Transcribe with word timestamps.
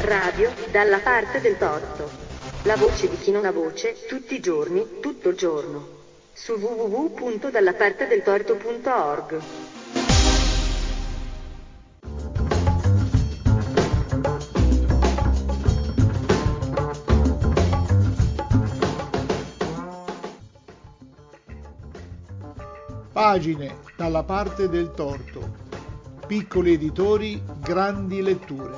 Radio 0.00 0.52
dalla 0.70 0.98
parte 0.98 1.40
del 1.40 1.56
torto. 1.56 2.10
La 2.64 2.76
voce 2.76 3.08
di 3.08 3.16
chi 3.16 3.30
non 3.30 3.46
ha 3.46 3.50
voce, 3.50 4.04
tutti 4.06 4.34
i 4.34 4.40
giorni, 4.40 5.00
tutto 5.00 5.30
il 5.30 5.36
giorno. 5.36 5.88
Su 6.34 6.52
www.dallapartedeltorto.org. 6.52 9.40
Pagine 23.12 23.76
dalla 23.96 24.24
parte 24.24 24.68
del 24.68 24.92
torto. 24.92 25.65
Piccoli 26.26 26.72
editori, 26.72 27.40
grandi 27.60 28.20
letture. 28.20 28.74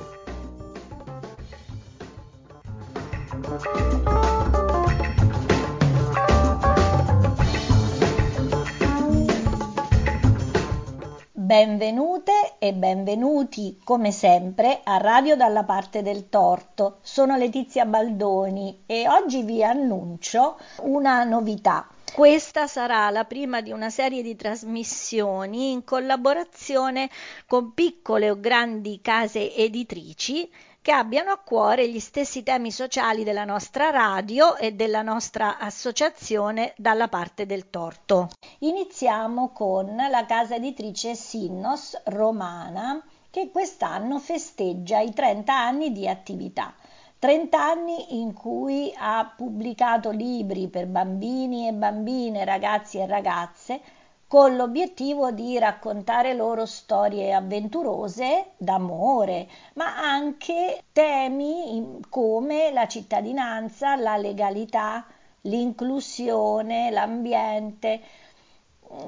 Benvenute 11.33 12.56
e 12.59 12.75
benvenuti 12.75 13.80
come 13.83 14.12
sempre 14.12 14.80
a 14.84 14.98
Radio 14.98 15.34
dalla 15.34 15.65
parte 15.65 16.03
del 16.03 16.28
torto. 16.28 16.98
Sono 17.01 17.39
Letizia 17.39 17.87
Baldoni 17.87 18.83
e 18.84 19.09
oggi 19.09 19.42
vi 19.42 19.65
annuncio 19.65 20.59
una 20.83 21.25
novità. 21.25 21.89
Questa 22.19 22.67
sarà 22.67 23.09
la 23.11 23.25
prima 23.27 23.61
di 23.61 23.71
una 23.71 23.91
serie 23.91 24.23
di 24.23 24.35
trasmissioni 24.35 25.71
in 25.71 25.85
collaborazione 25.85 27.09
con 27.47 27.75
piccole 27.75 28.29
o 28.29 28.41
grandi 28.41 28.99
case 29.01 29.55
editrici 29.55 30.51
che 30.83 30.91
abbiano 30.91 31.31
a 31.31 31.39
cuore 31.39 31.89
gli 31.89 32.01
stessi 32.01 32.42
temi 32.42 32.73
sociali 32.73 33.23
della 33.23 33.45
nostra 33.45 33.91
radio 33.91 34.57
e 34.57 34.73
della 34.73 35.03
nostra 35.03 35.59
associazione 35.59 36.75
dalla 36.77 37.07
parte 37.07 37.47
del 37.47 37.70
torto. 37.70 38.31
Iniziamo 38.59 39.53
con 39.53 39.95
la 39.95 40.27
casa 40.27 40.57
editrice 40.57 41.14
Sinnos 41.14 42.03
Romana 42.07 43.01
che 43.31 43.48
quest'anno 43.53 44.19
festeggia 44.19 44.98
i 44.98 45.14
30 45.14 45.57
anni 45.57 45.92
di 45.92 46.09
attività. 46.09 46.75
30 47.19 47.61
anni 47.61 48.20
in 48.20 48.33
cui 48.33 48.94
ha 48.97 49.33
pubblicato 49.36 50.11
libri 50.11 50.69
per 50.69 50.86
bambini 50.86 51.66
e 51.66 51.72
bambine, 51.72 52.44
ragazzi 52.44 52.98
e 52.98 53.06
ragazze, 53.06 53.80
con 54.28 54.55
l'obiettivo 54.55 55.33
di 55.33 55.58
raccontare 55.58 56.34
loro 56.34 56.64
storie 56.64 57.33
avventurose 57.33 58.50
d'amore, 58.56 59.48
ma 59.74 59.96
anche 59.96 60.84
temi 60.92 61.98
come 62.08 62.70
la 62.70 62.86
cittadinanza, 62.86 63.96
la 63.96 64.16
legalità, 64.16 65.05
l'inclusione, 65.42 66.91
l'ambiente, 66.91 68.00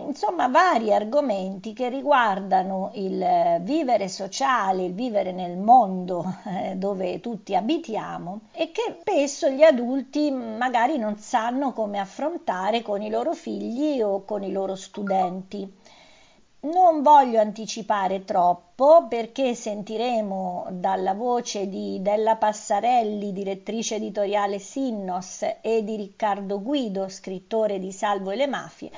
insomma 0.06 0.48
vari 0.48 0.92
argomenti 0.92 1.72
che 1.72 1.88
riguardano 1.88 2.90
il 2.94 3.58
vivere 3.62 4.08
sociale, 4.08 4.84
il 4.84 4.94
vivere 4.94 5.32
nel 5.32 5.56
mondo 5.56 6.24
eh, 6.46 6.74
dove 6.76 7.20
tutti 7.20 7.54
abitiamo 7.54 8.40
e 8.52 8.70
che 8.72 8.98
spesso 9.00 9.48
gli 9.48 9.62
adulti 9.62 10.30
magari 10.30 10.98
non 10.98 11.16
sanno 11.16 11.72
come 11.72 11.98
affrontare 11.98 12.82
con 12.82 13.02
i 13.02 13.10
loro 13.10 13.32
figli 13.32 14.00
o 14.02 14.24
con 14.24 14.42
i 14.42 14.52
loro 14.52 14.74
studenti. 14.74 15.78
Non 16.62 17.00
voglio 17.00 17.40
anticipare 17.40 18.26
troppo 18.26 19.06
perché 19.08 19.54
sentiremo 19.54 20.66
dalla 20.72 21.14
voce 21.14 21.70
di 21.70 22.02
Della 22.02 22.36
Passarelli, 22.36 23.32
direttrice 23.32 23.94
editoriale 23.94 24.58
Sinnos, 24.58 25.42
e 25.62 25.82
di 25.82 25.96
Riccardo 25.96 26.60
Guido, 26.60 27.08
scrittore 27.08 27.78
di 27.78 27.92
Salvo 27.92 28.30
e 28.30 28.36
le 28.36 28.46
mafie, 28.46 28.90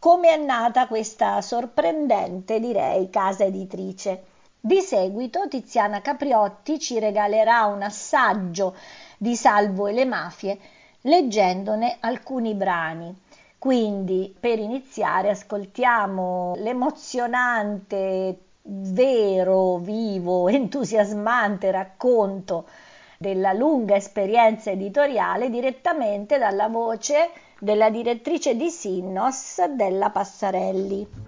come 0.00 0.28
è 0.30 0.36
nata 0.36 0.86
questa 0.86 1.40
sorprendente, 1.40 2.60
direi, 2.60 3.10
casa 3.10 3.44
editrice. 3.44 4.24
Di 4.60 4.80
seguito 4.80 5.48
Tiziana 5.48 6.00
Capriotti 6.00 6.78
ci 6.78 7.00
regalerà 7.00 7.64
un 7.64 7.82
assaggio 7.82 8.76
di 9.16 9.34
Salvo 9.34 9.88
e 9.88 9.92
le 9.92 10.04
mafie, 10.04 10.58
leggendone 11.02 11.96
alcuni 12.00 12.54
brani. 12.54 13.12
Quindi, 13.58 14.32
per 14.38 14.60
iniziare, 14.60 15.30
ascoltiamo 15.30 16.54
l'emozionante, 16.58 18.38
vero, 18.62 19.78
vivo, 19.78 20.46
entusiasmante 20.48 21.72
racconto 21.72 22.68
della 23.18 23.52
lunga 23.52 23.96
esperienza 23.96 24.70
editoriale 24.70 25.50
direttamente 25.50 26.38
dalla 26.38 26.68
voce 26.68 27.30
della 27.60 27.90
direttrice 27.90 28.56
di 28.56 28.70
Sinnos 28.70 29.64
della 29.76 30.10
Passarelli. 30.10 31.27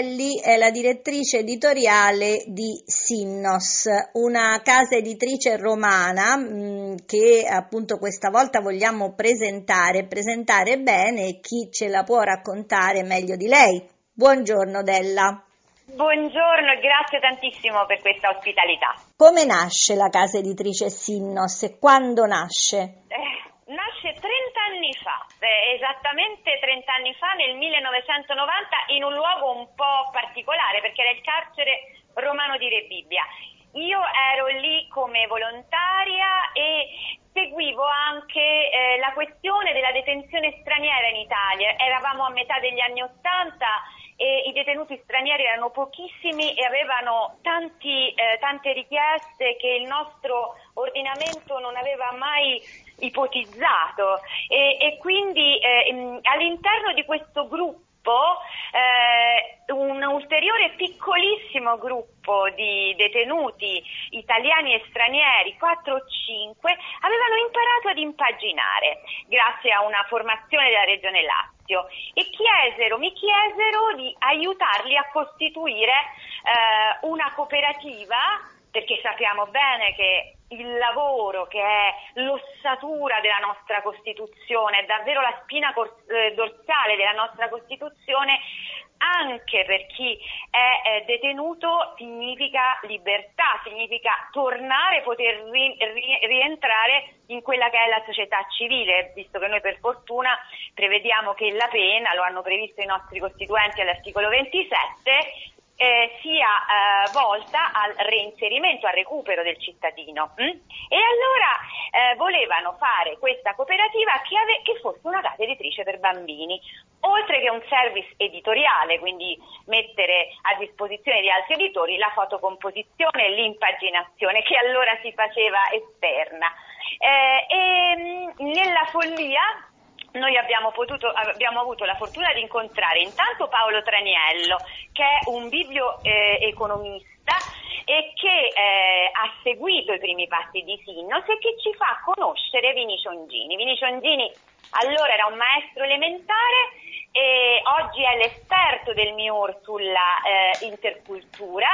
Passarelli 0.00 0.40
è 0.40 0.56
la 0.56 0.70
direttrice 0.70 1.40
editoriale 1.40 2.44
di 2.46 2.82
Sinnos, 2.86 3.84
una 4.14 4.58
casa 4.62 4.96
editrice 4.96 5.58
romana 5.58 6.36
mh, 6.36 6.46
mm, 6.48 6.94
che 7.06 7.46
appunto 7.46 7.98
questa 7.98 8.30
volta 8.30 8.60
vogliamo 8.60 9.12
presentare, 9.14 10.06
presentare 10.06 10.78
bene 10.78 11.40
chi 11.40 11.68
ce 11.70 11.88
la 11.88 12.02
può 12.02 12.22
raccontare 12.22 13.02
meglio 13.02 13.36
di 13.36 13.46
lei. 13.46 13.86
Buongiorno 14.14 14.82
Della. 14.82 15.44
Buongiorno 15.84 16.72
e 16.72 16.80
grazie 16.80 17.20
tantissimo 17.20 17.84
per 17.84 18.00
questa 18.00 18.30
ospitalità. 18.30 18.94
Come 19.16 19.44
nasce 19.44 19.96
la 19.96 20.08
casa 20.08 20.38
editrice 20.38 20.88
Sinnos 20.88 21.62
e 21.64 21.78
quando 21.78 22.24
nasce? 22.24 23.02
Eh 23.08 23.49
Nasce 23.70 24.18
30 24.18 24.26
anni 24.66 24.92
fa, 24.94 25.24
eh, 25.38 25.74
esattamente 25.74 26.58
30 26.58 26.92
anni 26.92 27.14
fa, 27.14 27.34
nel 27.34 27.54
1990, 27.54 28.98
in 28.98 29.04
un 29.04 29.14
luogo 29.14 29.58
un 29.58 29.72
po' 29.76 30.10
particolare 30.10 30.80
perché 30.80 31.02
era 31.02 31.12
il 31.12 31.20
carcere 31.20 32.02
romano 32.14 32.56
di 32.56 32.68
Rebibbia. 32.68 33.22
Io 33.74 34.00
ero 34.34 34.48
lì 34.58 34.88
come 34.88 35.28
volontaria 35.28 36.50
e 36.52 37.22
seguivo 37.32 37.84
anche 37.86 38.40
eh, 38.42 38.98
la 38.98 39.12
questione 39.12 39.72
della 39.72 39.92
detenzione 39.92 40.58
straniera 40.62 41.06
in 41.06 41.22
Italia. 41.22 41.78
Eravamo 41.78 42.24
a 42.24 42.30
metà 42.30 42.58
degli 42.58 42.80
anni 42.80 43.02
Ottanta 43.02 43.86
e 44.16 44.48
i 44.48 44.52
detenuti 44.52 45.00
stranieri 45.04 45.44
erano 45.44 45.70
pochissimi 45.70 46.52
e 46.54 46.64
avevano 46.66 47.38
tanti, 47.40 48.12
eh, 48.12 48.36
tante 48.38 48.72
richieste 48.72 49.56
che 49.56 49.68
il 49.68 49.86
nostro 49.86 50.56
ordinamento 50.74 51.58
non 51.58 51.74
aveva 51.74 52.12
mai 52.12 52.60
ipotizzato. 53.00 54.20
E, 54.48 54.76
e 54.80 54.98
quindi 54.98 55.58
eh, 55.58 56.20
all'interno 56.22 56.92
di 56.94 57.04
questo 57.04 57.48
gruppo 57.48 57.88
eh, 58.72 59.72
un 59.72 60.02
ulteriore 60.02 60.70
piccolissimo 60.76 61.78
gruppo 61.78 62.48
di 62.50 62.94
detenuti 62.96 63.82
italiani 64.10 64.74
e 64.74 64.84
stranieri, 64.88 65.56
4 65.58 65.94
o 65.94 66.02
5, 66.06 66.76
avevano 67.00 67.36
imparato 67.44 67.88
ad 67.88 67.98
impaginare 67.98 69.02
grazie 69.26 69.72
a 69.72 69.84
una 69.84 70.04
formazione 70.08 70.68
della 70.68 70.84
Regione 70.84 71.22
Lazio 71.22 71.86
e 72.14 72.28
chiesero, 72.30 72.98
mi 72.98 73.12
chiesero 73.12 73.94
di 73.94 74.14
aiutarli 74.18 74.96
a 74.96 75.08
costituire 75.12 75.92
eh, 75.92 77.06
una 77.06 77.32
cooperativa 77.34 78.16
perché 78.70 79.00
sappiamo 79.02 79.46
bene 79.46 79.94
che 79.94 80.34
il 80.50 80.78
lavoro 80.78 81.46
che 81.46 81.60
è 81.60 81.94
l'ossatura 82.14 83.20
della 83.20 83.38
nostra 83.38 83.82
Costituzione, 83.82 84.80
è 84.80 84.86
davvero 84.86 85.20
la 85.20 85.38
spina 85.42 85.72
eh, 85.72 86.34
dorsale 86.34 86.96
della 86.96 87.12
nostra 87.12 87.48
Costituzione, 87.48 88.38
anche 89.00 89.64
per 89.64 89.86
chi 89.86 90.18
è 90.50 90.98
eh, 90.98 91.04
detenuto 91.06 91.94
significa 91.96 92.78
libertà, 92.82 93.60
significa 93.64 94.28
tornare, 94.30 95.02
poter 95.02 95.42
ri- 95.50 95.76
ri- 95.78 96.26
rientrare 96.26 97.14
in 97.26 97.40
quella 97.42 97.70
che 97.70 97.78
è 97.78 97.88
la 97.88 98.02
società 98.04 98.44
civile, 98.50 99.12
visto 99.14 99.38
che 99.38 99.46
noi 99.46 99.60
per 99.60 99.78
fortuna 99.78 100.36
prevediamo 100.74 101.32
che 101.32 101.50
la 101.52 101.68
pena, 101.70 102.14
lo 102.14 102.22
hanno 102.22 102.42
previsto 102.42 102.82
i 102.82 102.86
nostri 102.86 103.20
costituenti 103.20 103.80
all'articolo 103.80 104.28
27, 104.28 105.58
eh, 105.80 106.12
sia 106.20 106.44
eh, 106.44 107.10
volta 107.12 107.72
al 107.72 107.94
reinserimento, 107.96 108.86
al 108.86 108.92
recupero 108.92 109.42
del 109.42 109.58
cittadino. 109.58 110.34
Mm? 110.36 110.60
E 110.92 110.98
allora 111.00 112.12
eh, 112.12 112.16
volevano 112.16 112.76
fare 112.76 113.16
questa 113.16 113.54
cooperativa 113.54 114.12
che, 114.28 114.36
ave- 114.36 114.60
che 114.62 114.78
fosse 114.82 115.00
una 115.04 115.22
casa 115.22 115.42
editrice 115.42 115.82
per 115.82 115.98
bambini, 115.98 116.60
oltre 117.00 117.40
che 117.40 117.48
un 117.48 117.62
service 117.66 118.12
editoriale, 118.18 118.98
quindi 118.98 119.40
mettere 119.68 120.28
a 120.42 120.58
disposizione 120.58 121.22
di 121.22 121.30
altri 121.30 121.54
editori 121.54 121.96
la 121.96 122.12
fotocomposizione 122.12 123.24
e 123.24 123.30
l'impaginazione 123.30 124.42
che 124.42 124.56
allora 124.58 124.98
si 125.00 125.10
faceva 125.12 125.60
esterna. 125.72 126.52
Eh, 126.98 127.46
e 127.48 127.96
mm, 127.96 128.52
nella 128.52 128.84
follia 128.90 129.69
noi 130.12 130.36
abbiamo, 130.36 130.70
potuto, 130.72 131.08
abbiamo, 131.08 131.60
avuto 131.60 131.84
la 131.84 131.94
fortuna 131.94 132.32
di 132.32 132.40
incontrare 132.40 133.00
intanto 133.00 133.48
Paolo 133.48 133.82
Traniello, 133.82 134.58
che 134.92 135.04
è 135.04 135.22
un 135.26 135.48
biblioeconomista 135.48 137.36
eh, 137.84 137.92
e 137.92 138.12
che 138.14 138.28
eh, 138.28 139.10
ha 139.12 139.32
seguito 139.42 139.92
i 139.92 139.98
primi 139.98 140.26
passi 140.26 140.62
di 140.62 140.80
Sinnos 140.84 141.24
e 141.28 141.38
che 141.38 141.56
ci 141.60 141.74
fa 141.74 142.00
conoscere 142.04 142.72
Vini 142.72 142.98
Ciongini. 142.98 143.56
Vini 143.56 143.76
Ciongini 143.76 144.30
allora 144.70 145.12
era 145.12 145.26
un 145.26 145.36
maestro 145.36 145.84
elementare 145.84 146.78
e 147.12 147.60
oggi 147.80 148.04
è 148.04 148.16
l'esperto 148.18 148.92
del 148.94 149.14
MIUR 149.14 149.58
sulla 149.62 150.22
eh, 150.22 150.66
intercultura 150.66 151.68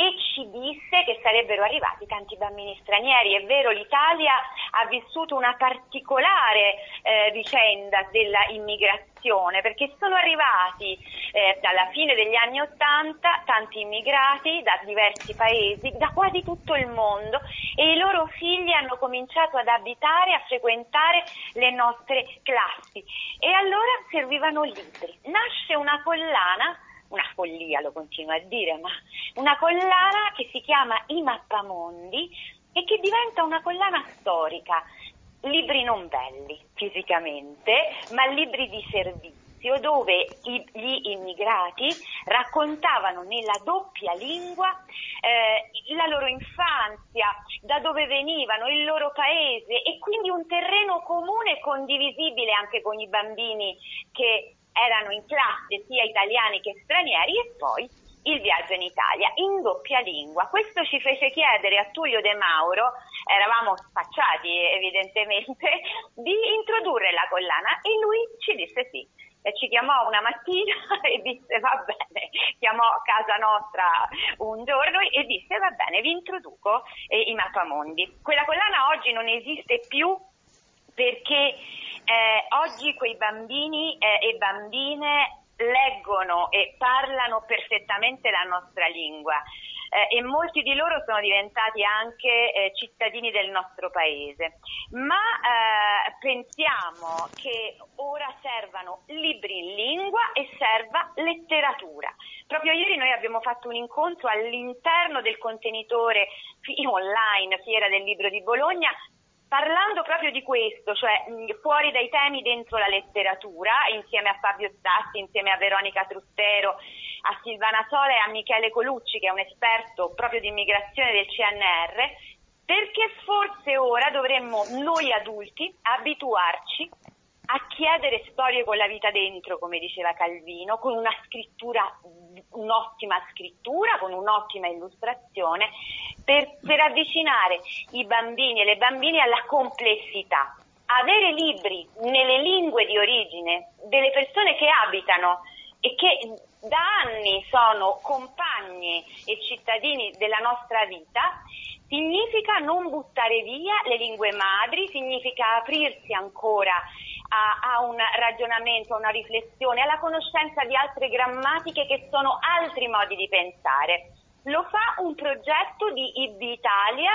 e 0.00 0.16
ci 0.32 0.48
disse 0.48 1.04
che 1.04 1.20
sarebbero 1.22 1.62
arrivati 1.62 2.06
tanti 2.06 2.34
bambini 2.38 2.74
stranieri. 2.80 3.34
È 3.34 3.44
vero, 3.44 3.70
l'Italia 3.70 4.32
ha 4.70 4.86
vissuto 4.86 5.36
una 5.36 5.54
particolare 5.58 6.76
eh, 7.02 7.30
vicenda 7.32 8.08
della 8.10 8.46
immigrazione 8.48 9.60
perché 9.60 9.94
sono 9.98 10.14
arrivati 10.14 10.98
eh, 11.32 11.58
dalla 11.60 11.90
fine 11.92 12.14
degli 12.14 12.34
anni 12.34 12.60
Ottanta 12.60 13.42
tanti 13.44 13.80
immigrati 13.80 14.62
da 14.62 14.80
diversi 14.86 15.34
paesi, 15.34 15.92
da 15.98 16.08
quasi 16.14 16.42
tutto 16.44 16.74
il 16.74 16.86
mondo 16.86 17.42
e 17.76 17.92
i 17.92 17.98
loro 17.98 18.24
figli 18.38 18.72
hanno 18.72 18.96
cominciato 18.96 19.58
ad 19.58 19.68
abitare, 19.68 20.32
a 20.32 20.42
frequentare 20.46 21.24
le 21.52 21.70
nostre 21.72 22.24
classi 22.42 23.04
e 23.38 23.52
allora 23.52 24.00
servivano 24.10 24.62
libri. 24.62 25.18
Nasce 25.24 25.74
una 25.74 26.00
collana 26.02 26.88
una 27.10 27.24
follia 27.34 27.80
lo 27.80 27.92
continuo 27.92 28.34
a 28.34 28.38
dire, 28.40 28.76
ma 28.78 28.90
una 29.34 29.56
collana 29.58 30.32
che 30.34 30.48
si 30.52 30.60
chiama 30.60 31.02
I 31.06 31.22
Mappamondi 31.22 32.30
e 32.72 32.84
che 32.84 32.98
diventa 32.98 33.42
una 33.42 33.62
collana 33.62 34.04
storica. 34.18 34.82
Libri 35.42 35.82
non 35.84 36.08
belli 36.08 36.60
fisicamente, 36.74 37.72
ma 38.12 38.26
libri 38.26 38.68
di 38.68 38.84
servizio 38.90 39.78
dove 39.80 40.26
i, 40.44 40.64
gli 40.72 41.10
immigrati 41.10 41.88
raccontavano 42.24 43.22
nella 43.22 43.58
doppia 43.64 44.14
lingua 44.14 44.68
eh, 45.20 45.94
la 45.94 46.06
loro 46.06 46.26
infanzia, 46.26 47.28
da 47.62 47.78
dove 47.80 48.06
venivano, 48.06 48.68
il 48.68 48.84
loro 48.84 49.12
paese 49.12 49.82
e 49.82 49.98
quindi 49.98 50.30
un 50.30 50.46
terreno 50.46 51.02
comune 51.02 51.58
condivisibile 51.60 52.52
anche 52.52 52.80
con 52.80 52.98
i 53.00 53.08
bambini 53.08 53.76
che 54.12 54.56
erano 54.86 55.12
in 55.12 55.24
classe 55.26 55.84
sia 55.86 56.04
italiani 56.04 56.60
che 56.60 56.80
stranieri 56.82 57.36
e 57.38 57.54
poi 57.58 57.88
il 58.22 58.40
viaggio 58.40 58.74
in 58.74 58.82
Italia 58.82 59.32
in 59.36 59.62
doppia 59.62 60.00
lingua. 60.00 60.46
Questo 60.48 60.84
ci 60.84 61.00
fece 61.00 61.30
chiedere 61.30 61.78
a 61.78 61.88
Tullio 61.90 62.20
De 62.20 62.34
Mauro, 62.34 62.92
eravamo 63.24 63.76
spacciati 63.76 64.50
evidentemente, 64.76 65.80
di 66.14 66.34
introdurre 66.54 67.12
la 67.12 67.26
collana 67.28 67.80
e 67.80 67.98
lui 68.02 68.18
ci 68.38 68.54
disse 68.54 68.88
sì. 68.90 69.08
E 69.42 69.56
ci 69.56 69.68
chiamò 69.68 70.06
una 70.06 70.20
mattina 70.20 70.74
e 71.00 71.22
disse 71.22 71.58
va 71.60 71.82
bene, 71.86 72.28
chiamò 72.58 72.84
a 72.84 73.00
casa 73.00 73.36
nostra 73.36 73.88
un 74.44 74.64
giorno 74.64 75.00
e 75.00 75.24
disse 75.24 75.56
va 75.56 75.70
bene, 75.70 76.02
vi 76.02 76.10
introduco 76.10 76.82
eh, 77.08 77.22
i 77.22 77.32
mappamondi. 77.32 78.18
Quella 78.22 78.44
collana 78.44 78.88
oggi 78.92 79.12
non 79.12 79.26
esiste 79.28 79.80
più 79.88 80.14
perché 80.94 81.56
eh, 82.04 82.46
oggi 82.64 82.94
quei 82.94 83.16
bambini 83.16 83.96
eh, 83.98 84.28
e 84.28 84.36
bambine 84.36 85.44
leggono 85.56 86.50
e 86.50 86.74
parlano 86.78 87.44
perfettamente 87.46 88.30
la 88.30 88.44
nostra 88.44 88.86
lingua 88.86 89.42
eh, 89.90 90.16
e 90.16 90.22
molti 90.22 90.62
di 90.62 90.74
loro 90.74 91.02
sono 91.04 91.20
diventati 91.20 91.82
anche 91.82 92.52
eh, 92.52 92.72
cittadini 92.74 93.30
del 93.30 93.50
nostro 93.50 93.90
paese. 93.90 94.60
Ma 94.92 95.18
eh, 95.18 96.14
pensiamo 96.20 97.28
che 97.34 97.76
ora 97.96 98.32
servano 98.40 99.02
libri 99.06 99.58
in 99.58 99.74
lingua 99.74 100.32
e 100.32 100.48
serva 100.56 101.10
letteratura. 101.16 102.14
Proprio 102.46 102.72
ieri 102.72 102.96
noi 102.96 103.10
abbiamo 103.10 103.40
fatto 103.40 103.68
un 103.68 103.74
incontro 103.74 104.28
all'interno 104.28 105.20
del 105.20 105.38
contenitore 105.38 106.28
online 106.88 107.60
Fiera 107.64 107.88
del 107.88 108.04
Libro 108.04 108.28
di 108.28 108.42
Bologna 108.42 108.90
Parlando 109.50 110.02
proprio 110.02 110.30
di 110.30 110.44
questo, 110.44 110.94
cioè 110.94 111.24
fuori 111.60 111.90
dai 111.90 112.08
temi 112.08 112.40
dentro 112.40 112.78
la 112.78 112.86
letteratura, 112.86 113.72
insieme 113.92 114.28
a 114.28 114.38
Fabio 114.40 114.70
Stassi, 114.78 115.18
insieme 115.18 115.50
a 115.50 115.56
Veronica 115.56 116.06
Truttero, 116.06 116.76
a 117.22 117.40
Silvana 117.42 117.84
Sola 117.88 118.14
e 118.14 118.18
a 118.28 118.30
Michele 118.30 118.70
Colucci, 118.70 119.18
che 119.18 119.26
è 119.26 119.32
un 119.32 119.40
esperto 119.40 120.14
proprio 120.14 120.38
di 120.38 120.46
immigrazione 120.46 121.10
del 121.10 121.26
CNR, 121.26 121.98
perché 122.64 123.10
forse 123.24 123.76
ora 123.76 124.08
dovremmo 124.10 124.62
noi 124.84 125.10
adulti 125.12 125.74
abituarci 125.82 126.88
a 127.52 127.66
chiedere 127.66 128.24
storie 128.30 128.64
con 128.64 128.76
la 128.76 128.86
vita 128.86 129.10
dentro, 129.10 129.58
come 129.58 129.80
diceva 129.80 130.12
Calvino, 130.12 130.78
con 130.78 130.96
una 130.96 131.10
scrittura, 131.24 131.82
un'ottima 132.50 133.20
scrittura, 133.32 133.98
con 133.98 134.12
un'ottima 134.12 134.68
illustrazione, 134.68 135.70
per, 136.24 136.58
per 136.62 136.78
avvicinare 136.78 137.60
i 137.92 138.04
bambini 138.04 138.60
e 138.60 138.64
le 138.64 138.76
bambine 138.76 139.20
alla 139.20 139.42
complessità. 139.46 140.56
Avere 140.86 141.32
libri 141.32 141.88
nelle 142.02 142.40
lingue 142.40 142.86
di 142.86 142.96
origine 142.96 143.72
delle 143.84 144.10
persone 144.10 144.56
che 144.56 144.68
abitano 144.68 145.40
e 145.80 145.94
che 145.96 146.18
da 146.68 147.02
anni 147.04 147.44
sono 147.48 147.98
compagni 148.02 149.02
e 149.24 149.40
cittadini 149.40 150.12
della 150.18 150.38
nostra 150.38 150.84
vita, 150.84 151.42
significa 151.88 152.58
non 152.58 152.90
buttare 152.90 153.42
via 153.42 153.74
le 153.86 153.96
lingue 153.96 154.30
madri, 154.32 154.86
significa 154.88 155.56
aprirsi 155.56 156.12
ancora 156.12 156.74
a, 157.30 157.74
a, 157.74 157.80
un 157.82 157.96
ragionamento, 158.18 158.94
a 158.94 158.98
una 158.98 159.10
riflessione, 159.10 159.82
alla 159.82 159.98
conoscenza 159.98 160.64
di 160.64 160.74
altre 160.74 161.08
grammatiche 161.08 161.86
che 161.86 162.08
sono 162.10 162.38
altri 162.40 162.88
modi 162.88 163.16
di 163.16 163.28
pensare. 163.28 164.12
Lo 164.44 164.66
fa 164.70 165.02
un 165.02 165.14
progetto 165.14 165.90
di 165.92 166.22
IB 166.22 166.40
Italia 166.40 167.12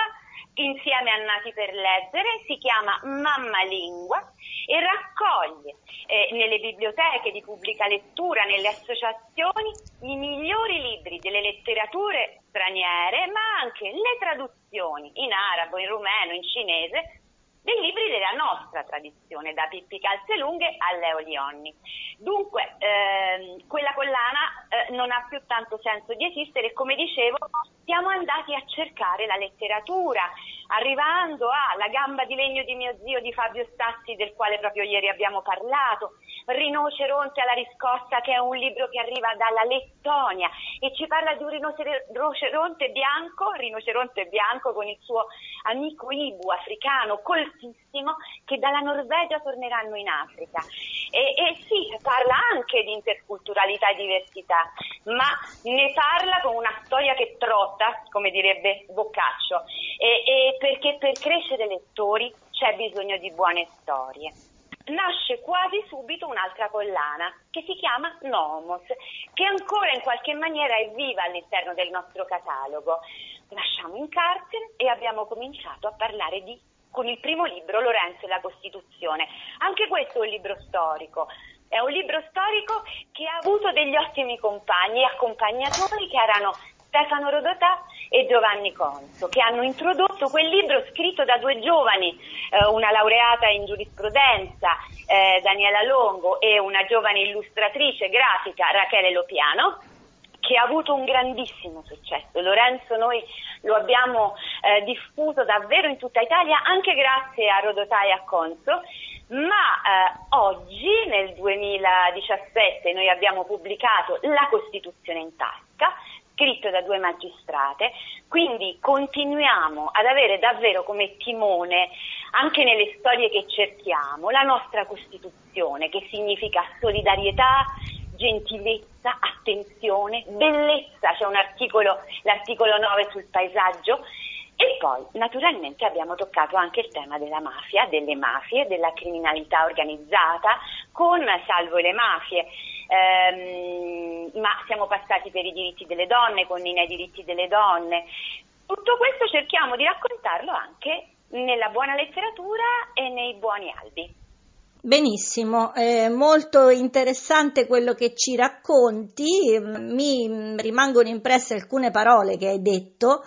insieme 0.56 1.12
a 1.12 1.18
Nati 1.18 1.52
per 1.54 1.74
Leggere, 1.74 2.44
si 2.48 2.58
chiama 2.58 3.00
Mamma 3.04 3.64
Lingua 3.64 4.22
e 4.68 4.80
raccoglie 4.80 5.76
eh, 6.08 6.30
nelle 6.32 6.60
biblioteche 6.60 7.32
di 7.32 7.42
pubblica 7.42 7.88
lettura, 7.88 8.44
nelle 8.44 8.70
associazioni, 8.70 9.76
i 10.02 10.16
migliori 10.16 10.82
libri 10.82 11.20
delle 11.20 11.42
letterature 11.42 12.42
straniere, 12.50 13.28
ma 13.28 13.60
anche 13.64 13.92
le 13.92 14.18
traduzioni 14.20 15.12
in 15.16 15.32
arabo, 15.34 15.78
in 15.78 15.88
rumeno, 15.88 16.34
in 16.34 16.44
cinese 16.44 17.25
dei 17.66 17.82
libri 17.82 18.08
della 18.10 18.32
nostra 18.38 18.84
tradizione, 18.84 19.54
da 19.54 19.66
Pippi 19.66 20.00
Calzelunghe 20.00 20.76
a 20.78 20.96
Leo 20.98 21.18
Lionni. 21.18 21.74
Dunque, 22.20 22.76
ehm, 22.78 23.66
quella 23.68 23.92
collana 23.96 24.68
eh, 24.70 24.94
non 24.94 25.10
ha 25.10 25.26
più 25.28 25.42
tanto 25.48 25.80
senso 25.82 26.14
di 26.14 26.26
esistere 26.26 26.68
e 26.68 26.74
come 26.74 26.94
dicevo 26.94 27.38
siamo 27.84 28.10
andati 28.10 28.54
a 28.54 28.64
cercare 28.68 29.26
la 29.26 29.36
letteratura, 29.36 30.22
arrivando 30.78 31.50
alla 31.50 31.88
gamba 31.88 32.26
di 32.26 32.36
legno 32.36 32.64
di 32.64 32.76
mio 32.76 32.96
zio 33.04 33.20
di 33.20 33.34
Fabio 33.34 33.66
Stassi, 33.74 34.16
del 34.16 34.34
quale 34.34 34.60
proprio 34.60 34.84
ieri 34.84 35.10
abbiamo 35.10 35.42
parlato, 35.42 36.18
Rinoceronte 36.46 37.42
alla 37.42 37.54
riscossa, 37.54 38.22
che 38.22 38.34
è 38.34 38.38
un 38.38 38.56
libro 38.56 38.88
che 38.90 39.00
arriva 39.00 39.34
dalla 39.36 39.64
Lettonia 39.64 40.50
e 40.80 40.94
ci 40.94 41.08
parla 41.08 41.34
di 41.34 41.44
un 41.44 41.50
rinoceronte 41.50 42.90
bianco, 42.90 43.52
rinoceronte 43.54 44.26
bianco 44.26 44.74
con 44.74 44.88
il 44.88 44.98
suo 45.02 45.26
amico 45.64 46.12
Ibu 46.12 46.50
africano 46.52 47.20
coltissimo, 47.24 48.18
che 48.46 48.60
dalla 48.60 48.80
Norvegia 48.80 49.40
torneranno 49.40 49.96
in 49.96 50.08
Africa. 50.08 50.64
E, 51.10 51.34
e 51.34 51.58
sì, 51.68 51.98
parla 52.02 52.36
anche 52.54 52.84
di 52.84 52.94
interculturalità 52.94 53.90
e 53.90 53.96
diversità, 53.96 54.72
ma 55.06 55.28
ne 55.62 55.94
parla 55.94 56.42
con 56.42 56.56
una 56.56 56.82
storia 56.86 57.16
che 57.16 57.38
trotta, 57.40 58.04
come 58.12 58.30
direbbe 58.30 58.86
Boccaccio, 58.90 59.64
e, 59.98 60.24
e 60.26 60.58
perché 60.60 60.98
per 61.00 61.18
crescere 61.18 61.66
lettori 61.66 62.34
c'è 62.52 62.76
bisogno 62.76 63.18
di 63.18 63.32
buone 63.32 63.68
storie 63.82 64.36
nasce 64.86 65.42
quasi 65.42 65.84
subito 65.88 66.28
un'altra 66.28 66.70
collana 66.70 67.34
che 67.50 67.64
si 67.66 67.76
chiama 67.76 68.16
Nomos, 68.22 68.84
che 69.34 69.46
ancora 69.46 69.92
in 69.92 70.02
qualche 70.02 70.34
maniera 70.34 70.76
è 70.76 70.90
viva 70.92 71.24
all'interno 71.24 71.74
del 71.74 71.90
nostro 71.90 72.26
catalogo. 72.26 73.00
Lasciamo 73.50 73.96
in 73.96 74.10
carcere 74.10 74.74
e 74.76 74.88
abbiamo 74.88 75.26
cominciato 75.26 75.88
a 75.88 75.94
parlare 75.94 76.44
di, 76.44 76.60
con 76.92 77.08
il 77.08 77.20
primo 77.20 77.46
libro, 77.46 77.82
Lorenzo 77.82 78.26
e 78.26 78.28
la 78.30 78.42
Costituzione. 78.42 79.28
Anche 79.60 79.88
questo 79.88 80.20
è 80.20 80.26
un 80.26 80.30
libro 80.30 80.56
storico. 80.68 81.28
È 81.68 81.80
un 81.80 81.90
libro 81.90 82.22
storico 82.30 82.84
che 83.12 83.26
ha 83.28 83.38
avuto 83.38 83.72
degli 83.72 83.96
ottimi 83.96 84.38
compagni 84.38 85.02
e 85.02 85.06
accompagnatori 85.06 86.08
che 86.08 86.18
erano 86.18 86.52
Stefano 86.88 87.30
Rodotà 87.30 87.84
e 88.10 88.26
Giovanni 88.28 88.72
Conso, 88.74 89.28
che 89.30 89.42
hanno 89.42 89.64
introdotto 89.64 90.30
quel 90.30 90.48
libro 90.48 90.84
scritto 90.92 91.24
da 91.26 91.38
due 91.38 91.60
giovani, 91.60 92.18
eh, 92.52 92.66
una 92.68 92.92
laureata 92.92 93.48
in 93.48 93.66
giurisprudenza, 93.66 94.78
eh, 95.08 95.42
Daniela 95.42 95.84
Longo, 95.84 96.40
e 96.40 96.60
una 96.60 96.86
giovane 96.86 97.22
illustratrice 97.22 98.10
grafica, 98.10 98.72
Rachele 98.72 99.12
Lopiano, 99.12 99.80
che 100.40 100.58
ha 100.58 100.64
avuto 100.64 100.94
un 100.94 101.06
grandissimo 101.06 101.84
successo. 101.88 102.40
Lorenzo 102.40 102.96
noi 102.98 103.22
lo 103.62 103.76
abbiamo 103.76 104.36
eh, 104.62 104.84
diffuso 104.84 105.44
davvero 105.44 105.88
in 105.88 105.98
tutta 105.98 106.22
Italia 106.22 106.62
anche 106.64 106.94
grazie 106.94 107.50
a 107.50 107.60
Rodotà 107.60 108.04
e 108.04 108.12
a 108.12 108.22
Conso, 108.24 108.84
ma 109.30 109.82
eh, 109.82 110.36
oggi 110.38 111.08
nel 111.08 111.34
2017 111.34 112.94
noi 112.94 113.10
abbiamo 113.10 113.44
pubblicato 113.44 114.20
La 114.22 114.48
Costituzione 114.50 115.20
in 115.20 115.36
tasca 115.36 115.94
scritto 116.36 116.70
da 116.70 116.82
due 116.82 117.00
magistrate, 117.00 117.92
quindi 118.28 118.78
continuiamo 118.82 119.90
ad 119.92 120.06
avere 120.06 120.38
davvero 120.38 120.84
come 120.84 121.16
timone 121.18 121.90
anche 122.32 122.64
nelle 122.64 122.94
storie 123.00 123.30
che 123.30 123.46
cerchiamo 123.48 124.30
la 124.30 124.42
nostra 124.42 124.86
Costituzione, 124.86 125.90
che 125.90 126.06
significa 126.12 126.62
solidarietà, 126.82 127.66
gentilezza, 128.16 129.18
attenzione, 129.20 130.24
bellezza, 130.28 131.14
c'è 131.18 131.26
un 131.26 131.36
articolo, 131.36 132.00
l'articolo 132.24 132.78
9 132.78 133.08
sul 133.12 133.26
paesaggio, 133.32 134.04
e 134.58 134.78
poi 134.80 135.04
naturalmente 135.14 135.86
abbiamo 135.86 136.16
toccato 136.16 136.56
anche 136.56 136.80
il 136.82 136.88
tema 136.90 137.18
della 137.18 137.42
mafia, 137.42 137.88
delle 137.88 138.16
mafie, 138.16 138.68
della 138.68 138.92
criminalità 138.94 139.66
organizzata, 139.66 140.60
con 140.92 141.22
Salvo 141.46 141.78
le 141.78 141.92
mafie 141.92 142.46
ehm, 142.88 144.32
ma 144.40 144.50
siamo 144.68 144.88
passati 144.88 145.32
per 145.32 145.46
i 145.46 145.52
diritti 145.52 145.86
delle 145.86 146.08
donne, 146.08 146.48
con 146.48 146.66
i 146.66 146.86
diritti 146.88 147.24
delle 147.24 147.48
donne. 147.48 148.06
Tutto 148.66 148.98
questo 148.98 149.28
cerchiamo 149.28 149.76
di 149.76 149.84
raccontarlo 149.84 150.52
anche 150.52 151.10
nella 151.30 151.70
buona 151.70 151.96
letteratura 151.96 152.64
e 152.94 153.10
nei 153.10 153.36
buoni 153.36 153.72
albi. 153.82 154.24
Benissimo, 154.86 155.74
eh, 155.74 156.10
molto 156.10 156.70
interessante 156.70 157.66
quello 157.66 157.94
che 157.94 158.14
ci 158.14 158.36
racconti, 158.36 159.58
mi 159.60 160.56
rimangono 160.58 161.08
impresse 161.08 161.56
alcune 161.56 161.90
parole 161.90 162.38
che 162.38 162.50
hai 162.50 162.62
detto 162.62 163.24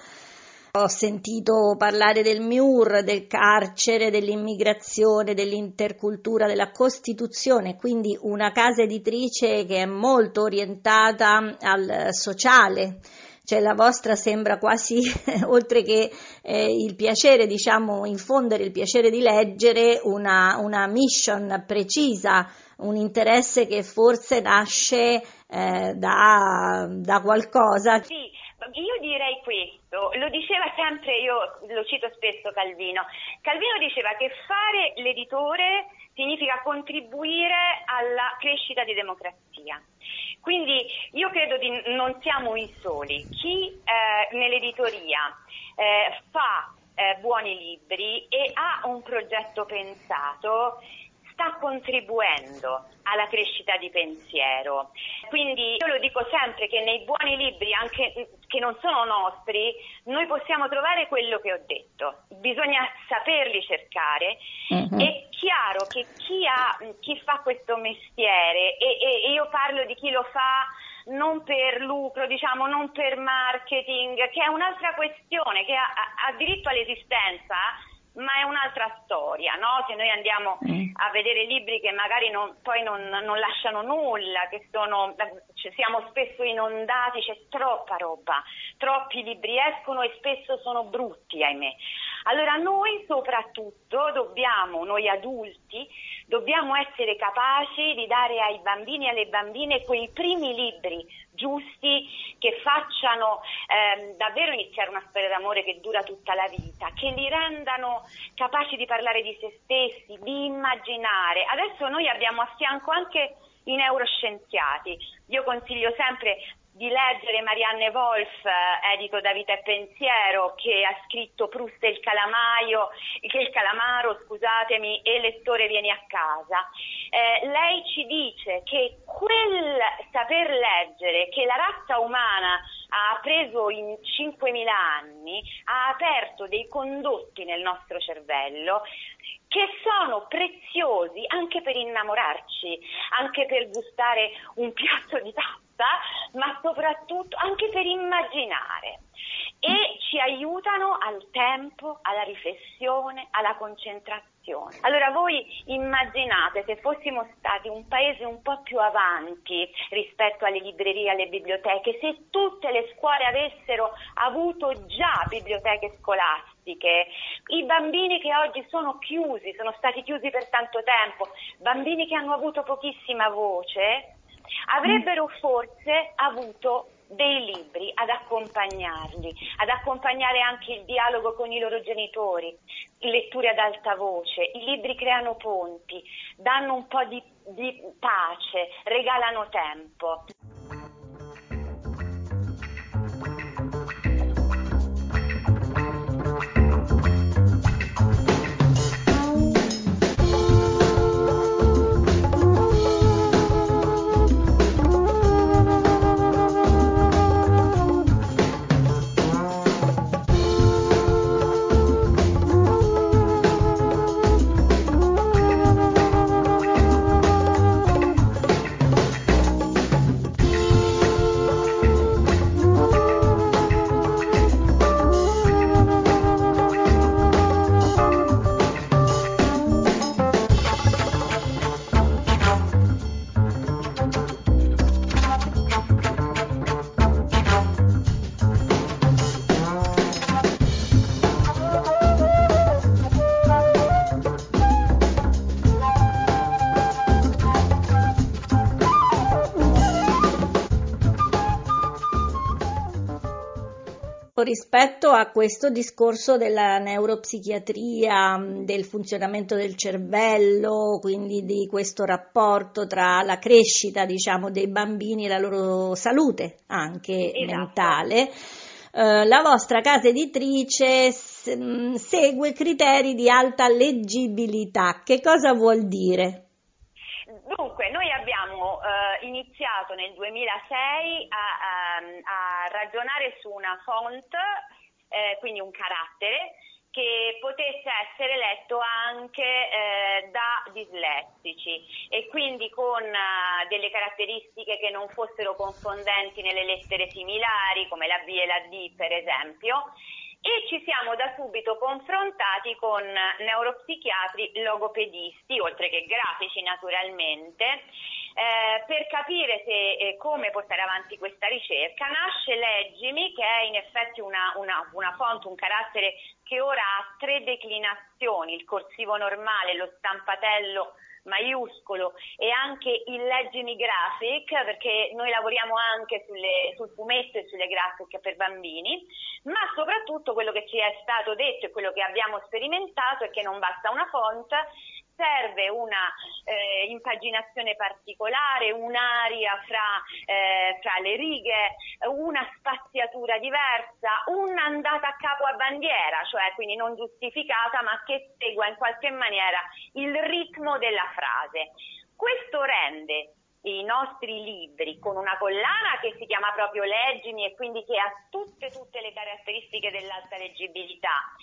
ho 0.72 0.86
sentito 0.88 1.74
parlare 1.78 2.22
del 2.22 2.40
MIUR, 2.40 3.02
del 3.02 3.26
carcere, 3.26 4.10
dell'immigrazione, 4.10 5.34
dell'intercultura, 5.34 6.46
della 6.46 6.70
Costituzione, 6.70 7.76
quindi 7.76 8.16
una 8.20 8.52
casa 8.52 8.82
editrice 8.82 9.64
che 9.64 9.82
è 9.82 9.86
molto 9.86 10.42
orientata 10.42 11.56
al 11.60 12.08
sociale. 12.10 13.00
Cioè 13.44 13.60
la 13.60 13.72
vostra 13.72 14.14
sembra 14.14 14.58
quasi, 14.58 15.00
oltre 15.48 15.82
che 15.82 16.10
eh, 16.42 16.66
il 16.70 16.94
piacere, 16.94 17.46
diciamo, 17.46 18.04
infondere 18.04 18.64
il 18.64 18.72
piacere 18.72 19.08
di 19.08 19.20
leggere, 19.20 20.00
una, 20.02 20.58
una 20.60 20.86
mission 20.86 21.64
precisa, 21.66 22.46
un 22.78 22.96
interesse 22.96 23.66
che 23.66 23.82
forse 23.82 24.42
nasce 24.42 25.22
eh, 25.48 25.94
da, 25.96 26.88
da 26.90 27.22
qualcosa. 27.22 28.02
Sì 28.02 28.46
io 28.72 28.98
direi 29.00 29.40
questo, 29.42 30.10
lo 30.14 30.28
diceva 30.28 30.72
sempre, 30.74 31.18
io 31.18 31.58
lo 31.68 31.84
cito 31.84 32.10
spesso 32.14 32.50
Calvino, 32.52 33.06
Calvino 33.40 33.78
diceva 33.78 34.14
che 34.16 34.30
fare 34.46 34.94
l'editore 34.96 35.86
significa 36.14 36.60
contribuire 36.62 37.82
alla 37.84 38.36
crescita 38.40 38.82
di 38.84 38.94
democrazia. 38.94 39.80
Quindi 40.40 40.86
io 41.12 41.30
credo 41.30 41.56
di 41.58 41.70
non 41.94 42.18
siamo 42.20 42.56
i 42.56 42.74
soli. 42.80 43.28
Chi 43.30 43.80
eh, 43.84 44.36
nell'editoria 44.36 45.36
eh, 45.76 46.22
fa 46.32 46.74
eh, 46.94 47.16
buoni 47.20 47.56
libri 47.56 48.26
e 48.28 48.50
ha 48.54 48.80
un 48.88 49.02
progetto 49.02 49.64
pensato 49.66 50.82
sta 51.38 51.56
contribuendo 51.60 52.88
alla 53.04 53.28
crescita 53.28 53.76
di 53.76 53.88
pensiero. 53.90 54.90
Quindi 55.28 55.76
io 55.78 55.86
lo 55.86 55.98
dico 55.98 56.26
sempre 56.28 56.66
che 56.66 56.80
nei 56.80 57.04
buoni 57.04 57.36
libri, 57.36 57.72
anche 57.72 58.30
che 58.48 58.58
non 58.58 58.76
sono 58.80 59.04
nostri, 59.04 59.72
noi 60.04 60.26
possiamo 60.26 60.68
trovare 60.68 61.06
quello 61.06 61.38
che 61.38 61.52
ho 61.52 61.60
detto. 61.64 62.24
Bisogna 62.40 62.84
saperli 63.08 63.62
cercare. 63.62 64.38
Uh-huh. 64.70 64.98
È 64.98 65.28
chiaro 65.30 65.86
che 65.86 66.06
chi, 66.16 66.44
ha, 66.44 66.76
chi 66.98 67.18
fa 67.24 67.38
questo 67.44 67.76
mestiere, 67.76 68.76
e, 68.76 68.98
e, 69.00 69.28
e 69.28 69.30
io 69.30 69.48
parlo 69.48 69.84
di 69.84 69.94
chi 69.94 70.10
lo 70.10 70.24
fa 70.32 70.66
non 71.06 71.42
per 71.44 71.80
lucro, 71.80 72.26
diciamo, 72.26 72.66
non 72.66 72.90
per 72.90 73.16
marketing, 73.16 74.28
che 74.28 74.42
è 74.42 74.48
un'altra 74.48 74.92
questione, 74.94 75.64
che 75.64 75.74
ha, 75.74 75.86
ha 76.26 76.32
diritto 76.36 76.68
all'esistenza 76.68 77.56
ma 78.14 78.40
è 78.40 78.42
un'altra 78.42 79.00
storia, 79.04 79.54
no? 79.54 79.84
Se 79.86 79.94
noi 79.94 80.08
andiamo 80.10 80.58
mm. 80.66 80.94
a 80.94 81.10
vedere 81.10 81.44
libri 81.44 81.80
che 81.80 81.92
magari 81.92 82.30
non, 82.30 82.56
poi 82.62 82.82
non, 82.82 83.00
non, 83.02 83.38
lasciano 83.38 83.82
nulla, 83.82 84.48
che 84.50 84.68
sono, 84.72 85.14
cioè 85.54 85.72
siamo 85.72 86.06
spesso 86.08 86.42
inondati, 86.42 87.20
c'è 87.20 87.36
troppa 87.48 87.96
roba, 87.96 88.42
troppi 88.76 89.22
libri 89.22 89.56
escono 89.58 90.02
e 90.02 90.14
spesso 90.18 90.58
sono 90.58 90.84
brutti, 90.84 91.42
ahimè. 91.42 91.74
Allora 92.24 92.56
noi 92.56 93.04
soprattutto 93.06 94.10
dobbiamo, 94.12 94.84
noi 94.84 95.08
adulti, 95.08 95.88
dobbiamo 96.26 96.74
essere 96.76 97.16
capaci 97.16 97.94
di 97.94 98.06
dare 98.06 98.40
ai 98.40 98.58
bambini 98.60 99.06
e 99.06 99.10
alle 99.10 99.26
bambine 99.26 99.82
quei 99.82 100.10
primi 100.12 100.54
libri 100.54 101.06
giusti 101.38 102.06
che 102.38 102.60
facciano 102.62 103.40
ehm, 103.70 104.16
davvero 104.16 104.52
iniziare 104.52 104.90
una 104.90 105.04
storia 105.08 105.28
d'amore 105.28 105.62
che 105.62 105.78
dura 105.80 106.02
tutta 106.02 106.34
la 106.34 106.48
vita, 106.48 106.90
che 106.94 107.10
li 107.10 107.28
rendano 107.28 108.02
capaci 108.34 108.76
di 108.76 108.84
parlare 108.84 109.22
di 109.22 109.36
se 109.40 109.60
stessi, 109.62 110.18
di 110.20 110.46
immaginare. 110.46 111.44
Adesso 111.44 111.88
noi 111.88 112.08
abbiamo 112.08 112.42
a 112.42 112.52
fianco 112.56 112.90
anche 112.90 113.36
i 113.64 113.76
neuroscienziati. 113.76 114.98
Io 115.28 115.44
consiglio 115.44 115.94
sempre 115.96 116.38
di 116.78 116.88
leggere 116.88 117.42
Marianne 117.42 117.88
Wolf, 117.88 118.44
eh, 118.44 118.94
edito 118.94 119.20
da 119.20 119.32
Vita 119.32 119.52
e 119.52 119.62
Pensiero, 119.62 120.54
che 120.54 120.84
ha 120.84 120.96
scritto 121.04 121.48
Proust 121.48 121.82
e 121.82 121.88
il 121.88 122.00
calamaio, 122.00 122.90
che 123.20 123.38
il 123.38 123.50
calamaro, 123.50 124.20
scusatemi, 124.24 125.02
e 125.02 125.20
lettore 125.20 125.66
vieni 125.66 125.90
a 125.90 126.00
casa. 126.06 126.70
Eh, 127.10 127.48
lei 127.48 127.84
ci 127.92 128.06
dice 128.06 128.62
che 128.64 128.98
quel 129.04 129.78
saper 130.12 130.50
leggere 130.50 131.28
che 131.30 131.44
la 131.44 131.56
razza 131.56 131.98
umana 131.98 132.60
ha 132.90 133.18
preso 133.20 133.70
in 133.70 133.98
5.000 134.00 134.68
anni, 134.68 135.42
ha 135.64 135.88
aperto 135.88 136.46
dei 136.46 136.68
condotti 136.68 137.44
nel 137.44 137.60
nostro 137.60 137.98
cervello 137.98 138.82
che 139.48 139.66
sono 139.82 140.26
preziosi 140.28 141.24
anche 141.28 141.62
per 141.62 141.74
innamorarci, 141.74 142.78
anche 143.18 143.46
per 143.46 143.70
gustare 143.70 144.30
un 144.56 144.72
piatto 144.74 145.18
di 145.20 145.32
pasta 145.78 145.86
ma 146.32 146.58
soprattutto 146.60 147.36
anche 147.38 147.68
per 147.70 147.86
immaginare. 147.86 149.00
E 149.60 149.98
ci 150.08 150.18
aiutano 150.20 150.98
al 151.00 151.26
tempo, 151.32 151.98
alla 152.02 152.22
riflessione, 152.22 153.26
alla 153.30 153.56
concentrazione. 153.56 154.78
Allora 154.82 155.10
voi 155.10 155.44
immaginate 155.66 156.62
se 156.64 156.76
fossimo 156.76 157.26
stati 157.36 157.68
un 157.68 157.86
paese 157.88 158.24
un 158.24 158.40
po' 158.40 158.62
più 158.62 158.78
avanti 158.78 159.68
rispetto 159.90 160.44
alle 160.44 160.60
librerie 160.60 161.10
alle 161.10 161.26
biblioteche, 161.26 161.98
se 162.00 162.28
tutte 162.30 162.70
le 162.70 162.94
scuole 162.94 163.24
avessero 163.24 163.92
avuto 164.14 164.86
già 164.86 165.26
biblioteche 165.28 165.96
scolastiche, 166.00 167.08
i 167.48 167.64
bambini 167.64 168.20
che 168.20 168.34
oggi 168.34 168.64
sono 168.68 168.98
chiusi, 168.98 169.54
sono 169.54 169.74
stati 169.76 170.02
chiusi 170.02 170.30
per 170.30 170.48
tanto 170.48 170.82
tempo, 170.82 171.28
bambini 171.58 172.06
che 172.06 172.14
hanno 172.14 172.32
avuto 172.32 172.62
pochissima 172.62 173.28
voce, 173.28 174.17
avrebbero 174.66 175.28
forse 175.40 176.12
avuto 176.16 176.90
dei 177.08 177.44
libri 177.54 177.90
ad 177.94 178.08
accompagnarli, 178.08 179.34
ad 179.58 179.68
accompagnare 179.68 180.40
anche 180.40 180.74
il 180.74 180.84
dialogo 180.84 181.34
con 181.34 181.50
i 181.50 181.58
loro 181.58 181.80
genitori, 181.80 182.56
letture 182.98 183.48
ad 183.48 183.58
alta 183.58 183.94
voce. 183.94 184.50
I 184.54 184.64
libri 184.64 184.94
creano 184.94 185.36
ponti, 185.36 186.02
danno 186.36 186.74
un 186.74 186.86
po' 186.86 187.04
di, 187.04 187.22
di 187.46 187.82
pace, 187.98 188.68
regalano 188.84 189.48
tempo. 189.48 190.24
Rispetto 254.48 255.10
a 255.10 255.30
questo 255.30 255.68
discorso 255.68 256.38
della 256.38 256.78
neuropsichiatria, 256.78 258.42
del 258.64 258.84
funzionamento 258.86 259.54
del 259.54 259.76
cervello, 259.76 260.98
quindi 261.02 261.44
di 261.44 261.66
questo 261.68 262.06
rapporto 262.06 262.86
tra 262.86 263.20
la 263.22 263.38
crescita, 263.38 264.06
diciamo, 264.06 264.50
dei 264.50 264.66
bambini 264.68 265.26
e 265.26 265.28
la 265.28 265.38
loro 265.38 265.94
salute 265.94 266.60
anche 266.68 267.30
esatto. 267.30 267.56
mentale, 267.56 268.30
eh, 268.94 269.26
la 269.26 269.42
vostra 269.42 269.82
casa 269.82 270.08
editrice 270.08 271.12
segue 271.12 272.52
criteri 272.52 273.14
di 273.14 273.28
alta 273.28 273.68
leggibilità. 273.68 275.02
Che 275.04 275.20
cosa 275.20 275.52
vuol 275.52 275.86
dire? 275.86 276.47
Dunque, 277.56 277.88
noi 277.88 278.10
abbiamo 278.12 278.78
eh, 278.82 279.24
iniziato 279.24 279.94
nel 279.94 280.12
2006 280.12 281.28
a, 281.30 281.36
a, 281.36 281.96
a, 281.96 282.68
ragionare 282.68 283.38
su 283.40 283.48
una 283.48 283.80
font, 283.84 284.34
eh, 285.08 285.38
quindi 285.40 285.58
un 285.58 285.70
carattere, 285.70 286.56
che 286.90 287.38
potesse 287.40 287.88
essere 288.10 288.36
letto 288.36 288.78
anche 288.80 289.42
eh, 289.42 290.28
da 290.30 290.62
dislessici. 290.72 292.08
E 292.10 292.26
quindi 292.28 292.68
con 292.68 293.02
uh, 293.02 293.68
delle 293.68 293.90
caratteristiche 293.90 294.78
che 294.78 294.90
non 294.90 295.08
fossero 295.08 295.54
confondenti 295.54 296.42
nelle 296.42 296.64
lettere 296.64 297.08
similari 297.08 297.88
come 297.88 298.06
la 298.06 298.18
B 298.26 298.28
e 298.28 298.46
la 298.46 298.60
D 298.68 298.94
per 298.94 299.12
esempio 299.12 299.92
e 300.40 300.66
ci 300.68 300.82
siamo 300.84 301.14
da 301.16 301.32
subito 301.36 301.76
confrontati 301.78 302.74
con 302.76 303.02
neuropsichiatri 303.02 304.62
logopedisti, 304.62 305.58
oltre 305.58 305.88
che 305.90 306.06
grafici 306.06 306.62
naturalmente, 306.62 307.82
eh, 308.38 308.84
per 308.86 309.04
capire 309.08 309.62
se, 309.64 309.92
eh, 309.98 310.16
come 310.16 310.50
portare 310.50 310.82
avanti 310.82 311.18
questa 311.18 311.48
ricerca. 311.48 312.06
Nasce 312.06 312.54
Leggimi, 312.54 313.34
che 313.34 313.42
è 313.42 313.62
in 313.64 313.74
effetti 313.74 314.20
una, 314.20 314.52
una, 314.56 314.88
una 314.92 315.12
fonte, 315.16 315.48
un 315.48 315.56
carattere 315.56 316.14
che 316.44 316.60
ora 316.60 316.80
ha 316.80 317.16
tre 317.18 317.42
declinazioni, 317.42 318.54
il 318.54 318.64
corsivo 318.64 319.16
normale, 319.16 319.74
lo 319.74 319.90
stampatello 319.98 320.94
maiuscolo 321.24 322.14
e 322.36 322.50
anche 322.50 323.02
il 323.06 323.22
Leggimi 323.22 323.76
Graphic, 323.76 324.48
perché 324.64 325.10
noi 325.14 325.30
lavoriamo 325.30 325.74
anche 325.76 326.24
sulle, 326.26 326.74
sul 326.76 326.90
fumetto 326.94 327.38
e 327.38 327.46
sulle 327.48 327.66
graphic 327.66 328.18
per 328.20 328.36
bambini, 328.36 329.06
ma 329.44 329.60
soprattutto 329.74 330.32
quello 330.32 330.52
che 330.52 330.66
ci 330.66 330.78
è 330.78 330.98
stato 331.02 331.34
detto 331.34 331.66
e 331.66 331.70
quello 331.70 331.92
che 331.92 332.02
abbiamo 332.02 332.40
sperimentato 332.46 333.24
è 333.24 333.30
che 333.30 333.42
non 333.42 333.58
basta 333.58 333.90
una 333.90 334.06
font, 334.06 334.52
serve 335.18 335.68
una 335.68 336.14
eh, 336.44 336.86
impaginazione 336.86 337.74
particolare, 337.74 338.70
un'aria 338.70 339.60
fra, 339.66 339.98
eh, 340.24 340.78
fra, 340.80 340.94
le 341.02 341.16
righe, 341.16 341.74
una 342.06 342.46
spaziatura 342.56 343.38
diversa, 343.38 344.22
un'andata 344.26 345.08
a 345.08 345.16
capo 345.18 345.44
a 345.44 345.54
bandiera, 345.54 346.22
cioè 346.30 346.54
quindi 346.54 346.76
non 346.76 346.94
giustificata 346.94 347.82
ma 347.82 348.00
che 348.06 348.34
segua 348.38 348.68
in 348.68 348.76
qualche 348.76 349.10
maniera 349.10 349.58
il 349.94 350.14
ritmo 350.14 350.78
della 350.78 351.10
frase. 351.12 351.72
Questo 352.14 352.62
rende 352.62 353.32
i 353.62 353.82
nostri 353.82 354.42
libri 354.44 354.98
con 354.98 355.16
una 355.16 355.36
collana 355.36 355.98
che 356.00 356.14
si 356.18 356.26
chiama 356.26 356.52
proprio 356.52 356.84
Leggimi 356.84 357.44
e 357.44 357.54
quindi 357.54 357.84
che 357.84 357.98
ha 357.98 358.10
tutte, 358.30 358.70
tutte 358.70 359.00
le 359.00 359.12
caratteristiche 359.12 359.90
dell'alta 359.90 360.36
leggibilità, 360.36 361.34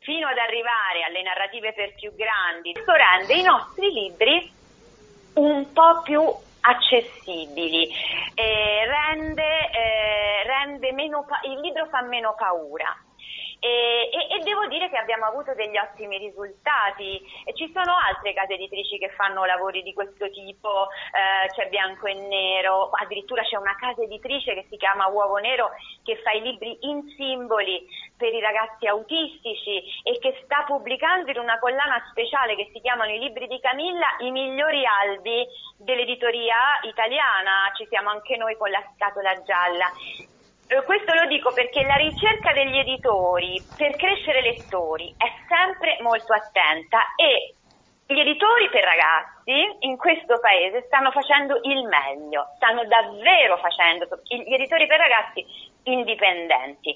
fino 0.00 0.28
ad 0.28 0.38
arrivare 0.38 1.04
alle 1.06 1.22
narrative 1.22 1.72
per 1.72 1.94
più 1.94 2.14
grandi, 2.14 2.72
questo 2.72 2.92
rende 2.92 3.34
i 3.34 3.42
nostri 3.42 3.92
libri 3.92 4.50
un 5.34 5.72
po' 5.72 6.02
più 6.02 6.22
accessibili, 6.60 7.88
eh, 8.34 8.84
rende, 8.86 9.70
eh, 9.70 10.42
rende 10.44 10.92
meno 10.92 11.24
pa- 11.24 11.40
il 11.44 11.60
libro 11.60 11.86
fa 11.86 12.02
meno 12.02 12.34
paura. 12.36 13.05
E, 13.66 14.10
e, 14.12 14.36
e, 14.36 14.38
devo 14.44 14.66
dire 14.68 14.88
che 14.88 14.96
abbiamo 14.96 15.26
avuto 15.26 15.52
degli 15.54 15.76
ottimi 15.76 16.18
risultati. 16.18 17.20
Ci 17.52 17.72
sono 17.74 17.96
altre 17.98 18.32
case 18.32 18.54
editrici 18.54 18.96
che 18.96 19.10
fanno 19.10 19.44
lavori 19.44 19.82
di 19.82 19.92
questo 19.92 20.30
tipo, 20.30 20.86
eh, 21.10 21.50
c'è 21.50 21.68
Bianco 21.68 22.06
e 22.06 22.14
Nero, 22.14 22.90
addirittura 22.90 23.42
c'è 23.42 23.56
una 23.56 23.74
casa 23.74 24.02
editrice 24.02 24.54
che 24.54 24.66
si 24.70 24.76
chiama 24.76 25.08
Uovo 25.08 25.38
Nero 25.38 25.70
che 26.04 26.16
fa 26.22 26.30
i 26.30 26.42
libri 26.42 26.78
in 26.82 27.02
simboli 27.16 27.84
per 28.16 28.32
i 28.32 28.40
ragazzi 28.40 28.86
autistici 28.86 29.82
e 30.04 30.16
che 30.20 30.40
sta 30.44 30.62
pubblicando 30.64 31.28
in 31.32 31.38
una 31.38 31.58
collana 31.58 32.06
speciale 32.10 32.54
che 32.54 32.70
si 32.72 32.80
chiamano 32.80 33.10
I 33.10 33.18
libri 33.18 33.48
di 33.48 33.58
Camilla 33.58 34.14
i 34.20 34.30
migliori 34.30 34.86
albi 34.86 35.44
dell'editoria 35.78 36.78
italiana. 36.82 37.72
Ci 37.74 37.86
siamo 37.88 38.10
anche 38.10 38.36
noi 38.36 38.56
con 38.56 38.70
la 38.70 38.82
scatola 38.94 39.42
gialla. 39.42 40.35
Eh, 40.68 40.82
questo 40.82 41.14
lo 41.14 41.26
dico 41.26 41.52
perché 41.52 41.84
la 41.84 41.94
ricerca 41.94 42.52
degli 42.52 42.76
editori 42.76 43.64
per 43.74 43.94
crescere 43.94 44.42
lettori 44.42 45.14
è 45.16 45.30
sempre 45.46 45.96
molto 46.02 46.32
attenta 46.32 47.14
e 47.14 47.54
gli 48.06 48.18
editori 48.18 48.68
per 48.70 48.82
ragazzi 48.82 49.86
in 49.86 49.96
questo 49.96 50.38
paese 50.40 50.82
stanno 50.86 51.10
facendo 51.10 51.58
il 51.62 51.86
meglio, 51.86 52.50
stanno 52.56 52.84
davvero 52.84 53.56
facendo, 53.58 54.06
gli 54.26 54.54
editori 54.54 54.86
per 54.86 54.98
ragazzi 54.98 55.44
indipendenti, 55.84 56.94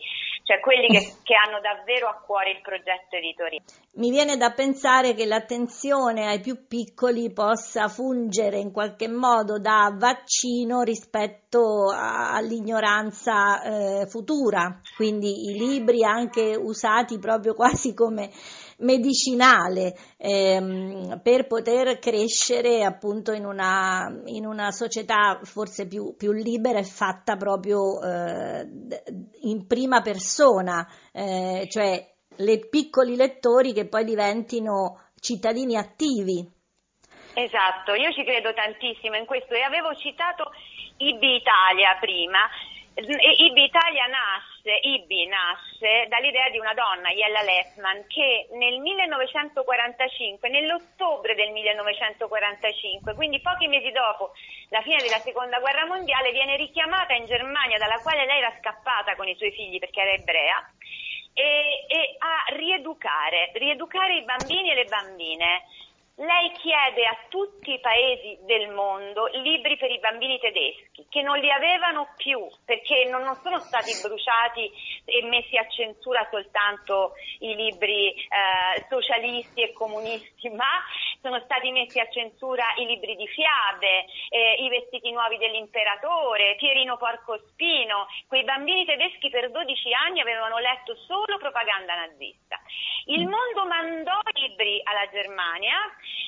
cioè 0.50 0.58
quelli 0.58 0.88
che, 0.88 1.14
che, 1.22 1.34
hanno 1.34 1.60
davvero 1.60 2.08
a 2.08 2.20
cuore 2.26 2.50
il 2.50 2.60
progetto 2.60 3.14
editoriale. 3.14 3.62
Mi 3.94 4.10
viene 4.10 4.36
da 4.36 4.50
pensare 4.50 5.14
che 5.14 5.24
l'attenzione 5.24 6.26
ai 6.26 6.40
più 6.40 6.66
piccoli 6.66 7.32
possa 7.32 7.86
fungere 7.86 8.58
in 8.58 8.72
qualche 8.72 9.06
modo 9.06 9.60
da 9.60 9.94
vaccino 9.96 10.82
rispetto 10.82 11.92
all'ignoranza 11.94 13.62
eh, 13.62 14.06
futura, 14.08 14.80
quindi 14.96 15.50
i 15.50 15.58
libri 15.58 16.02
anche 16.04 16.56
usati 16.56 17.18
proprio 17.20 17.54
quasi 17.54 17.94
come 17.94 18.30
medicinale 18.80 19.94
ehm, 20.16 21.20
per 21.22 21.46
poter 21.46 21.98
crescere 21.98 22.84
appunto 22.84 23.32
in 23.32 23.44
una, 23.44 24.08
in 24.26 24.46
una 24.46 24.70
società 24.70 25.40
forse 25.42 25.86
più, 25.86 26.14
più, 26.16 26.32
libera 26.32 26.78
e 26.78 26.84
fatta 26.84 27.36
proprio 27.36 28.00
eh, 28.02 28.66
in 29.42 29.66
prima 29.66 30.00
persona, 30.00 30.86
eh, 31.12 31.66
cioè 31.68 32.06
le 32.36 32.68
piccoli 32.68 33.16
lettori 33.16 33.72
che 33.72 33.86
poi 33.86 34.04
diventino 34.04 35.00
cittadini 35.20 35.76
attivi. 35.76 36.58
Esatto, 37.34 37.94
io 37.94 38.10
ci 38.12 38.24
credo 38.24 38.52
tantissimo 38.52 39.16
in 39.16 39.24
questo 39.24 39.54
e 39.54 39.62
avevo 39.62 39.94
citato 39.94 40.50
IB 40.96 41.22
Italia 41.22 41.96
prima. 42.00 42.48
IB 43.08 43.56
Italia 43.56 44.06
nasce, 44.06 44.78
IB 44.82 45.28
nasce 45.28 46.06
dall'idea 46.08 46.50
di 46.50 46.58
una 46.58 46.74
donna, 46.74 47.08
Jella 47.10 47.42
Leffman, 47.42 48.06
che 48.06 48.48
nel 48.52 48.78
1945, 48.78 50.48
nell'ottobre 50.48 51.34
del 51.34 51.50
1945, 51.50 53.14
quindi 53.14 53.40
pochi 53.40 53.68
mesi 53.68 53.90
dopo 53.90 54.32
la 54.68 54.82
fine 54.82 55.00
della 55.00 55.20
seconda 55.24 55.58
guerra 55.60 55.86
mondiale, 55.86 56.32
viene 56.32 56.56
richiamata 56.56 57.14
in 57.14 57.26
Germania, 57.26 57.78
dalla 57.78 58.00
quale 58.00 58.26
lei 58.26 58.38
era 58.38 58.54
scappata 58.60 59.16
con 59.16 59.28
i 59.28 59.36
suoi 59.36 59.52
figli 59.52 59.78
perché 59.78 60.00
era 60.00 60.12
ebrea, 60.12 60.70
e, 61.32 61.86
e 61.88 62.16
a 62.18 62.54
rieducare, 62.54 63.50
rieducare 63.54 64.16
i 64.16 64.24
bambini 64.24 64.70
e 64.70 64.74
le 64.74 64.84
bambine 64.86 65.62
lei 66.20 66.52
chiede 66.52 67.06
a 67.06 67.16
tutti 67.28 67.72
i 67.72 67.80
paesi 67.80 68.38
del 68.44 68.68
mondo 68.74 69.26
libri 69.40 69.78
per 69.78 69.90
i 69.90 69.98
bambini 69.98 70.38
tedeschi 70.38 71.06
che 71.08 71.22
non 71.22 71.38
li 71.38 71.50
avevano 71.50 72.12
più 72.16 72.46
perché 72.64 73.08
non, 73.08 73.24
sono 73.42 73.58
stati 73.58 73.92
bruciati 74.02 74.70
e 75.06 75.24
messi 75.24 75.56
a 75.56 75.66
censura 75.68 76.26
soltanto 76.30 77.12
i 77.38 77.54
libri 77.54 78.12
eh, 78.12 78.84
socialisti 78.88 79.62
e 79.62 79.72
comunisti, 79.72 80.50
ma 80.50 80.84
sono 81.20 81.40
stati 81.44 81.70
messi 81.70 82.00
a 82.00 82.08
censura 82.08 82.64
i 82.76 82.86
libri 82.86 83.16
di 83.16 83.26
fiabe, 83.28 84.04
eh, 84.28 84.64
i 84.64 84.68
vestiti 84.68 85.10
nuovi 85.12 85.36
dell'imperatore, 85.38 86.56
Pierino 86.56 86.96
Porcospino. 86.96 88.06
Quei 88.26 88.44
bambini 88.44 88.84
tedeschi 88.84 89.30
per 89.30 89.50
12 89.50 89.92
anni 90.06 90.20
avevano 90.20 90.58
letto 90.58 90.96
solo 91.06 91.38
propaganda 91.38 91.94
nazista. 91.94 92.58
Il 93.06 93.26
mondo 93.26 93.66
mandò 93.66 94.18
libri 94.32 94.80
alla 94.84 95.08
Germania 95.10 95.76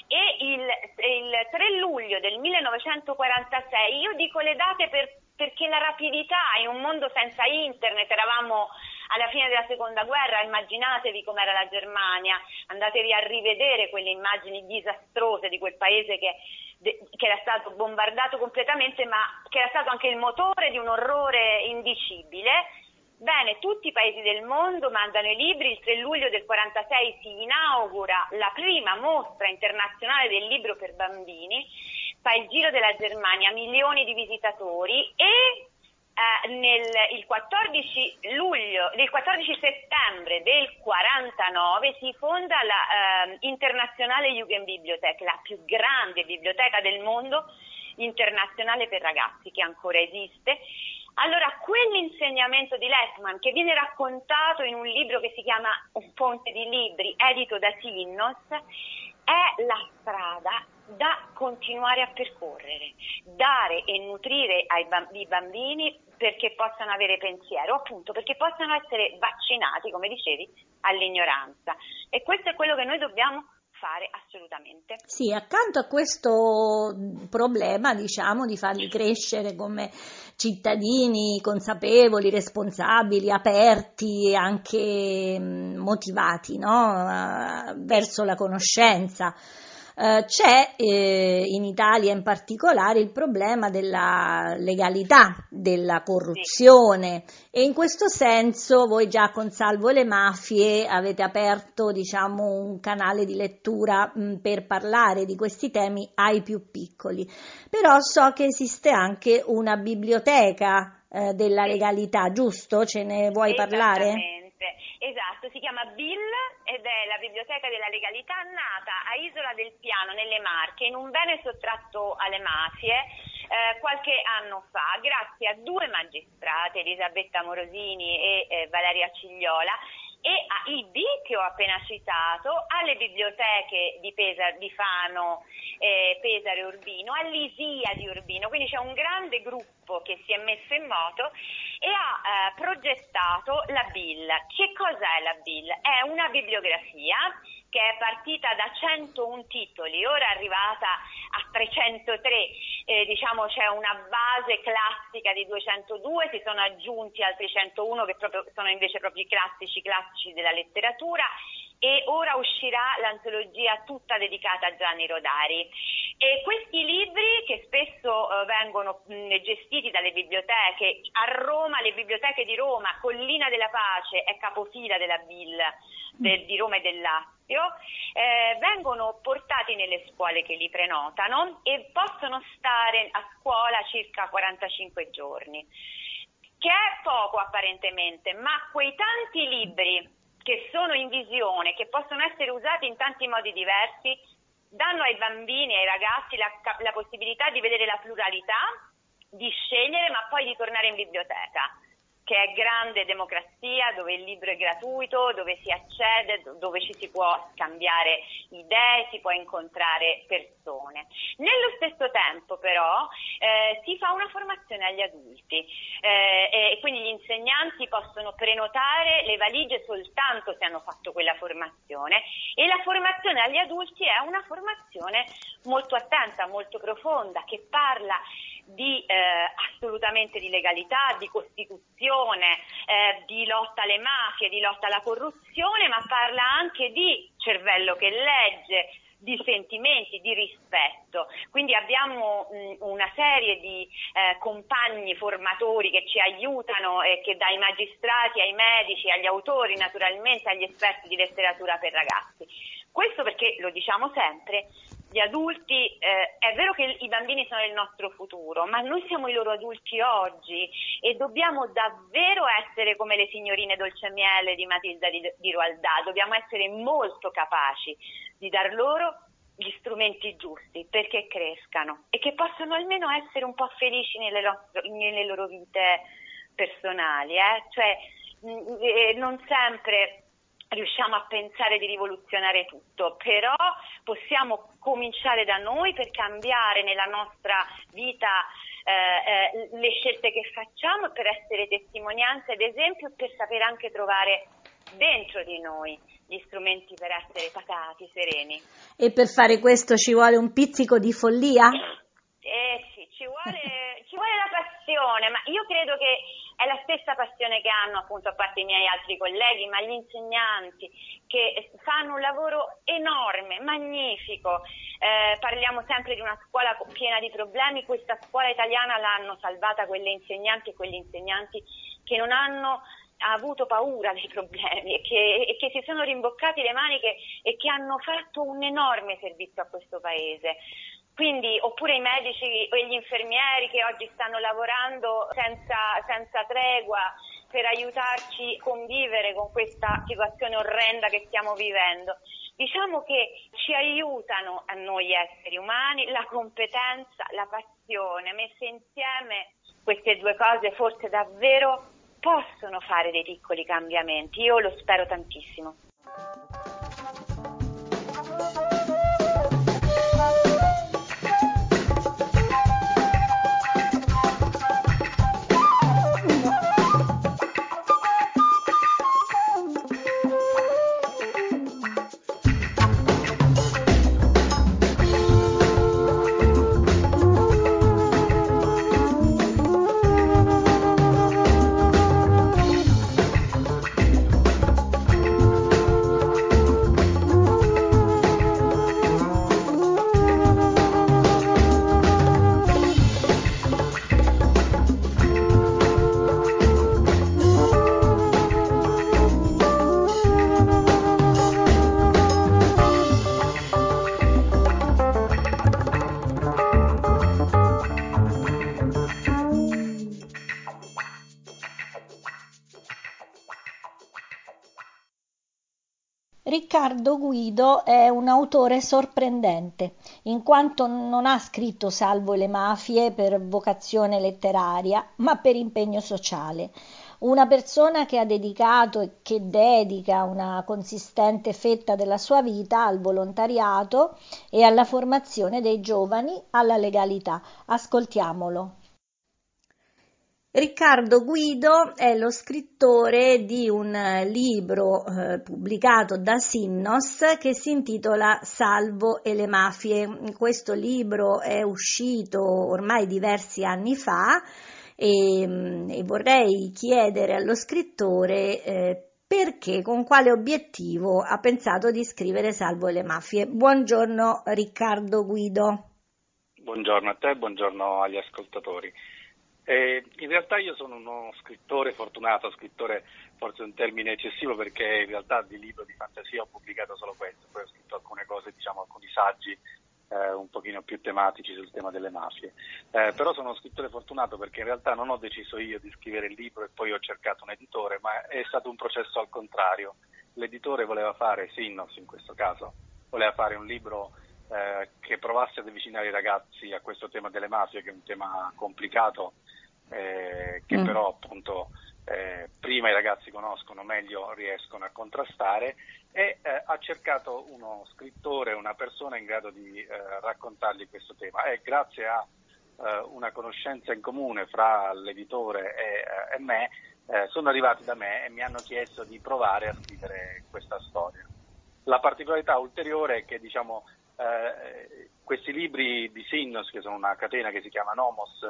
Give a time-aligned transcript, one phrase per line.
[0.09, 6.39] e il, il 3 luglio del 1946, io dico le date per, perché la rapidità
[6.61, 8.69] in un mondo senza internet, eravamo
[9.12, 15.48] alla fine della seconda guerra, immaginatevi com'era la Germania, andatevi a rivedere quelle immagini disastrose
[15.48, 16.37] di quel paese che,
[16.81, 21.62] che era stato bombardato completamente, ma che era stato anche il motore di un orrore
[21.64, 22.51] indicibile.
[23.18, 27.42] Bene, tutti i paesi del mondo mandano i libri, il 3 luglio del 46 si
[27.42, 31.64] inaugura la prima mostra internazionale del libro per bambini,
[32.20, 35.72] fa il giro della Germania, milioni di visitatori e
[36.14, 44.31] eh, nel, il, 14 luglio, il 14 settembre del 49 si fonda la eh, Internazionale
[44.33, 47.46] Jugendbibliothek, la più grande biblioteca del mondo
[47.96, 50.59] internazionale per ragazzi che ancora esiste.
[51.14, 56.53] Allora, quell'insegnamento di Lessman che viene raccontato in un libro che si chiama Un ponte
[56.53, 58.37] di libri, edito da Sinnos,
[59.25, 60.65] è la strada
[60.97, 64.87] da continuare a percorrere, dare e nutrire ai
[65.27, 70.49] bambini perché possano avere pensiero, appunto perché possano essere vaccinati, come dicevi,
[70.83, 71.75] all'ignoranza.
[72.11, 73.45] E questo è quello che noi dobbiamo
[73.83, 74.95] fare assolutamente.
[75.07, 76.95] Sì, accanto a questo
[77.29, 79.91] problema, diciamo, di farli crescere come
[80.43, 87.73] cittadini consapevoli, responsabili, aperti e anche mm, motivati no?
[87.77, 89.33] verso la conoscenza.
[89.95, 97.75] Uh, c'è eh, in Italia in particolare il problema della legalità, della corruzione e in
[97.75, 104.11] questo senso voi già con Salvo le Mafie avete aperto diciamo, un canale di lettura
[104.15, 107.29] mh, mm, per parlare di questi temi ai più piccoli.
[107.69, 112.87] Però so che esiste anche una biblioteca eh, della legalità, giusto?
[112.87, 114.42] Ce ne vuoi parlare?
[114.98, 116.20] Esatto, si chiama Bill
[116.64, 121.11] ed è la biblioteca della legalità nata a Isola del Piano nelle Marche in un
[121.11, 122.96] bene sottratto alle mafie
[123.53, 129.72] eh, qualche anno fa grazie a due magistrate, Elisabetta Morosini e eh, Valeria Cigliola
[130.23, 135.45] e a IB che ho appena citato, alle biblioteche di, Pesaro, di Fano,
[135.79, 140.75] eh, Pesaro Urbino, all'ISIA di Urbino, quindi c'è un grande gruppo che si è messo
[140.75, 141.33] in moto
[141.81, 144.29] e ha eh, progettato la BIL.
[144.55, 145.69] Che cos'è la BIL?
[145.83, 147.19] È una bibliografia
[147.73, 152.13] che è partita da 101 titoli, ora è arrivata a 303,
[152.85, 158.45] eh, diciamo c'è una base classica di 202, si sono aggiunti altri 101 che proprio,
[158.55, 161.25] sono invece proprio i classici classici della letteratura
[161.79, 165.67] e ora uscirà l'antologia tutta dedicata a Gianni Rodari.
[166.19, 172.45] E questi libri che spesso eh, vengono mh, gestiti dalle biblioteche, a Roma, le biblioteche
[172.45, 175.59] di Roma, Collina della Pace è capofila della BIL
[176.19, 181.91] del, di Roma e del Lazio, eh, vengono portati nelle scuole che li prenotano e
[181.93, 185.67] possono stare a scuola circa 45 giorni,
[186.59, 192.51] che è poco apparentemente, ma quei tanti libri che sono in visione, che possono essere
[192.51, 194.19] usati in tanti modi diversi,
[194.69, 198.91] danno ai bambini e ai ragazzi la, la possibilità di vedere la pluralità,
[199.31, 201.71] di scegliere, ma poi di tornare in biblioteca
[202.25, 207.11] che è grande democrazia, dove il libro è gratuito, dove si accede, dove ci si
[207.11, 211.07] può scambiare idee, si può incontrare persone.
[211.39, 213.09] Nello stesso tempo però
[213.39, 215.67] eh, si fa una formazione agli adulti
[216.01, 222.23] eh, e quindi gli insegnanti possono prenotare le valigie soltanto se hanno fatto quella formazione
[222.55, 225.27] e la formazione agli adulti è una formazione
[225.65, 228.21] molto attenta, molto profonda, che parla
[228.64, 229.14] di eh,
[229.72, 236.03] assolutamente di legalità, di costituzione, eh, di lotta alle mafie, di lotta alla corruzione, ma
[236.09, 238.88] parla anche di cervello che legge,
[239.22, 241.29] di sentimenti, di rispetto.
[241.51, 247.57] Quindi abbiamo mh, una serie di eh, compagni formatori che ci aiutano e che dai
[247.57, 252.46] magistrati ai medici, agli autori naturalmente, agli esperti di letteratura per ragazzi.
[252.90, 254.66] Questo perché, lo diciamo sempre,
[255.12, 259.29] gli adulti, eh, è vero che i bambini sono il nostro futuro, ma noi siamo
[259.29, 260.68] i loro adulti oggi
[261.01, 266.33] e dobbiamo davvero essere come le signorine dolce miele di Matilda di, di Roaldà, dobbiamo
[266.35, 267.94] essere molto capaci
[268.38, 269.14] di dar loro
[269.55, 274.88] gli strumenti giusti perché crescano e che possano almeno essere un po' felici nelle, nostre,
[274.88, 276.01] nelle loro vite
[276.55, 277.64] personali, eh?
[277.68, 277.98] cioè
[278.46, 280.22] mm, eh, non sempre
[280.73, 283.55] riusciamo a pensare di rivoluzionare tutto, però
[284.05, 288.45] possiamo cominciare da noi per cambiare nella nostra vita
[288.85, 294.49] eh, eh, le scelte che facciamo, per essere testimonianza ed esempio per sapere anche trovare
[294.97, 298.61] dentro di noi gli strumenti per essere pacati, sereni.
[298.97, 301.69] E per fare questo ci vuole un pizzico di follia?
[302.41, 307.14] Eh sì, ci vuole, ci vuole la passione, ma io credo che è la stessa
[307.14, 310.90] passione che hanno appunto a parte i miei altri colleghi, ma gli insegnanti
[311.27, 314.62] che fanno un lavoro enorme, magnifico.
[314.98, 320.11] Eh, parliamo sempre di una scuola piena di problemi, questa scuola italiana l'hanno salvata quelle
[320.11, 321.62] insegnanti e quegli insegnanti
[322.05, 322.83] che non hanno
[323.25, 327.68] avuto paura dei problemi e che, e che, si sono rimboccati le maniche e che
[327.68, 330.57] hanno fatto un enorme servizio a questo paese.
[331.14, 337.12] Quindi, oppure i medici e gli infermieri che oggi stanno lavorando senza, senza tregua
[337.51, 342.16] per aiutarci a convivere con questa situazione orrenda che stiamo vivendo.
[342.57, 349.53] Diciamo che ci aiutano a noi esseri umani la competenza, la passione, messe insieme
[349.85, 354.40] queste due cose forse davvero possono fare dei piccoli cambiamenti.
[354.40, 355.75] Io lo spero tantissimo.
[416.73, 423.47] Riccardo Guido è un autore sorprendente, in quanto non ha scritto Salvo le mafie per
[423.47, 426.71] vocazione letteraria, ma per impegno sociale.
[427.19, 433.03] Una persona che ha dedicato e che dedica una consistente fetta della sua vita al
[433.03, 434.17] volontariato
[434.49, 437.43] e alla formazione dei giovani alla legalità.
[437.67, 438.77] Ascoltiamolo.
[440.55, 443.91] Riccardo Guido è lo scrittore di un
[444.27, 450.07] libro eh, pubblicato da Sinnos che si intitola Salvo e le mafie.
[450.37, 454.43] Questo libro è uscito ormai diversi anni fa
[454.95, 462.05] e, mm, e vorrei chiedere allo scrittore eh, perché, con quale obiettivo ha pensato di
[462.05, 463.47] scrivere Salvo e le mafie.
[463.47, 465.93] Buongiorno Riccardo Guido.
[466.62, 468.93] Buongiorno a te, buongiorno agli ascoltatori.
[469.64, 473.05] Eh, in realtà io sono uno scrittore fortunato, scrittore
[473.37, 477.46] forse un termine eccessivo perché in realtà di libro di fantasia ho pubblicato solo questo,
[477.51, 479.57] poi ho scritto alcune cose, diciamo alcuni saggi
[480.12, 482.53] eh, un pochino più tematici sul tema delle mafie.
[482.90, 486.27] Eh, però sono uno scrittore fortunato perché in realtà non ho deciso io di scrivere
[486.27, 489.94] il libro e poi ho cercato un editore, ma è stato un processo al contrario.
[490.35, 492.72] L'editore voleva fare, Sinnos in questo caso,
[493.11, 494.12] voleva fare un libro
[494.53, 498.03] eh, che provasse ad avvicinare i ragazzi a questo tema delle mafie, che è un
[498.03, 499.33] tema complicato,
[499.88, 500.85] eh, che mm.
[500.85, 501.71] però appunto
[502.05, 505.77] eh, prima i ragazzi conoscono, meglio riescono a contrastare
[506.12, 509.88] e eh, ha cercato uno scrittore, una persona in grado di eh,
[510.21, 512.27] raccontargli questo tema e grazie a
[512.77, 516.69] eh, una conoscenza in comune fra l'editore e, e me
[517.29, 521.27] sono arrivati da me e mi hanno chiesto di provare a scrivere questa storia.
[521.85, 523.85] La particolarità ulteriore è che diciamo,
[524.23, 528.41] eh, questi libri di Sinnos, che sono una catena che si chiama Nomos,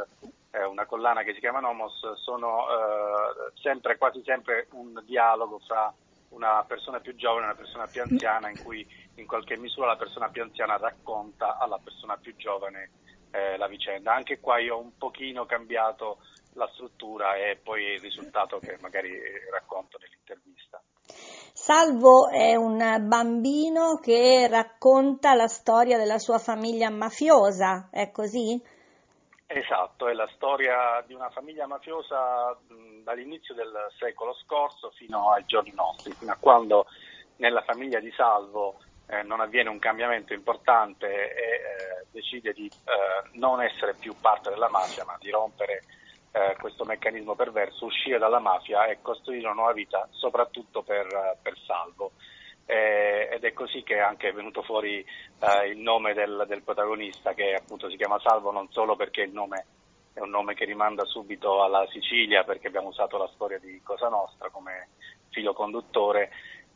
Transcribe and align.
eh, 0.51 0.65
una 0.65 0.87
collana 0.87 1.23
che 1.23 1.35
si 1.35 1.41
chiama 1.41 1.61
Nomos, 1.61 2.15
sono 2.17 2.67
eh, 2.69 3.53
sempre, 3.61 3.97
quasi 3.97 4.23
sempre 4.25 4.67
un 4.73 5.01
dialogo 5.05 5.59
fra 5.61 5.93
una 6.31 6.65
persona 6.65 7.01
più 7.01 7.15
giovane 7.15 7.43
e 7.43 7.49
una 7.49 7.55
persona 7.55 7.87
più 7.87 8.03
anziana 8.03 8.49
in 8.49 8.63
cui 8.63 8.87
in 9.17 9.27
qualche 9.27 9.57
misura 9.57 9.89
la 9.89 9.97
persona 9.97 10.29
più 10.29 10.43
anziana 10.43 10.77
racconta 10.77 11.59
alla 11.59 11.79
persona 11.79 12.17
più 12.17 12.35
giovane 12.37 12.91
eh, 13.31 13.57
la 13.57 13.67
vicenda. 13.67 14.15
Anche 14.15 14.41
qua 14.41 14.59
io 14.59 14.77
ho 14.77 14.81
un 14.81 14.97
pochino 14.97 15.47
cambiato 15.47 16.19
la 16.55 16.69
struttura 16.73 17.37
e 17.37 17.59
poi 17.63 17.95
il 17.95 18.01
risultato 18.01 18.59
che 18.59 18.77
magari 18.81 19.11
racconto 19.51 19.99
nell'intervista. 19.99 20.62
Salvo 21.65 22.29
è 22.29 22.57
un 22.57 22.77
bambino 23.07 24.01
che 24.03 24.49
racconta 24.51 25.33
la 25.35 25.47
storia 25.47 25.97
della 25.97 26.19
sua 26.19 26.39
famiglia 26.39 26.91
mafiosa, 26.91 27.89
è 27.93 28.11
così? 28.11 28.61
Esatto, 29.47 30.09
è 30.09 30.13
la 30.13 30.29
storia 30.35 31.01
di 31.07 31.15
una 31.15 31.31
famiglia 31.31 31.69
mafiosa 31.69 32.59
dall'inizio 33.05 33.55
del 33.55 33.73
secolo 33.97 34.35
scorso 34.43 34.91
fino 34.97 35.31
ai 35.31 35.45
giorni 35.47 35.73
nostri, 35.73 36.11
fino 36.15 36.33
a 36.33 36.37
quando 36.41 36.87
nella 37.37 37.63
famiglia 37.63 38.01
di 38.01 38.11
Salvo 38.11 38.81
eh, 39.07 39.23
non 39.23 39.39
avviene 39.39 39.69
un 39.69 39.79
cambiamento 39.79 40.33
importante 40.33 41.07
e 41.07 41.43
eh, 41.43 42.07
decide 42.11 42.53
di 42.55 42.67
eh, 42.67 43.39
non 43.39 43.63
essere 43.63 43.95
più 43.95 44.17
parte 44.21 44.51
della 44.51 44.69
mafia, 44.69 45.05
ma 45.05 45.17
di 45.21 45.31
rompere 45.31 45.85
eh, 46.33 46.57
questo 46.59 46.85
meccanismo 46.85 47.35
perverso, 47.35 47.85
uscire 47.85 48.19
dalla 48.19 48.41
mafia 48.41 48.87
e 48.87 49.01
costruire 49.03 49.45
una 49.45 49.55
nuova 49.55 49.73
vita, 49.73 50.09
soprattutto 50.11 50.83
per, 50.83 51.39
per 51.41 51.57
Salvo. 51.67 52.13
Eh, 52.65 53.29
ed 53.33 53.45
è 53.45 53.53
così 53.53 53.83
che 53.83 53.97
è 53.97 54.01
anche 54.01 54.33
venuto 54.33 54.63
fuori 54.63 55.05
eh, 55.05 55.69
il 55.69 55.79
nome 55.79 56.15
del, 56.15 56.45
del, 56.47 56.63
protagonista, 56.63 57.35
che 57.35 57.55
appunto 57.55 57.91
si 57.91 57.97
chiama 57.97 58.21
Salvo 58.21 58.51
non 58.51 58.71
solo 58.71 58.97
perché 58.97 59.23
il 59.23 59.33
nome 59.33 59.67
è 60.15 60.21
un 60.21 60.31
nome 60.31 60.55
che 60.55 60.65
rimanda 60.65 61.05
subito 61.05 61.63
alla 61.63 61.87
Sicilia, 61.91 62.45
perché 62.45 62.69
abbiamo 62.69 62.89
usato 62.89 63.19
la 63.19 63.31
storia 63.35 63.59
di 63.59 63.81
Cosa 63.83 64.09
Nostra 64.09 64.49
come 64.51 64.89
filo 65.31 65.53
conduttore, 65.55 66.31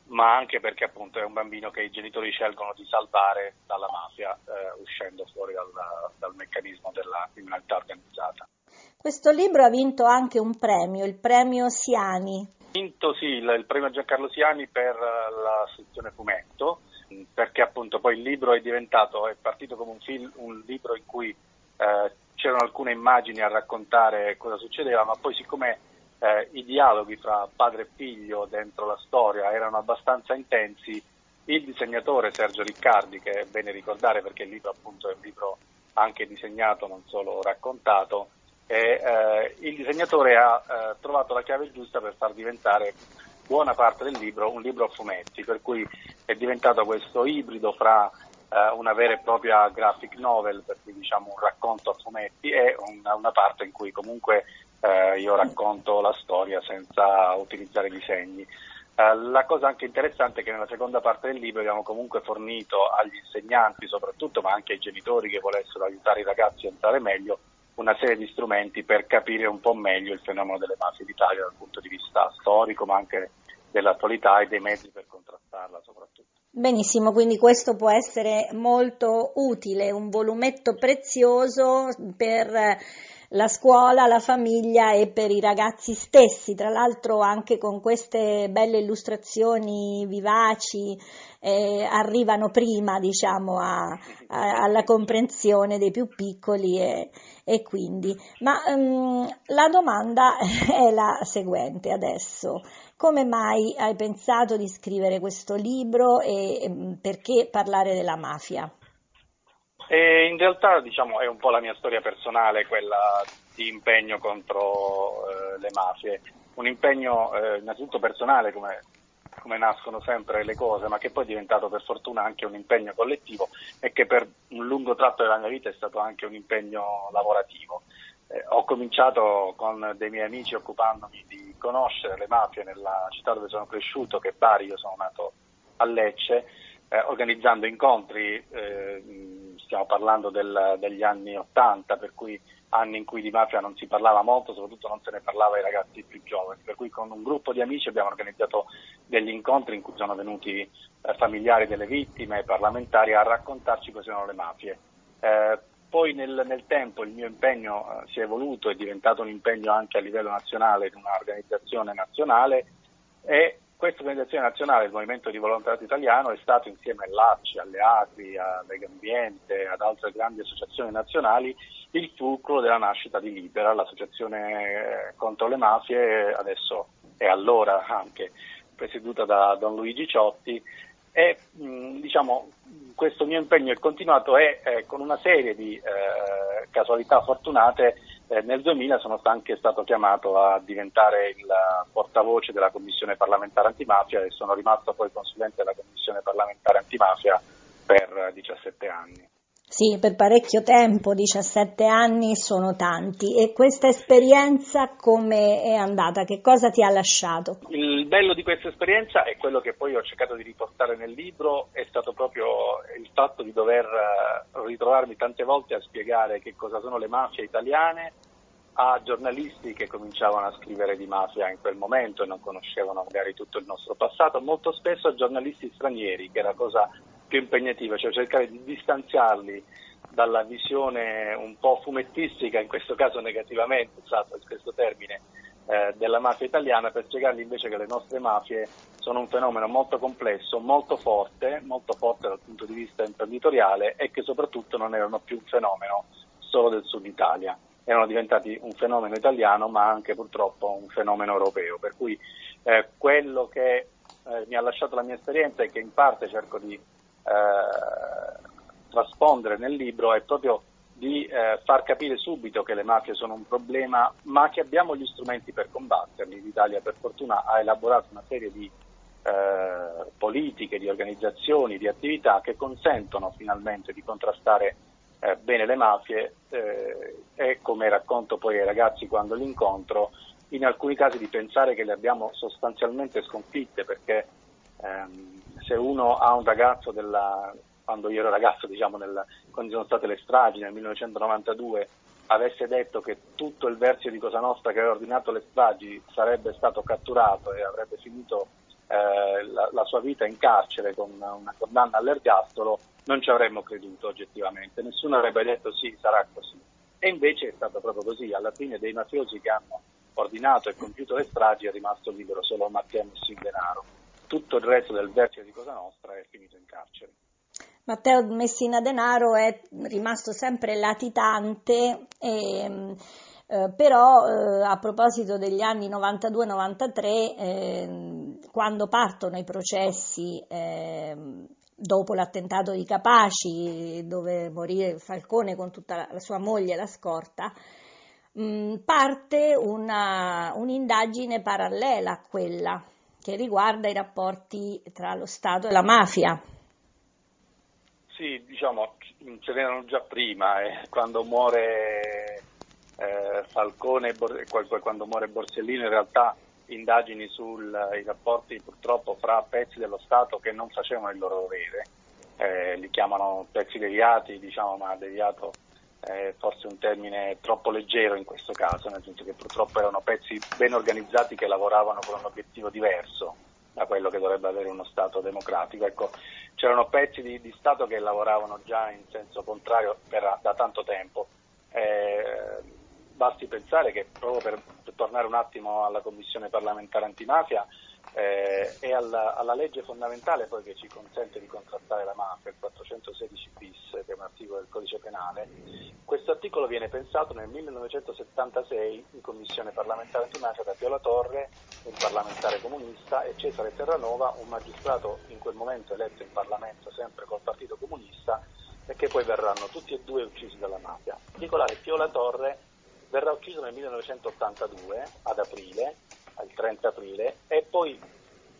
ma 0.09 0.37
anche 0.37 0.61
perché 0.61 0.85
appunto 0.85 1.19
è 1.19 1.25
un 1.25 1.33
bambino 1.33 1.71
che 1.71 1.83
i 1.83 1.91
genitori 1.91 2.31
scelgono 2.31 2.73
di 2.75 2.87
salvare 2.87 3.57
dalla 3.67 3.89
mafia, 3.91 4.35
eh, 4.35 4.81
uscendo 4.81 5.27
fuori 5.33 5.53
dal, 5.53 5.71
dal 6.19 6.35
meccanismo 6.35 6.91
della 6.93 7.29
criminalità 7.33 7.77
organizzata. 7.77 8.49
Questo 9.07 9.31
libro 9.31 9.65
ha 9.65 9.69
vinto 9.69 10.05
anche 10.05 10.41
un 10.41 10.59
premio, 10.59 11.05
il 11.05 11.15
premio 11.15 11.69
Siani. 11.69 12.45
Vinto 12.73 13.15
sì, 13.15 13.27
il, 13.27 13.49
il 13.57 13.65
premio 13.65 13.89
Giancarlo 13.89 14.29
Siani 14.29 14.67
per 14.67 14.97
uh, 14.97 15.43
la 15.43 15.65
sezione 15.77 16.11
fumetto, 16.11 16.81
perché 17.33 17.63
appunto 17.63 18.01
poi 18.01 18.17
il 18.17 18.23
libro 18.23 18.53
è 18.53 18.61
diventato, 18.61 19.29
è 19.29 19.37
partito 19.41 19.77
come 19.77 19.93
un, 19.93 20.01
film, 20.01 20.33
un 20.39 20.61
libro 20.67 20.97
in 20.97 21.05
cui 21.07 21.29
eh, 21.29 22.13
c'erano 22.35 22.65
alcune 22.65 22.91
immagini 22.91 23.41
a 23.43 23.47
raccontare 23.47 24.37
cosa 24.39 24.57
succedeva, 24.57 25.05
ma 25.05 25.15
poi 25.15 25.35
siccome 25.37 25.79
eh, 26.19 26.49
i 26.55 26.65
dialoghi 26.65 27.15
fra 27.17 27.49
padre 27.55 27.83
e 27.83 27.89
figlio 27.95 28.49
dentro 28.51 28.87
la 28.87 28.99
storia 29.07 29.53
erano 29.53 29.77
abbastanza 29.77 30.35
intensi, 30.35 31.01
il 31.45 31.65
disegnatore 31.65 32.35
Sergio 32.35 32.65
Riccardi, 32.65 33.21
che 33.21 33.31
è 33.31 33.45
bene 33.45 33.71
ricordare 33.71 34.21
perché 34.21 34.43
il 34.43 34.51
libro 34.51 34.71
appunto 34.71 35.09
è 35.09 35.15
un 35.15 35.21
libro 35.23 35.59
anche 35.93 36.27
disegnato, 36.27 36.89
non 36.89 37.05
solo 37.07 37.41
raccontato, 37.41 38.31
e 38.67 39.01
eh, 39.03 39.55
il 39.61 39.77
disegnatore 39.77 40.37
ha 40.37 40.63
eh, 40.63 40.97
trovato 41.01 41.35
la 41.35 41.43
chiave 41.43 41.71
giusta 41.73 42.01
per 42.01 42.15
far 42.17 42.33
diventare 42.33 42.95
buona 43.47 43.75
parte 43.75 44.05
del 44.05 44.19
libro 44.19 44.51
un 44.51 44.61
libro 44.61 44.87
a 44.87 44.89
fumetti, 44.89 45.45
per 45.45 45.63
cui 45.63 45.87
è 46.25 46.35
diventato 46.35 46.85
questo 46.85 47.25
ibrido 47.25 47.73
fra 47.73 48.11
eh, 48.49 48.75
una 48.77 48.93
vera 48.93 49.15
e 49.15 49.21
propria 49.23 49.69
graphic 49.69 50.17
novel, 50.17 50.63
per 50.67 50.79
cui 50.83 50.95
diciamo 50.95 51.33
un 51.33 51.41
racconto 51.41 51.91
a 51.91 51.95
fumetti, 51.95 52.51
e 52.51 52.75
una, 52.79 53.15
una 53.15 53.31
parte 53.31 53.65
in 53.65 53.73
cui 53.73 53.93
comunque 53.93 54.45
eh, 54.81 55.21
io 55.21 55.37
racconto 55.37 56.01
la 56.01 56.13
storia 56.21 56.61
senza 56.63 57.35
utilizzare 57.35 57.89
disegni. 57.89 58.47
Uh, 58.97 59.31
la 59.31 59.45
cosa 59.45 59.67
anche 59.67 59.85
interessante 59.85 60.41
è 60.41 60.43
che 60.43 60.53
nella 60.53 60.67
seconda 60.67 61.03
parte 61.03 61.27
del 61.27 61.37
libro 61.37 61.61
abbiamo 61.61 61.83
comunque 61.83 62.23
fornito 62.23 62.89
agli 62.89 63.17
insegnanti 63.17 63.87
soprattutto, 63.87 64.41
ma 64.41 64.53
anche 64.53 64.73
ai 64.73 64.79
genitori 64.79 65.29
che 65.29 65.39
volessero 65.39 65.85
aiutare 65.85 66.21
i 66.21 66.25
ragazzi 66.25 66.67
a 66.67 66.71
entrare 66.71 66.99
meglio, 66.99 67.39
una 67.77 67.97
serie 67.99 68.17
di 68.17 68.27
strumenti 68.29 68.85
per 68.85 69.07
capire 69.07 69.47
un 69.47 69.61
po' 69.61 69.75
meglio 69.75 70.13
il 70.13 70.21
fenomeno 70.21 70.59
delle 70.59 70.77
mafie 70.79 71.05
d'Italia 71.05 71.43
dal 71.43 71.55
punto 71.57 71.81
di 71.81 71.89
vista 71.89 72.33
storico, 72.41 72.85
ma 72.85 72.97
anche 72.97 73.31
dell'attualità 73.71 74.41
e 74.41 74.47
dei 74.47 74.61
mezzi 74.61 74.91
per 74.91 75.07
contrastarla 75.07 75.81
soprattutto. 75.83 76.25
Benissimo, 76.51 77.13
quindi 77.13 77.37
questo 77.37 77.77
può 77.77 77.91
essere 77.91 78.49
molto 78.53 79.33
utile, 79.35 79.91
un 79.91 80.09
volumetto 80.09 80.75
prezioso 80.75 81.89
per 82.17 82.79
la 83.31 83.49
scuola, 83.49 84.07
la 84.07 84.21
famiglia 84.21 84.93
e 84.93 85.09
per 85.09 85.31
i 85.31 85.41
ragazzi 85.41 85.95
stessi, 85.95 86.55
tra 86.55 86.69
l'altro 86.69 87.21
anche 87.21 87.59
con 87.59 87.81
queste 87.81 88.49
belle 88.51 88.79
illustrazioni 88.79 90.07
vivaci 90.07 90.97
eh, 91.41 91.85
arrivano 91.85 92.51
prima 92.51 92.99
diciamo, 92.99 93.59
a, 93.59 93.89
a, 94.29 94.63
alla 94.63 94.85
comprensione 94.85 95.79
dei 95.79 95.91
più 95.91 96.09
piccoli 96.09 96.81
e, 96.81 97.11
e 97.45 97.63
quindi. 97.63 98.17
Ma 98.41 98.63
um, 98.67 99.29
la 99.47 99.69
domanda 99.69 100.37
è 100.39 100.91
la 100.93 101.21
seguente 101.23 101.91
adesso. 101.91 102.63
Come 102.97 103.25
mai 103.25 103.75
hai 103.77 103.95
pensato 103.95 104.57
di 104.57 104.69
scrivere 104.69 105.21
questo 105.21 105.55
libro 105.55 106.21
e, 106.21 106.63
e 106.63 106.99
perché 107.01 107.49
parlare 107.51 107.95
della 107.95 108.17
mafia? 108.17 108.71
E 109.89 110.27
in 110.27 110.37
realtà 110.37 110.81
diciamo, 110.81 111.21
è 111.21 111.27
un 111.27 111.37
po' 111.37 111.51
la 111.51 111.61
mia 111.61 111.75
storia 111.75 112.01
personale, 112.01 112.67
quella 112.67 113.23
di 113.55 113.69
impegno 113.69 114.19
contro 114.19 115.29
eh, 115.29 115.59
le 115.59 115.69
mafie. 115.73 116.21
Un 116.55 116.67
impegno 116.67 117.33
eh, 117.35 117.59
innanzitutto 117.59 117.99
personale, 117.99 118.53
come, 118.53 118.83
come, 119.39 119.59
nascono 119.59 120.01
sempre 120.01 120.43
le 120.45 120.55
cose, 120.55 120.89
ma 120.89 120.99
che 120.99 121.11
poi 121.11 121.25
è 121.25 121.27
diventato 121.27 121.69
per 121.69 121.83
fortuna 121.83 122.23
anche 122.23 122.47
un 122.47 122.55
impegno 122.55 122.95
collettivo 122.95 123.49
e 123.79 123.93
che 123.93 124.07
per 124.07 124.27
un 124.49 124.67
lungo 124.67 124.95
tratto 124.95 125.23
della 125.23 125.39
mia 125.39 125.49
vita 125.49 125.69
è 125.69 125.75
stato 125.75 125.99
anche 125.99 126.27
un 126.27 126.35
impegno 126.35 127.09
lavorativo. 127.13 127.83
Eh, 128.29 128.45
ho 128.49 128.65
cominciato 128.65 129.55
con 129.57 129.95
dei 129.97 130.11
miei 130.11 130.27
amici 130.27 130.57
occupandomi 130.57 131.25
di 131.29 131.55
conoscere 131.59 132.17
le 132.19 132.27
mafie 132.27 132.65
nella 132.65 133.07
città 133.11 133.35
dove 133.35 133.49
sono 133.49 133.67
cresciuto, 133.67 134.19
che 134.19 134.31
è 134.31 134.35
Bari, 134.37 134.67
io 134.67 134.77
sono 134.77 134.95
nato 134.97 135.33
a 135.77 135.85
Lecce, 135.85 136.47
eh, 136.89 137.01
organizzando 137.03 137.67
incontri 137.67 138.43
eh, 138.51 139.03
stiamo 139.67 139.85
parlando 139.85 140.31
del, 140.31 140.77
degli 140.79 141.03
anni 141.03 141.37
Ottanta, 141.37 141.97
per 141.97 142.15
cui 142.15 142.41
anni 142.71 142.97
in 142.97 143.05
cui 143.05 143.23
di 143.23 143.31
mafia 143.31 143.61
non 143.61 143.77
si 143.77 143.87
parlava 143.87 144.23
molto, 144.23 144.55
soprattutto 144.55 144.89
non 144.89 145.01
se 145.03 145.11
ne 145.11 145.21
parlava 145.21 145.57
ai 145.57 145.63
ragazzi 145.63 146.03
più 146.03 146.23
giovani, 146.23 146.63
per 146.65 146.75
cui 146.75 146.89
con 146.89 147.11
un 147.11 147.23
gruppo 147.23 147.53
di 147.53 147.61
amici 147.61 147.89
abbiamo 147.89 148.09
organizzato 148.09 148.67
degli 149.05 149.29
incontri 149.29 149.77
in 149.77 149.83
cui 149.83 149.95
sono 149.97 150.15
venuti 150.15 150.61
eh, 150.61 151.15
familiari 151.17 151.67
delle 151.67 151.87
vittime, 151.87 152.45
parlamentari 152.45 153.15
a 153.15 153.23
raccontarci 153.23 153.93
cosa 153.93 154.13
sono 154.13 154.27
le 154.27 154.33
mafie. 154.33 154.79
Eh, 155.21 155.59
poi 155.89 156.13
nel, 156.15 156.43
nel, 156.47 156.65
tempo 156.67 157.05
il 157.05 157.11
mio 157.11 157.27
impegno 157.27 158.03
eh, 158.03 158.11
si 158.11 158.21
è 158.21 158.25
evoluto, 158.25 158.71
è 158.71 158.75
diventato 158.75 159.23
un 159.23 159.29
impegno 159.29 159.73
anche 159.73 159.99
a 159.99 160.01
livello 160.01 160.31
nazionale 160.31 160.91
di 160.91 160.97
un'organizzazione 160.97 161.93
nazionale 161.95 162.67
e 163.23 163.59
questa 163.77 164.03
organizzazione 164.03 164.45
nazionale, 164.45 164.87
il 164.87 164.93
Movimento 164.93 165.31
di 165.31 165.39
Volontariato 165.39 165.85
Italiano, 165.85 166.31
è 166.31 166.39
stato 166.41 166.69
insieme 166.69 167.05
all'ACI, 167.05 167.59
alle 167.59 167.79
ACRI, 167.79 168.39
a 168.39 168.65
Lega 168.67 168.87
Ambiente, 168.87 169.67
ad 169.67 169.81
altre 169.81 170.13
grandi 170.13 170.41
associazioni 170.41 170.91
nazionali, 170.91 171.55
il 171.91 172.11
fulcro 172.17 172.61
della 172.61 172.79
nascita 172.79 173.21
di 173.21 173.33
Libera, 173.33 173.75
l'associazione 173.75 174.63
eh, 174.63 175.15
contro 175.17 175.49
le 175.49 175.57
mafie, 175.57 176.33
adesso 176.33 176.89
è 177.17 177.27
allora 177.27 177.85
anche 177.87 178.33
presieduta 178.75 179.25
da 179.25 179.55
Don 179.57 179.75
Luigi 179.75 180.07
Ciotti, 180.07 180.63
e 181.13 181.39
diciamo, 181.53 182.49
questo 182.95 183.25
mio 183.25 183.39
impegno 183.39 183.73
è 183.73 183.79
continuato 183.79 184.37
e 184.37 184.61
eh, 184.63 184.85
con 184.87 185.01
una 185.01 185.17
serie 185.17 185.55
di 185.55 185.75
eh, 185.77 186.69
casualità 186.71 187.23
fortunate 187.23 187.97
eh, 188.29 188.41
nel 188.43 188.63
2000 188.63 188.99
sono 188.99 189.21
anche 189.23 189.57
stato 189.57 189.85
chiamato 189.85 190.39
a 190.39 190.59
diventare 190.59 191.31
il 191.31 191.47
portavoce 191.93 192.53
della 192.53 192.71
Commissione 192.71 193.17
parlamentare 193.17 193.69
antimafia 193.69 194.23
e 194.23 194.31
sono 194.31 194.55
rimasto 194.55 194.93
poi 194.93 195.13
consulente 195.13 195.57
della 195.57 195.75
Commissione 195.75 196.23
parlamentare 196.23 196.79
antimafia 196.79 197.41
per 197.87 198.33
17 198.35 198.89
anni. 198.89 199.29
Sì, 199.77 199.99
per 200.01 200.17
parecchio 200.17 200.63
tempo, 200.63 201.13
17 201.13 201.85
anni 201.85 202.35
sono 202.35 202.75
tanti. 202.77 203.37
E 203.37 203.53
questa 203.53 203.89
esperienza 203.89 204.97
come 204.97 205.61
è 205.65 205.75
andata? 205.75 206.25
Che 206.25 206.41
cosa 206.41 206.71
ti 206.71 206.83
ha 206.83 206.89
lasciato? 206.89 207.59
Il 207.69 208.07
bello 208.07 208.33
di 208.33 208.43
questa 208.43 208.69
esperienza 208.69 209.25
è 209.25 209.37
quello 209.37 209.61
che 209.61 209.75
poi 209.75 209.95
ho 209.95 210.01
cercato 210.01 210.35
di 210.35 210.45
riportare 210.45 210.97
nel 210.97 211.11
libro, 211.11 211.69
è 211.73 211.85
stato 211.91 212.15
proprio 212.15 212.47
il 212.99 213.07
fatto 213.13 213.43
di 213.43 213.53
dover 213.53 213.85
eh, 213.85 214.67
ritrovarmi 214.67 215.15
tante 215.15 215.45
volte 215.45 215.75
a 215.75 215.81
spiegare 215.83 216.41
che 216.41 216.55
cosa 216.57 216.81
sono 216.81 216.97
le 216.97 217.09
mafie 217.09 217.45
italiane 217.45 218.13
a 218.79 219.01
giornalisti 219.03 219.75
che 219.75 219.87
cominciavano 219.87 220.47
a 220.47 220.57
scrivere 220.59 220.97
di 220.97 221.07
mafia 221.07 221.51
in 221.51 221.59
quel 221.61 221.77
momento 221.77 222.23
e 222.23 222.27
non 222.27 222.41
conoscevano 222.41 223.05
magari 223.05 223.35
tutto 223.35 223.59
il 223.59 223.67
nostro 223.67 223.95
passato, 223.95 224.41
molto 224.41 224.73
spesso 224.73 225.09
a 225.09 225.15
giornalisti 225.15 225.71
stranieri, 225.75 226.31
che 226.31 226.41
è 226.41 226.43
la 226.43 226.55
cosa 226.55 226.89
più 227.27 227.39
impegnativa, 227.41 227.97
cioè 227.97 228.13
cercare 228.13 228.49
di 228.51 228.63
distanziarli 228.65 229.63
dalla 230.11 230.43
visione 230.45 231.35
un 231.35 231.57
po' 231.59 231.81
fumettistica, 231.83 232.61
in 232.61 232.69
questo 232.69 232.95
caso 232.95 233.21
negativamente 233.21 234.01
usato 234.03 234.39
questo 234.47 234.73
termine, 234.73 235.21
eh, 235.67 235.95
della 235.97 236.21
mafia 236.21 236.47
italiana 236.47 236.91
per 236.91 237.05
spiegargli 237.05 237.41
invece 237.41 237.69
che 237.69 237.77
le 237.77 237.87
nostre 237.87 238.19
mafie 238.19 238.69
sono 238.99 239.21
un 239.21 239.29
fenomeno 239.29 239.67
molto 239.67 239.99
complesso, 239.99 240.59
molto 240.59 240.97
forte, 240.97 241.61
molto 241.65 241.93
forte 241.95 242.29
dal 242.29 242.39
punto 242.45 242.65
di 242.65 242.75
vista 242.75 243.05
imprenditoriale 243.05 243.95
e 243.97 244.11
che 244.11 244.23
soprattutto 244.23 244.77
non 244.77 244.95
erano 244.95 245.19
più 245.19 245.37
un 245.37 245.45
fenomeno 245.45 246.05
solo 246.39 246.69
del 246.69 246.85
sud 246.85 247.05
Italia, 247.05 247.59
erano 247.85 248.07
diventati 248.07 248.59
un 248.63 248.73
fenomeno 248.73 249.15
italiano 249.17 249.69
ma 249.69 249.89
anche 249.89 250.15
purtroppo 250.15 250.79
un 250.81 250.89
fenomeno 250.89 251.33
europeo, 251.33 251.79
per 251.79 251.95
cui 251.97 252.19
eh, 252.63 252.89
quello 252.97 253.49
che 253.49 253.77
eh, 253.77 254.45
mi 254.47 254.55
ha 254.55 254.61
lasciato 254.61 254.95
la 254.95 255.03
mia 255.03 255.15
esperienza 255.15 255.63
e 255.63 255.71
che 255.71 255.81
in 255.81 255.93
parte 255.93 256.29
cerco 256.29 256.59
di 256.59 256.79
traspondere 258.89 259.59
nel 259.59 259.75
libro 259.75 260.15
è 260.15 260.21
proprio 260.23 260.63
di 260.97 261.25
eh, 261.27 261.61
far 261.65 261.83
capire 261.83 262.17
subito 262.17 262.63
che 262.63 262.73
le 262.75 262.83
mafie 262.83 263.15
sono 263.15 263.35
un 263.35 263.47
problema, 263.47 264.11
ma 264.23 264.49
che 264.49 264.61
abbiamo 264.61 264.97
gli 264.97 265.05
strumenti 265.05 265.53
per 265.53 265.69
combatterli. 265.71 266.41
L'Italia 266.41 266.81
per 266.81 266.95
fortuna 266.99 267.45
ha 267.45 267.61
elaborato 267.61 268.09
una 268.11 268.23
serie 268.27 268.51
di 268.51 268.71
eh, 269.23 270.11
politiche, 270.17 270.79
di 270.79 270.89
organizzazioni, 270.89 271.77
di 271.77 271.87
attività 271.87 272.41
che 272.43 272.57
consentono 272.57 273.35
finalmente 273.37 273.93
di 273.93 274.03
contrastare 274.03 274.77
eh, 275.21 275.37
bene 275.37 275.67
le 275.67 275.77
mafie 275.77 276.35
eh, 276.49 277.25
e 277.35 277.59
come 277.61 277.89
racconto 277.91 278.39
poi 278.39 278.59
ai 278.59 278.65
ragazzi 278.65 279.07
quando 279.07 279.35
li 279.35 279.45
incontro, 279.45 280.13
in 280.51 280.65
alcuni 280.65 280.95
casi 280.95 281.19
di 281.19 281.27
pensare 281.27 281.75
che 281.75 281.85
le 281.85 281.93
abbiamo 281.93 282.31
sostanzialmente 282.33 283.23
sconfitte 283.23 283.85
perché 283.85 284.27
ehm, 284.81 285.43
se 285.67 285.75
uno 285.75 286.17
ha 286.17 286.35
un 286.35 286.45
ragazzo 286.45 286.93
della, 286.93 287.53
quando 287.85 288.09
io 288.11 288.21
ero 288.21 288.31
ragazzo, 288.31 288.67
diciamo, 288.67 288.97
nel, 288.97 289.25
quando 289.51 289.73
sono 289.73 289.85
state 289.85 290.07
le 290.07 290.19
stragi 290.19 290.61
nel 290.61 290.73
1992, 290.73 291.89
avesse 292.27 292.67
detto 292.67 293.01
che 293.01 293.19
tutto 293.35 293.69
il 293.69 293.77
versio 293.77 294.11
di 294.11 294.19
Cosa 294.19 294.41
Nostra 294.41 294.73
che 294.73 294.79
aveva 294.79 294.95
ordinato 294.95 295.31
le 295.31 295.45
stragi 295.51 296.03
sarebbe 296.13 296.53
stato 296.55 296.83
catturato 296.83 297.53
e 297.53 297.63
avrebbe 297.63 297.97
finito 297.99 298.49
eh, 298.89 299.45
la, 299.45 299.69
la, 299.73 299.85
sua 299.85 300.01
vita 300.01 300.27
in 300.27 300.39
carcere 300.39 300.95
con 300.95 301.11
una 301.13 301.55
condanna 301.57 301.99
all'ergastolo, 301.99 302.79
non 303.05 303.21
ci 303.21 303.31
avremmo 303.31 303.63
creduto 303.63 304.09
oggettivamente. 304.09 304.83
Nessuno 304.83 305.17
avrebbe 305.17 305.45
detto 305.45 305.73
sì, 305.73 305.97
sarà 306.01 306.27
così. 306.33 306.61
E 306.99 307.09
invece 307.09 307.49
è 307.49 307.53
stato 307.55 307.81
proprio 307.81 308.03
così. 308.03 308.33
Alla 308.33 308.51
fine 308.51 308.79
dei 308.79 308.93
mafiosi 308.93 309.41
che 309.41 309.51
hanno 309.51 309.81
ordinato 310.15 310.69
e 310.69 310.77
compiuto 310.77 311.17
le 311.17 311.25
stragi 311.25 311.67
è 311.67 311.73
rimasto 311.73 312.11
libero 312.11 312.43
solo 312.43 312.69
Matteo 312.69 313.05
Messi 313.05 313.37
Denaro. 313.41 313.96
Tutto 314.27 314.57
il 314.57 314.65
resto 314.65 314.93
del 314.93 315.13
vertice 315.13 315.45
di 315.45 315.53
Cosa 315.53 315.73
Nostra 315.73 316.17
è 316.17 316.25
finito 316.29 316.57
in 316.57 316.65
carcere. 316.67 317.13
Matteo 317.85 318.27
Messina 318.27 318.81
Denaro 318.81 319.37
è 319.37 319.61
rimasto 319.85 320.33
sempre 320.33 320.75
latitante 320.75 322.09
e, 322.19 322.97
eh, 323.47 323.73
però 323.77 324.27
eh, 324.27 324.63
a 324.65 324.77
proposito 324.79 325.39
degli 325.39 325.63
anni 325.63 325.89
92-93 325.89 327.05
eh, 327.05 328.39
quando 328.51 328.89
partono 328.89 329.39
i 329.39 329.45
processi 329.45 330.45
ehm, 330.49 331.47
dopo 331.77 332.15
l'attentato 332.15 332.73
di 332.73 332.85
Capaci 332.85 334.05
dove 334.05 334.51
morì 334.51 334.97
Falcone 334.99 335.55
con 335.55 335.71
tutta 335.71 335.95
la, 335.95 336.09
la 336.11 336.19
sua 336.19 336.39
moglie 336.39 336.73
e 336.73 336.77
la 336.77 336.87
scorta 336.87 337.53
mh, 338.33 338.43
mm, 338.43 338.75
parte 338.85 339.55
una, 339.55 340.53
un'indagine 340.57 341.41
parallela 341.41 342.11
a 342.13 342.23
quella 342.29 342.83
che 343.27 343.35
riguarda 343.35 343.89
i 343.89 343.93
rapporti 343.93 344.81
tra 344.93 345.17
lo 345.17 345.27
Stato 345.27 345.67
e 345.67 345.73
la 345.73 345.83
mafia. 345.83 346.41
Sì, 348.07 348.41
diciamo, 348.47 348.95
ce 349.41 349.53
n'erano 349.53 349.85
già 349.85 349.99
prima, 349.99 350.61
eh, 350.61 350.87
quando 350.89 351.25
muore 351.25 352.45
eh, 352.97 353.43
Falcone, 353.49 354.15
quando 354.81 355.07
muore 355.07 355.27
Borsellino, 355.27 355.83
in 355.83 355.89
realtà 355.89 356.37
indagini 356.67 357.27
sui 357.27 357.69
rapporti 358.05 358.63
purtroppo 358.63 359.17
fra 359.17 359.43
pezzi 359.43 359.81
dello 359.81 359.99
Stato 360.05 360.39
che 360.39 360.53
non 360.53 360.69
facevano 360.69 361.11
il 361.11 361.19
loro 361.19 361.41
dovere, 361.41 361.83
eh, 362.37 362.77
li 362.77 362.91
chiamano 362.91 363.49
pezzi 363.51 363.79
deviati, 363.79 364.39
diciamo, 364.39 364.77
ma 364.77 364.95
deviato 364.95 365.51
è 366.01 366.35
forse 366.39 366.67
un 366.67 366.79
termine 366.79 367.39
troppo 367.41 367.71
leggero 367.71 368.15
in 368.15 368.25
questo 368.25 368.53
caso, 368.53 368.89
nel 368.89 369.03
senso 369.03 369.25
che 369.25 369.33
purtroppo 369.33 369.79
erano 369.79 370.01
pezzi 370.01 370.41
ben 370.57 370.75
organizzati 370.75 371.35
che 371.35 371.47
lavoravano 371.47 372.01
con 372.07 372.19
un 372.19 372.25
obiettivo 372.25 372.71
diverso 372.71 373.37
da 373.73 373.85
quello 373.87 374.09
che 374.09 374.19
dovrebbe 374.19 374.49
avere 374.49 374.69
uno 374.69 374.85
Stato 374.85 375.21
democratico. 375.21 375.85
Ecco, 375.85 376.11
c'erano 376.55 376.87
pezzi 376.89 377.23
di, 377.23 377.41
di, 377.41 377.55
Stato 377.59 377.87
che 377.87 377.99
lavoravano 377.99 378.61
già 378.65 378.91
in 378.91 379.03
senso 379.11 379.43
contrario 379.43 379.99
per, 380.09 380.39
da 380.41 380.55
tanto 380.55 380.83
tempo. 380.83 381.27
Eh, 381.71 382.63
basti 383.13 383.47
pensare 383.47 383.93
che 383.93 384.07
proprio 384.19 384.41
per, 384.41 384.63
per, 384.85 384.95
tornare 384.95 385.27
un 385.27 385.35
attimo 385.35 385.85
alla 385.85 386.01
Commissione 386.01 386.49
parlamentare 386.49 387.05
antimafia 387.05 387.67
eh, 388.13 388.77
e 388.81 388.93
alla, 388.93 389.35
alla, 389.37 389.55
legge 389.55 389.83
fondamentale 389.83 390.47
poi 390.47 390.63
che 390.63 390.75
ci 390.75 390.89
consente 390.89 391.39
di 391.39 391.47
contrastare 391.47 392.05
la 392.05 392.15
mafia, 392.15 392.51
il 392.51 392.57
416 392.59 393.51
bis, 393.59 393.91
che 393.91 394.13
è 394.13 394.15
un 394.15 394.23
articolo 394.23 394.59
del 394.59 394.69
codice 394.69 394.99
penale, 394.99 395.49
questo 396.05 396.31
articolo 396.31 396.67
viene 396.67 396.89
pensato 396.89 397.35
nel 397.35 397.49
1976 397.49 399.07
in 399.11 399.21
Commissione 399.21 399.73
parlamentare 399.73 400.25
antimafia 400.25 400.63
da 400.63 400.75
Piola 400.79 400.99
Torre, 400.99 401.51
un 401.83 401.93
parlamentare 401.99 402.61
comunista, 402.61 403.23
e 403.25 403.35
Cesare 403.37 403.75
Terranova, 403.75 404.35
un 404.39 404.49
magistrato 404.49 405.19
in 405.29 405.39
quel 405.39 405.55
momento 405.55 405.95
eletto 405.95 406.23
in 406.23 406.33
Parlamento 406.33 406.91
sempre 406.93 407.25
col 407.25 407.41
Partito 407.43 407.77
Comunista, 407.77 408.41
e 408.87 408.95
che 408.95 409.09
poi 409.09 409.25
verranno 409.25 409.67
tutti 409.67 409.95
e 409.95 410.01
due 410.05 410.23
uccisi 410.23 410.57
dalla 410.59 410.79
mafia. 410.79 411.15
In 411.15 411.33
particolare 411.33 411.75
Piola 411.75 412.09
Torre 412.09 412.59
verrà 413.11 413.33
ucciso 413.33 413.61
nel 413.61 413.75
1982, 413.75 415.09
ad 415.23 415.39
aprile, 415.39 415.97
il 416.43 416.53
30 416.55 416.89
aprile, 416.89 417.39
e 417.49 417.63
poi 417.69 418.01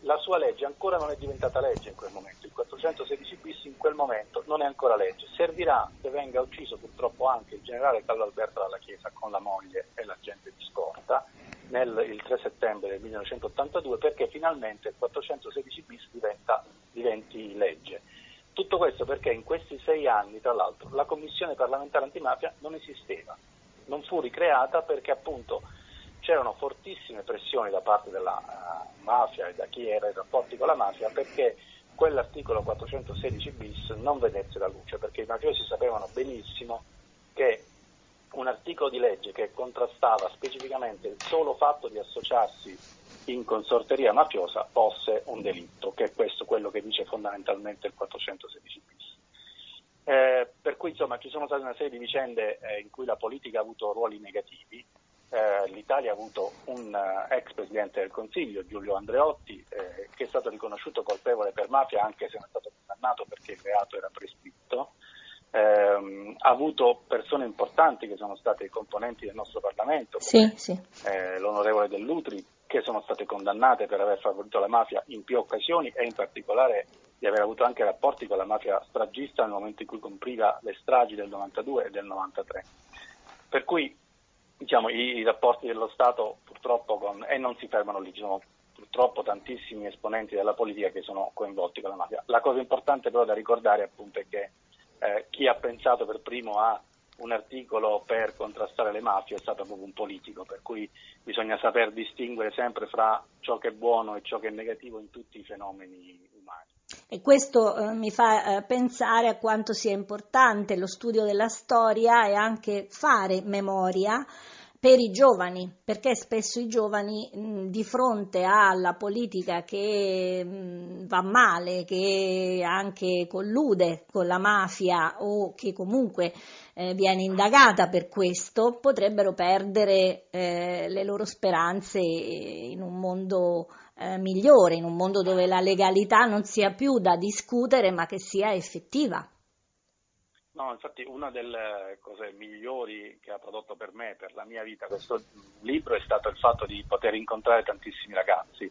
la 0.01 0.17
sua 0.17 0.37
legge 0.37 0.65
ancora 0.65 0.97
non 0.97 1.09
è 1.09 1.15
diventata 1.15 1.59
legge 1.59 1.89
in 1.89 1.95
quel 1.95 2.11
momento, 2.11 2.45
il 2.45 2.51
416 2.51 3.35
bis 3.37 3.63
in 3.65 3.77
quel 3.77 3.95
momento 3.95 4.43
non 4.45 4.61
è 4.61 4.65
ancora 4.65 4.95
legge. 4.95 5.27
Servirà 5.35 5.89
che 5.99 6.09
venga 6.09 6.41
ucciso 6.41 6.77
purtroppo 6.77 7.27
anche 7.27 7.55
il 7.55 7.63
generale 7.63 8.05
Carlo 8.05 8.23
Alberto 8.23 8.59
dalla 8.59 8.77
Chiesa 8.77 9.09
con 9.11 9.31
la 9.31 9.39
moglie 9.39 9.89
e 9.95 10.05
l'agente 10.05 10.53
di 10.55 10.63
scorta 10.65 11.25
nel, 11.69 12.05
il 12.09 12.21
3 12.21 12.39
settembre 12.39 12.89
del 12.89 13.01
1982 13.01 13.97
perché 13.97 14.27
finalmente 14.27 14.89
il 14.89 14.95
416 14.97 15.81
bis 15.81 16.07
diventa, 16.11 16.63
diventi 16.91 17.55
legge. 17.55 18.01
Tutto 18.53 18.77
questo 18.77 19.05
perché 19.05 19.31
in 19.31 19.43
questi 19.43 19.79
sei 19.83 20.07
anni, 20.07 20.41
tra 20.41 20.53
l'altro, 20.53 20.89
la 20.93 21.05
Commissione 21.05 21.55
parlamentare 21.55 22.05
antimafia 22.05 22.53
non 22.59 22.73
esisteva, 22.73 23.37
non 23.85 24.01
fu 24.03 24.19
ricreata 24.19 24.81
perché 24.81 25.11
appunto 25.11 25.61
c'erano 26.19 26.53
fortissime 26.53 27.21
pressioni 27.21 27.69
da 27.69 27.81
parte 27.81 28.09
della 28.09 28.37
uh, 28.37 29.03
mafia 29.03 29.47
e 29.47 29.55
da 29.55 29.65
chi 29.65 29.87
era 29.89 30.07
in 30.07 30.13
rapporti 30.13 30.57
con 30.57 30.67
la 30.67 30.75
mafia 30.75 31.09
perché 31.09 31.57
quell'articolo 31.97 32.61
416 32.61 33.51
bis 33.51 33.89
non 33.97 34.19
vedesse 34.19 34.59
la 34.59 34.67
luce, 34.67 34.99
perché 34.99 35.21
i 35.21 35.25
mafiosi 35.25 35.63
sapevano 35.65 36.07
benissimo 36.13 36.83
che 37.33 37.63
un 38.33 38.47
articolo 38.47 38.89
di 38.89 38.99
legge 38.99 39.31
che 39.31 39.51
contrastava 39.51 40.29
specificamente 40.29 41.07
il 41.07 41.17
solo 41.25 41.55
fatto 41.55 41.87
di 41.87 41.97
associarsi 41.97 42.77
in 43.25 43.43
consorteria 43.43 44.13
mafiosa 44.13 44.67
fosse 44.71 45.23
un 45.25 45.41
delitto, 45.41 45.91
che 45.93 46.05
è 46.05 46.13
questo 46.13 46.45
quello 46.45 46.69
che 46.69 46.81
dice 46.81 47.03
fondamentalmente 47.05 47.87
il 47.87 47.93
416 47.95 48.81
bis. 48.85 49.15
Eh, 50.03 50.47
per 50.61 50.77
cui 50.77 50.91
insomma 50.91 51.17
ci 51.17 51.29
sono 51.29 51.47
state 51.47 51.63
una 51.63 51.73
serie 51.73 51.89
di 51.89 51.97
vicende 51.97 52.59
eh, 52.59 52.79
in 52.79 52.89
cui 52.91 53.05
la 53.05 53.17
politica 53.17 53.57
ha 53.57 53.61
avuto 53.61 53.91
ruoli 53.91 54.19
negativi, 54.19 54.85
eh, 55.29 55.69
l'Italia 55.71 56.11
ha 56.11 56.13
avuto 56.13 56.53
un 56.65 56.93
uh, 56.93 57.33
ex 57.33 57.53
Presidente 57.53 57.99
del 57.99 58.11
Consiglio, 58.11 58.65
Giulio 58.65 58.95
Andreotti, 58.95 59.63
eh, 59.69 60.07
che 60.15 60.23
è 60.23 60.27
stato 60.27 60.49
riconosciuto 60.49 61.03
colpevole 61.03 61.51
per 61.51 61.69
mafia 61.69 62.03
anche 62.03 62.29
se 62.29 62.37
non 62.37 62.45
è 62.45 62.49
stato 62.49 62.71
condannato 62.77 63.25
perché 63.27 63.53
il 63.53 63.59
reato 63.61 63.97
era 63.97 64.09
prescritto. 64.11 64.93
Eh, 65.49 66.35
ha 66.37 66.49
avuto 66.49 67.03
persone 67.07 67.45
importanti 67.45 68.07
che 68.07 68.15
sono 68.15 68.35
state 68.35 68.69
componenti 68.69 69.25
del 69.25 69.35
nostro 69.35 69.59
Parlamento, 69.59 70.19
sì, 70.19 70.51
sì. 70.55 70.79
Eh, 71.05 71.39
l'onorevole 71.39 71.87
Dell'Utri, 71.87 72.45
che 72.65 72.81
sono 72.81 73.01
state 73.01 73.25
condannate 73.25 73.85
per 73.85 73.99
aver 73.99 74.19
favorito 74.19 74.59
la 74.59 74.67
mafia 74.67 75.01
in 75.07 75.23
più 75.23 75.37
occasioni 75.37 75.91
e 75.95 76.05
in 76.05 76.13
particolare 76.13 76.87
di 77.19 77.25
aver 77.25 77.41
avuto 77.41 77.63
anche 77.63 77.83
rapporti 77.83 78.27
con 78.27 78.37
la 78.37 78.45
mafia 78.45 78.81
stragista 78.87 79.43
nel 79.43 79.51
momento 79.51 79.81
in 79.81 79.87
cui 79.87 79.99
compriva 79.99 80.57
le 80.61 80.75
stragi 80.79 81.15
del 81.15 81.29
92 81.29 81.85
e 81.85 81.89
del 81.89 82.05
93. 82.05 82.63
Per 83.49 83.63
cui 83.63 83.97
diciamo, 84.57 84.89
i, 84.89 85.23
rapporti 85.23 85.67
dello 85.67 85.89
Stato 85.89 86.37
purtroppo 86.43 86.97
con, 86.97 87.25
e 87.27 87.37
non 87.37 87.55
si 87.57 87.67
fermano 87.67 87.99
lì, 87.99 88.13
ci 88.13 88.19
sono 88.19 88.41
purtroppo 88.73 89.23
tantissimi 89.23 89.87
esponenti 89.87 90.35
della 90.35 90.53
politica 90.53 90.89
che 90.89 91.01
sono 91.01 91.31
coinvolti 91.33 91.81
con 91.81 91.91
la 91.91 91.95
mafia. 91.95 92.23
La 92.27 92.41
cosa 92.41 92.59
importante 92.59 93.09
però 93.09 93.25
da 93.25 93.33
ricordare 93.33 93.83
appunto 93.83 94.19
è 94.19 94.25
che 94.29 94.51
eh, 94.99 95.27
chi 95.29 95.47
ha 95.47 95.55
pensato 95.55 96.05
per 96.05 96.19
primo 96.21 96.59
a 96.59 96.79
un 97.17 97.31
articolo 97.31 98.03
per 98.05 98.35
contrastare 98.35 98.91
le 98.91 99.01
mafie 99.01 99.37
è 99.37 99.39
stato 99.39 99.63
proprio 99.63 99.85
un 99.85 99.93
politico, 99.93 100.43
per 100.43 100.61
cui 100.61 100.89
bisogna 101.23 101.57
saper 101.57 101.91
distinguere 101.91 102.51
sempre 102.51 102.87
fra 102.87 103.23
ciò 103.39 103.57
che 103.57 103.69
è 103.69 103.71
buono 103.71 104.15
e 104.15 104.21
ciò 104.21 104.39
che 104.39 104.47
è 104.47 104.51
negativo 104.51 104.99
in 104.99 105.09
tutti 105.09 105.39
i 105.39 105.43
fenomeni 105.43 106.27
umani. 106.39 106.76
E 107.09 107.21
questo 107.21 107.73
eh, 107.73 107.93
mi 107.93 108.11
fa 108.11 108.57
eh, 108.57 108.63
pensare 108.63 109.29
a 109.29 109.37
quanto 109.37 109.71
sia 109.71 109.93
importante 109.93 110.75
lo 110.75 110.87
studio 110.87 111.23
della 111.23 111.47
storia 111.47 112.27
e 112.27 112.33
anche 112.33 112.87
fare 112.89 113.41
memoria 113.45 114.25
per 114.77 114.99
i 114.99 115.09
giovani, 115.09 115.73
perché 115.85 116.15
spesso 116.15 116.59
i 116.59 116.67
giovani 116.67 117.29
mh, 117.33 117.67
di 117.69 117.85
fronte 117.85 118.43
alla 118.43 118.93
politica 118.95 119.63
che 119.63 120.43
mh, 120.43 121.07
va 121.07 121.21
male, 121.21 121.85
che 121.85 122.61
anche 122.65 123.25
collude 123.29 124.03
con 124.11 124.27
la 124.27 124.37
mafia 124.37 125.15
o 125.19 125.53
che 125.55 125.71
comunque 125.71 126.33
eh, 126.73 126.93
viene 126.93 127.23
indagata 127.23 127.87
per 127.87 128.09
questo, 128.09 128.79
potrebbero 128.81 129.33
perdere 129.33 130.25
eh, 130.29 130.87
le 130.89 131.03
loro 131.05 131.23
speranze 131.23 131.99
in 131.99 132.81
un 132.81 132.99
mondo 132.99 133.67
eh, 133.97 134.17
migliore, 134.17 134.75
in 134.75 134.83
un 134.83 134.95
mondo 134.95 135.21
dove 135.21 135.45
la 135.47 135.59
legalità 135.59 136.25
non 136.25 136.43
sia 136.43 136.73
più 136.73 136.99
da 136.99 137.15
discutere 137.15 137.91
ma 137.91 138.05
che 138.05 138.19
sia 138.19 138.53
effettiva. 138.53 139.27
No, 140.57 140.71
infatti 140.71 141.03
una 141.07 141.29
delle 141.29 141.99
cose 142.01 142.33
migliori 142.35 143.19
che 143.21 143.31
ha 143.31 143.37
prodotto 143.37 143.75
per 143.75 143.93
me, 143.93 144.15
per 144.17 144.33
la 144.33 144.43
mia 144.43 144.63
vita, 144.63 144.87
questo 144.87 145.21
libro 145.61 145.95
è 145.95 146.01
stato 146.01 146.29
il 146.29 146.37
fatto 146.37 146.65
di 146.65 146.83
poter 146.87 147.13
incontrare 147.13 147.61
tantissimi 147.61 148.15
ragazzi. 148.15 148.69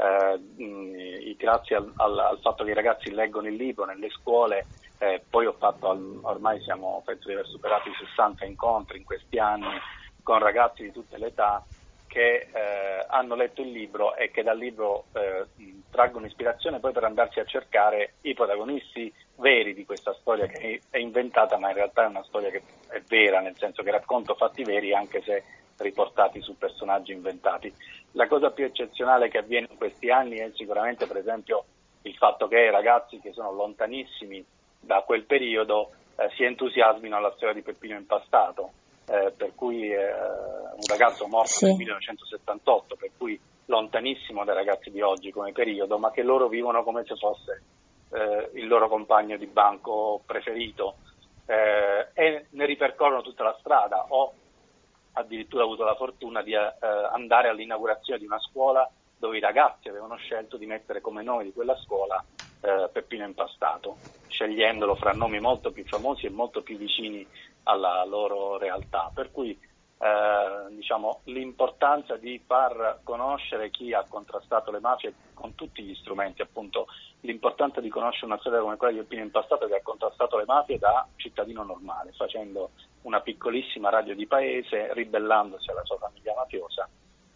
Eh, 0.00 1.36
grazie 1.36 1.76
al, 1.76 1.92
al, 1.96 2.18
al, 2.18 2.38
fatto 2.40 2.64
che 2.64 2.70
i 2.70 2.74
ragazzi 2.74 3.12
leggono 3.12 3.46
il 3.46 3.54
libro 3.54 3.84
nelle 3.84 4.10
scuole, 4.10 4.66
eh, 4.98 5.22
poi 5.30 5.46
ho 5.46 5.52
fatto, 5.52 5.88
ormai 6.22 6.60
siamo, 6.62 7.02
penso 7.04 7.28
di 7.28 7.34
aver 7.34 7.46
superato 7.46 7.88
i 7.88 7.94
60 7.94 8.44
incontri 8.44 8.98
in 8.98 9.04
questi 9.04 9.38
anni 9.38 9.78
con 10.24 10.38
ragazzi 10.40 10.82
di 10.82 10.92
tutte 10.92 11.18
le 11.18 11.28
età 11.28 11.64
che 12.08 12.48
eh, 12.52 13.04
hanno 13.06 13.36
letto 13.36 13.60
il 13.60 13.70
libro 13.70 14.16
e 14.16 14.30
che 14.32 14.42
dal 14.42 14.58
libro 14.58 15.04
eh, 15.12 15.44
traggono 15.90 16.26
ispirazione 16.26 16.80
poi 16.80 16.92
per 16.92 17.04
andarsi 17.04 17.38
a 17.38 17.44
cercare 17.44 18.14
i 18.22 18.34
protagonisti 18.34 19.12
veri 19.36 19.74
di 19.74 19.84
questa 19.84 20.12
storia 20.14 20.46
che 20.46 20.80
è 20.90 20.98
inventata 20.98 21.58
ma 21.58 21.68
in 21.68 21.76
realtà 21.76 22.04
è 22.04 22.08
una 22.08 22.24
storia 22.24 22.50
che 22.50 22.62
è 22.88 23.00
vera, 23.06 23.40
nel 23.40 23.56
senso 23.56 23.82
che 23.82 23.90
racconto 23.90 24.34
fatti 24.34 24.64
veri 24.64 24.92
anche 24.92 25.22
se 25.22 25.44
riportati 25.76 26.40
su 26.40 26.56
personaggi 26.58 27.12
inventati. 27.12 27.72
La 28.12 28.26
cosa 28.26 28.50
più 28.50 28.64
eccezionale 28.64 29.28
che 29.28 29.38
avviene 29.38 29.68
in 29.70 29.76
questi 29.76 30.10
anni 30.10 30.38
è 30.38 30.50
sicuramente 30.54 31.06
per 31.06 31.18
esempio 31.18 31.64
il 32.02 32.14
fatto 32.16 32.48
che 32.48 32.70
ragazzi 32.70 33.20
che 33.20 33.32
sono 33.32 33.52
lontanissimi 33.52 34.44
da 34.80 35.02
quel 35.02 35.24
periodo 35.24 35.92
eh, 36.16 36.30
si 36.34 36.42
entusiasmino 36.44 37.16
alla 37.16 37.32
storia 37.36 37.54
di 37.54 37.62
Peppino 37.62 37.96
Impastato 37.96 38.72
eh, 39.08 39.32
per 39.36 39.54
cui 39.54 39.90
eh, 39.90 40.12
un 40.12 40.86
ragazzo 40.88 41.26
morto 41.26 41.48
sì. 41.48 41.66
nel 41.66 41.76
1978, 41.76 42.96
per 42.96 43.10
cui 43.16 43.40
lontanissimo 43.66 44.44
dai 44.44 44.54
ragazzi 44.54 44.90
di 44.90 45.00
oggi 45.00 45.30
come 45.30 45.52
periodo, 45.52 45.98
ma 45.98 46.10
che 46.10 46.22
loro 46.22 46.48
vivono 46.48 46.82
come 46.82 47.04
se 47.06 47.16
fosse 47.16 47.62
eh, 48.10 48.50
il 48.54 48.66
loro 48.66 48.88
compagno 48.88 49.36
di 49.36 49.46
banco 49.46 50.22
preferito 50.24 50.96
eh, 51.46 52.08
e 52.14 52.46
ne 52.50 52.66
ripercorrono 52.66 53.22
tutta 53.22 53.44
la 53.44 53.56
strada. 53.60 54.06
Ho 54.08 54.32
addirittura 55.12 55.64
avuto 55.64 55.84
la 55.84 55.94
fortuna 55.94 56.42
di 56.42 56.52
eh, 56.52 56.70
andare 57.12 57.48
all'inaugurazione 57.48 58.20
di 58.20 58.26
una 58.26 58.38
scuola 58.38 58.88
dove 59.16 59.36
i 59.36 59.40
ragazzi 59.40 59.88
avevano 59.88 60.16
scelto 60.16 60.56
di 60.56 60.66
mettere 60.66 61.00
come 61.00 61.22
nome 61.22 61.42
di 61.44 61.52
quella 61.52 61.76
scuola 61.76 62.22
eh, 62.60 62.88
Peppino 62.92 63.24
Impastato, 63.24 63.96
scegliendolo 64.28 64.94
fra 64.94 65.12
nomi 65.12 65.40
molto 65.40 65.72
più 65.72 65.84
famosi 65.84 66.26
e 66.26 66.30
molto 66.30 66.62
più 66.62 66.76
vicini 66.76 67.26
alla 67.68 68.04
loro 68.04 68.56
realtà. 68.56 69.10
Per 69.14 69.30
cui 69.30 69.58
eh, 70.00 70.74
diciamo, 70.74 71.20
l'importanza 71.24 72.16
di 72.16 72.40
far 72.46 73.00
conoscere 73.02 73.70
chi 73.70 73.92
ha 73.92 74.04
contrastato 74.08 74.70
le 74.70 74.80
mafie 74.80 75.12
con 75.34 75.54
tutti 75.54 75.82
gli 75.82 75.94
strumenti, 75.94 76.42
appunto 76.42 76.86
l'importanza 77.20 77.80
di 77.80 77.88
conoscere 77.88 78.26
una 78.26 78.38
storia 78.38 78.60
come 78.60 78.76
quella 78.76 78.92
di 78.92 79.00
Peppino 79.00 79.22
Impastato 79.22 79.66
che 79.66 79.76
ha 79.76 79.82
contrastato 79.82 80.38
le 80.38 80.44
mafie 80.46 80.78
da 80.78 81.06
cittadino 81.16 81.62
normale, 81.62 82.12
facendo 82.12 82.70
una 83.02 83.20
piccolissima 83.20 83.90
radio 83.90 84.14
di 84.14 84.26
paese, 84.26 84.92
ribellandosi 84.94 85.70
alla 85.70 85.84
sua 85.84 85.98
famiglia 85.98 86.34
mafiosa 86.34 86.88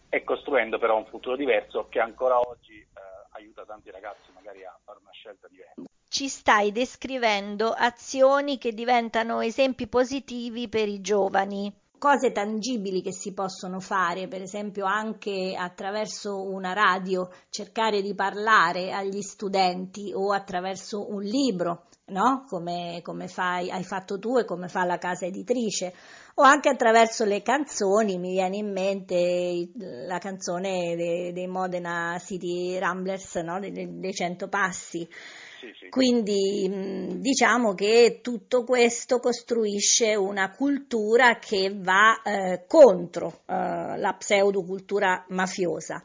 e 0.09 0.23
costruendo 0.23 0.77
però 0.77 0.97
un 0.97 1.05
futuro 1.05 1.35
diverso 1.35 1.87
che 1.89 1.99
ancora 1.99 2.39
oggi 2.39 2.75
eh, 2.77 2.87
aiuta 3.31 3.65
tanti 3.65 3.91
ragazzi 3.91 4.31
magari 4.33 4.63
a 4.63 4.77
fare 4.83 4.99
una 5.01 5.11
scelta 5.11 5.47
diversa. 5.47 5.81
Ci 6.13 6.27
stai 6.27 6.71
descrivendo 6.71 7.71
azioni 7.71 8.59
che 8.59 8.71
diventano 8.71 9.41
esempi 9.41 9.87
positivi 9.87 10.69
per 10.69 10.87
i 10.87 11.01
giovani 11.01 11.73
cose 11.97 12.31
tangibili 12.31 13.01
che 13.01 13.11
si 13.11 13.33
possono 13.33 13.79
fare, 13.79 14.27
per 14.27 14.43
esempio 14.43 14.85
anche 14.85 15.55
attraverso 15.57 16.43
una 16.43 16.73
radio 16.73 17.31
cercare 17.49 18.03
di 18.03 18.13
parlare 18.13 18.91
agli 18.91 19.21
studenti 19.21 20.11
o 20.13 20.33
attraverso 20.33 21.09
un 21.09 21.23
libro, 21.23 21.85
no? 22.07 22.43
come, 22.47 22.99
come 23.01 23.27
fai, 23.27 23.71
hai 23.71 23.83
fatto 23.83 24.19
tu 24.19 24.37
e 24.37 24.45
come 24.45 24.67
fa 24.67 24.83
la 24.83 24.99
casa 24.99 25.25
editrice, 25.25 25.95
o 26.35 26.43
anche 26.43 26.69
attraverso 26.69 27.25
le 27.25 27.41
canzoni, 27.41 28.19
mi 28.19 28.33
viene 28.33 28.57
in 28.57 28.71
mente 28.71 29.71
la 30.05 30.19
canzone 30.19 30.95
dei, 30.95 31.31
dei 31.31 31.47
Modena 31.47 32.19
City 32.19 32.77
Ramblers, 32.77 33.35
no? 33.37 33.59
dei, 33.59 33.71
dei 33.71 34.13
Cento 34.13 34.47
Passi. 34.47 35.07
Quindi 35.89 37.19
diciamo 37.19 37.73
che 37.73 38.19
tutto 38.21 38.63
questo 38.63 39.19
costruisce 39.19 40.15
una 40.15 40.51
cultura 40.51 41.37
che 41.37 41.73
va 41.75 42.21
eh, 42.21 42.65
contro 42.67 43.41
eh, 43.45 43.97
la 43.97 44.15
pseudocultura 44.17 45.25
mafiosa. 45.29 46.01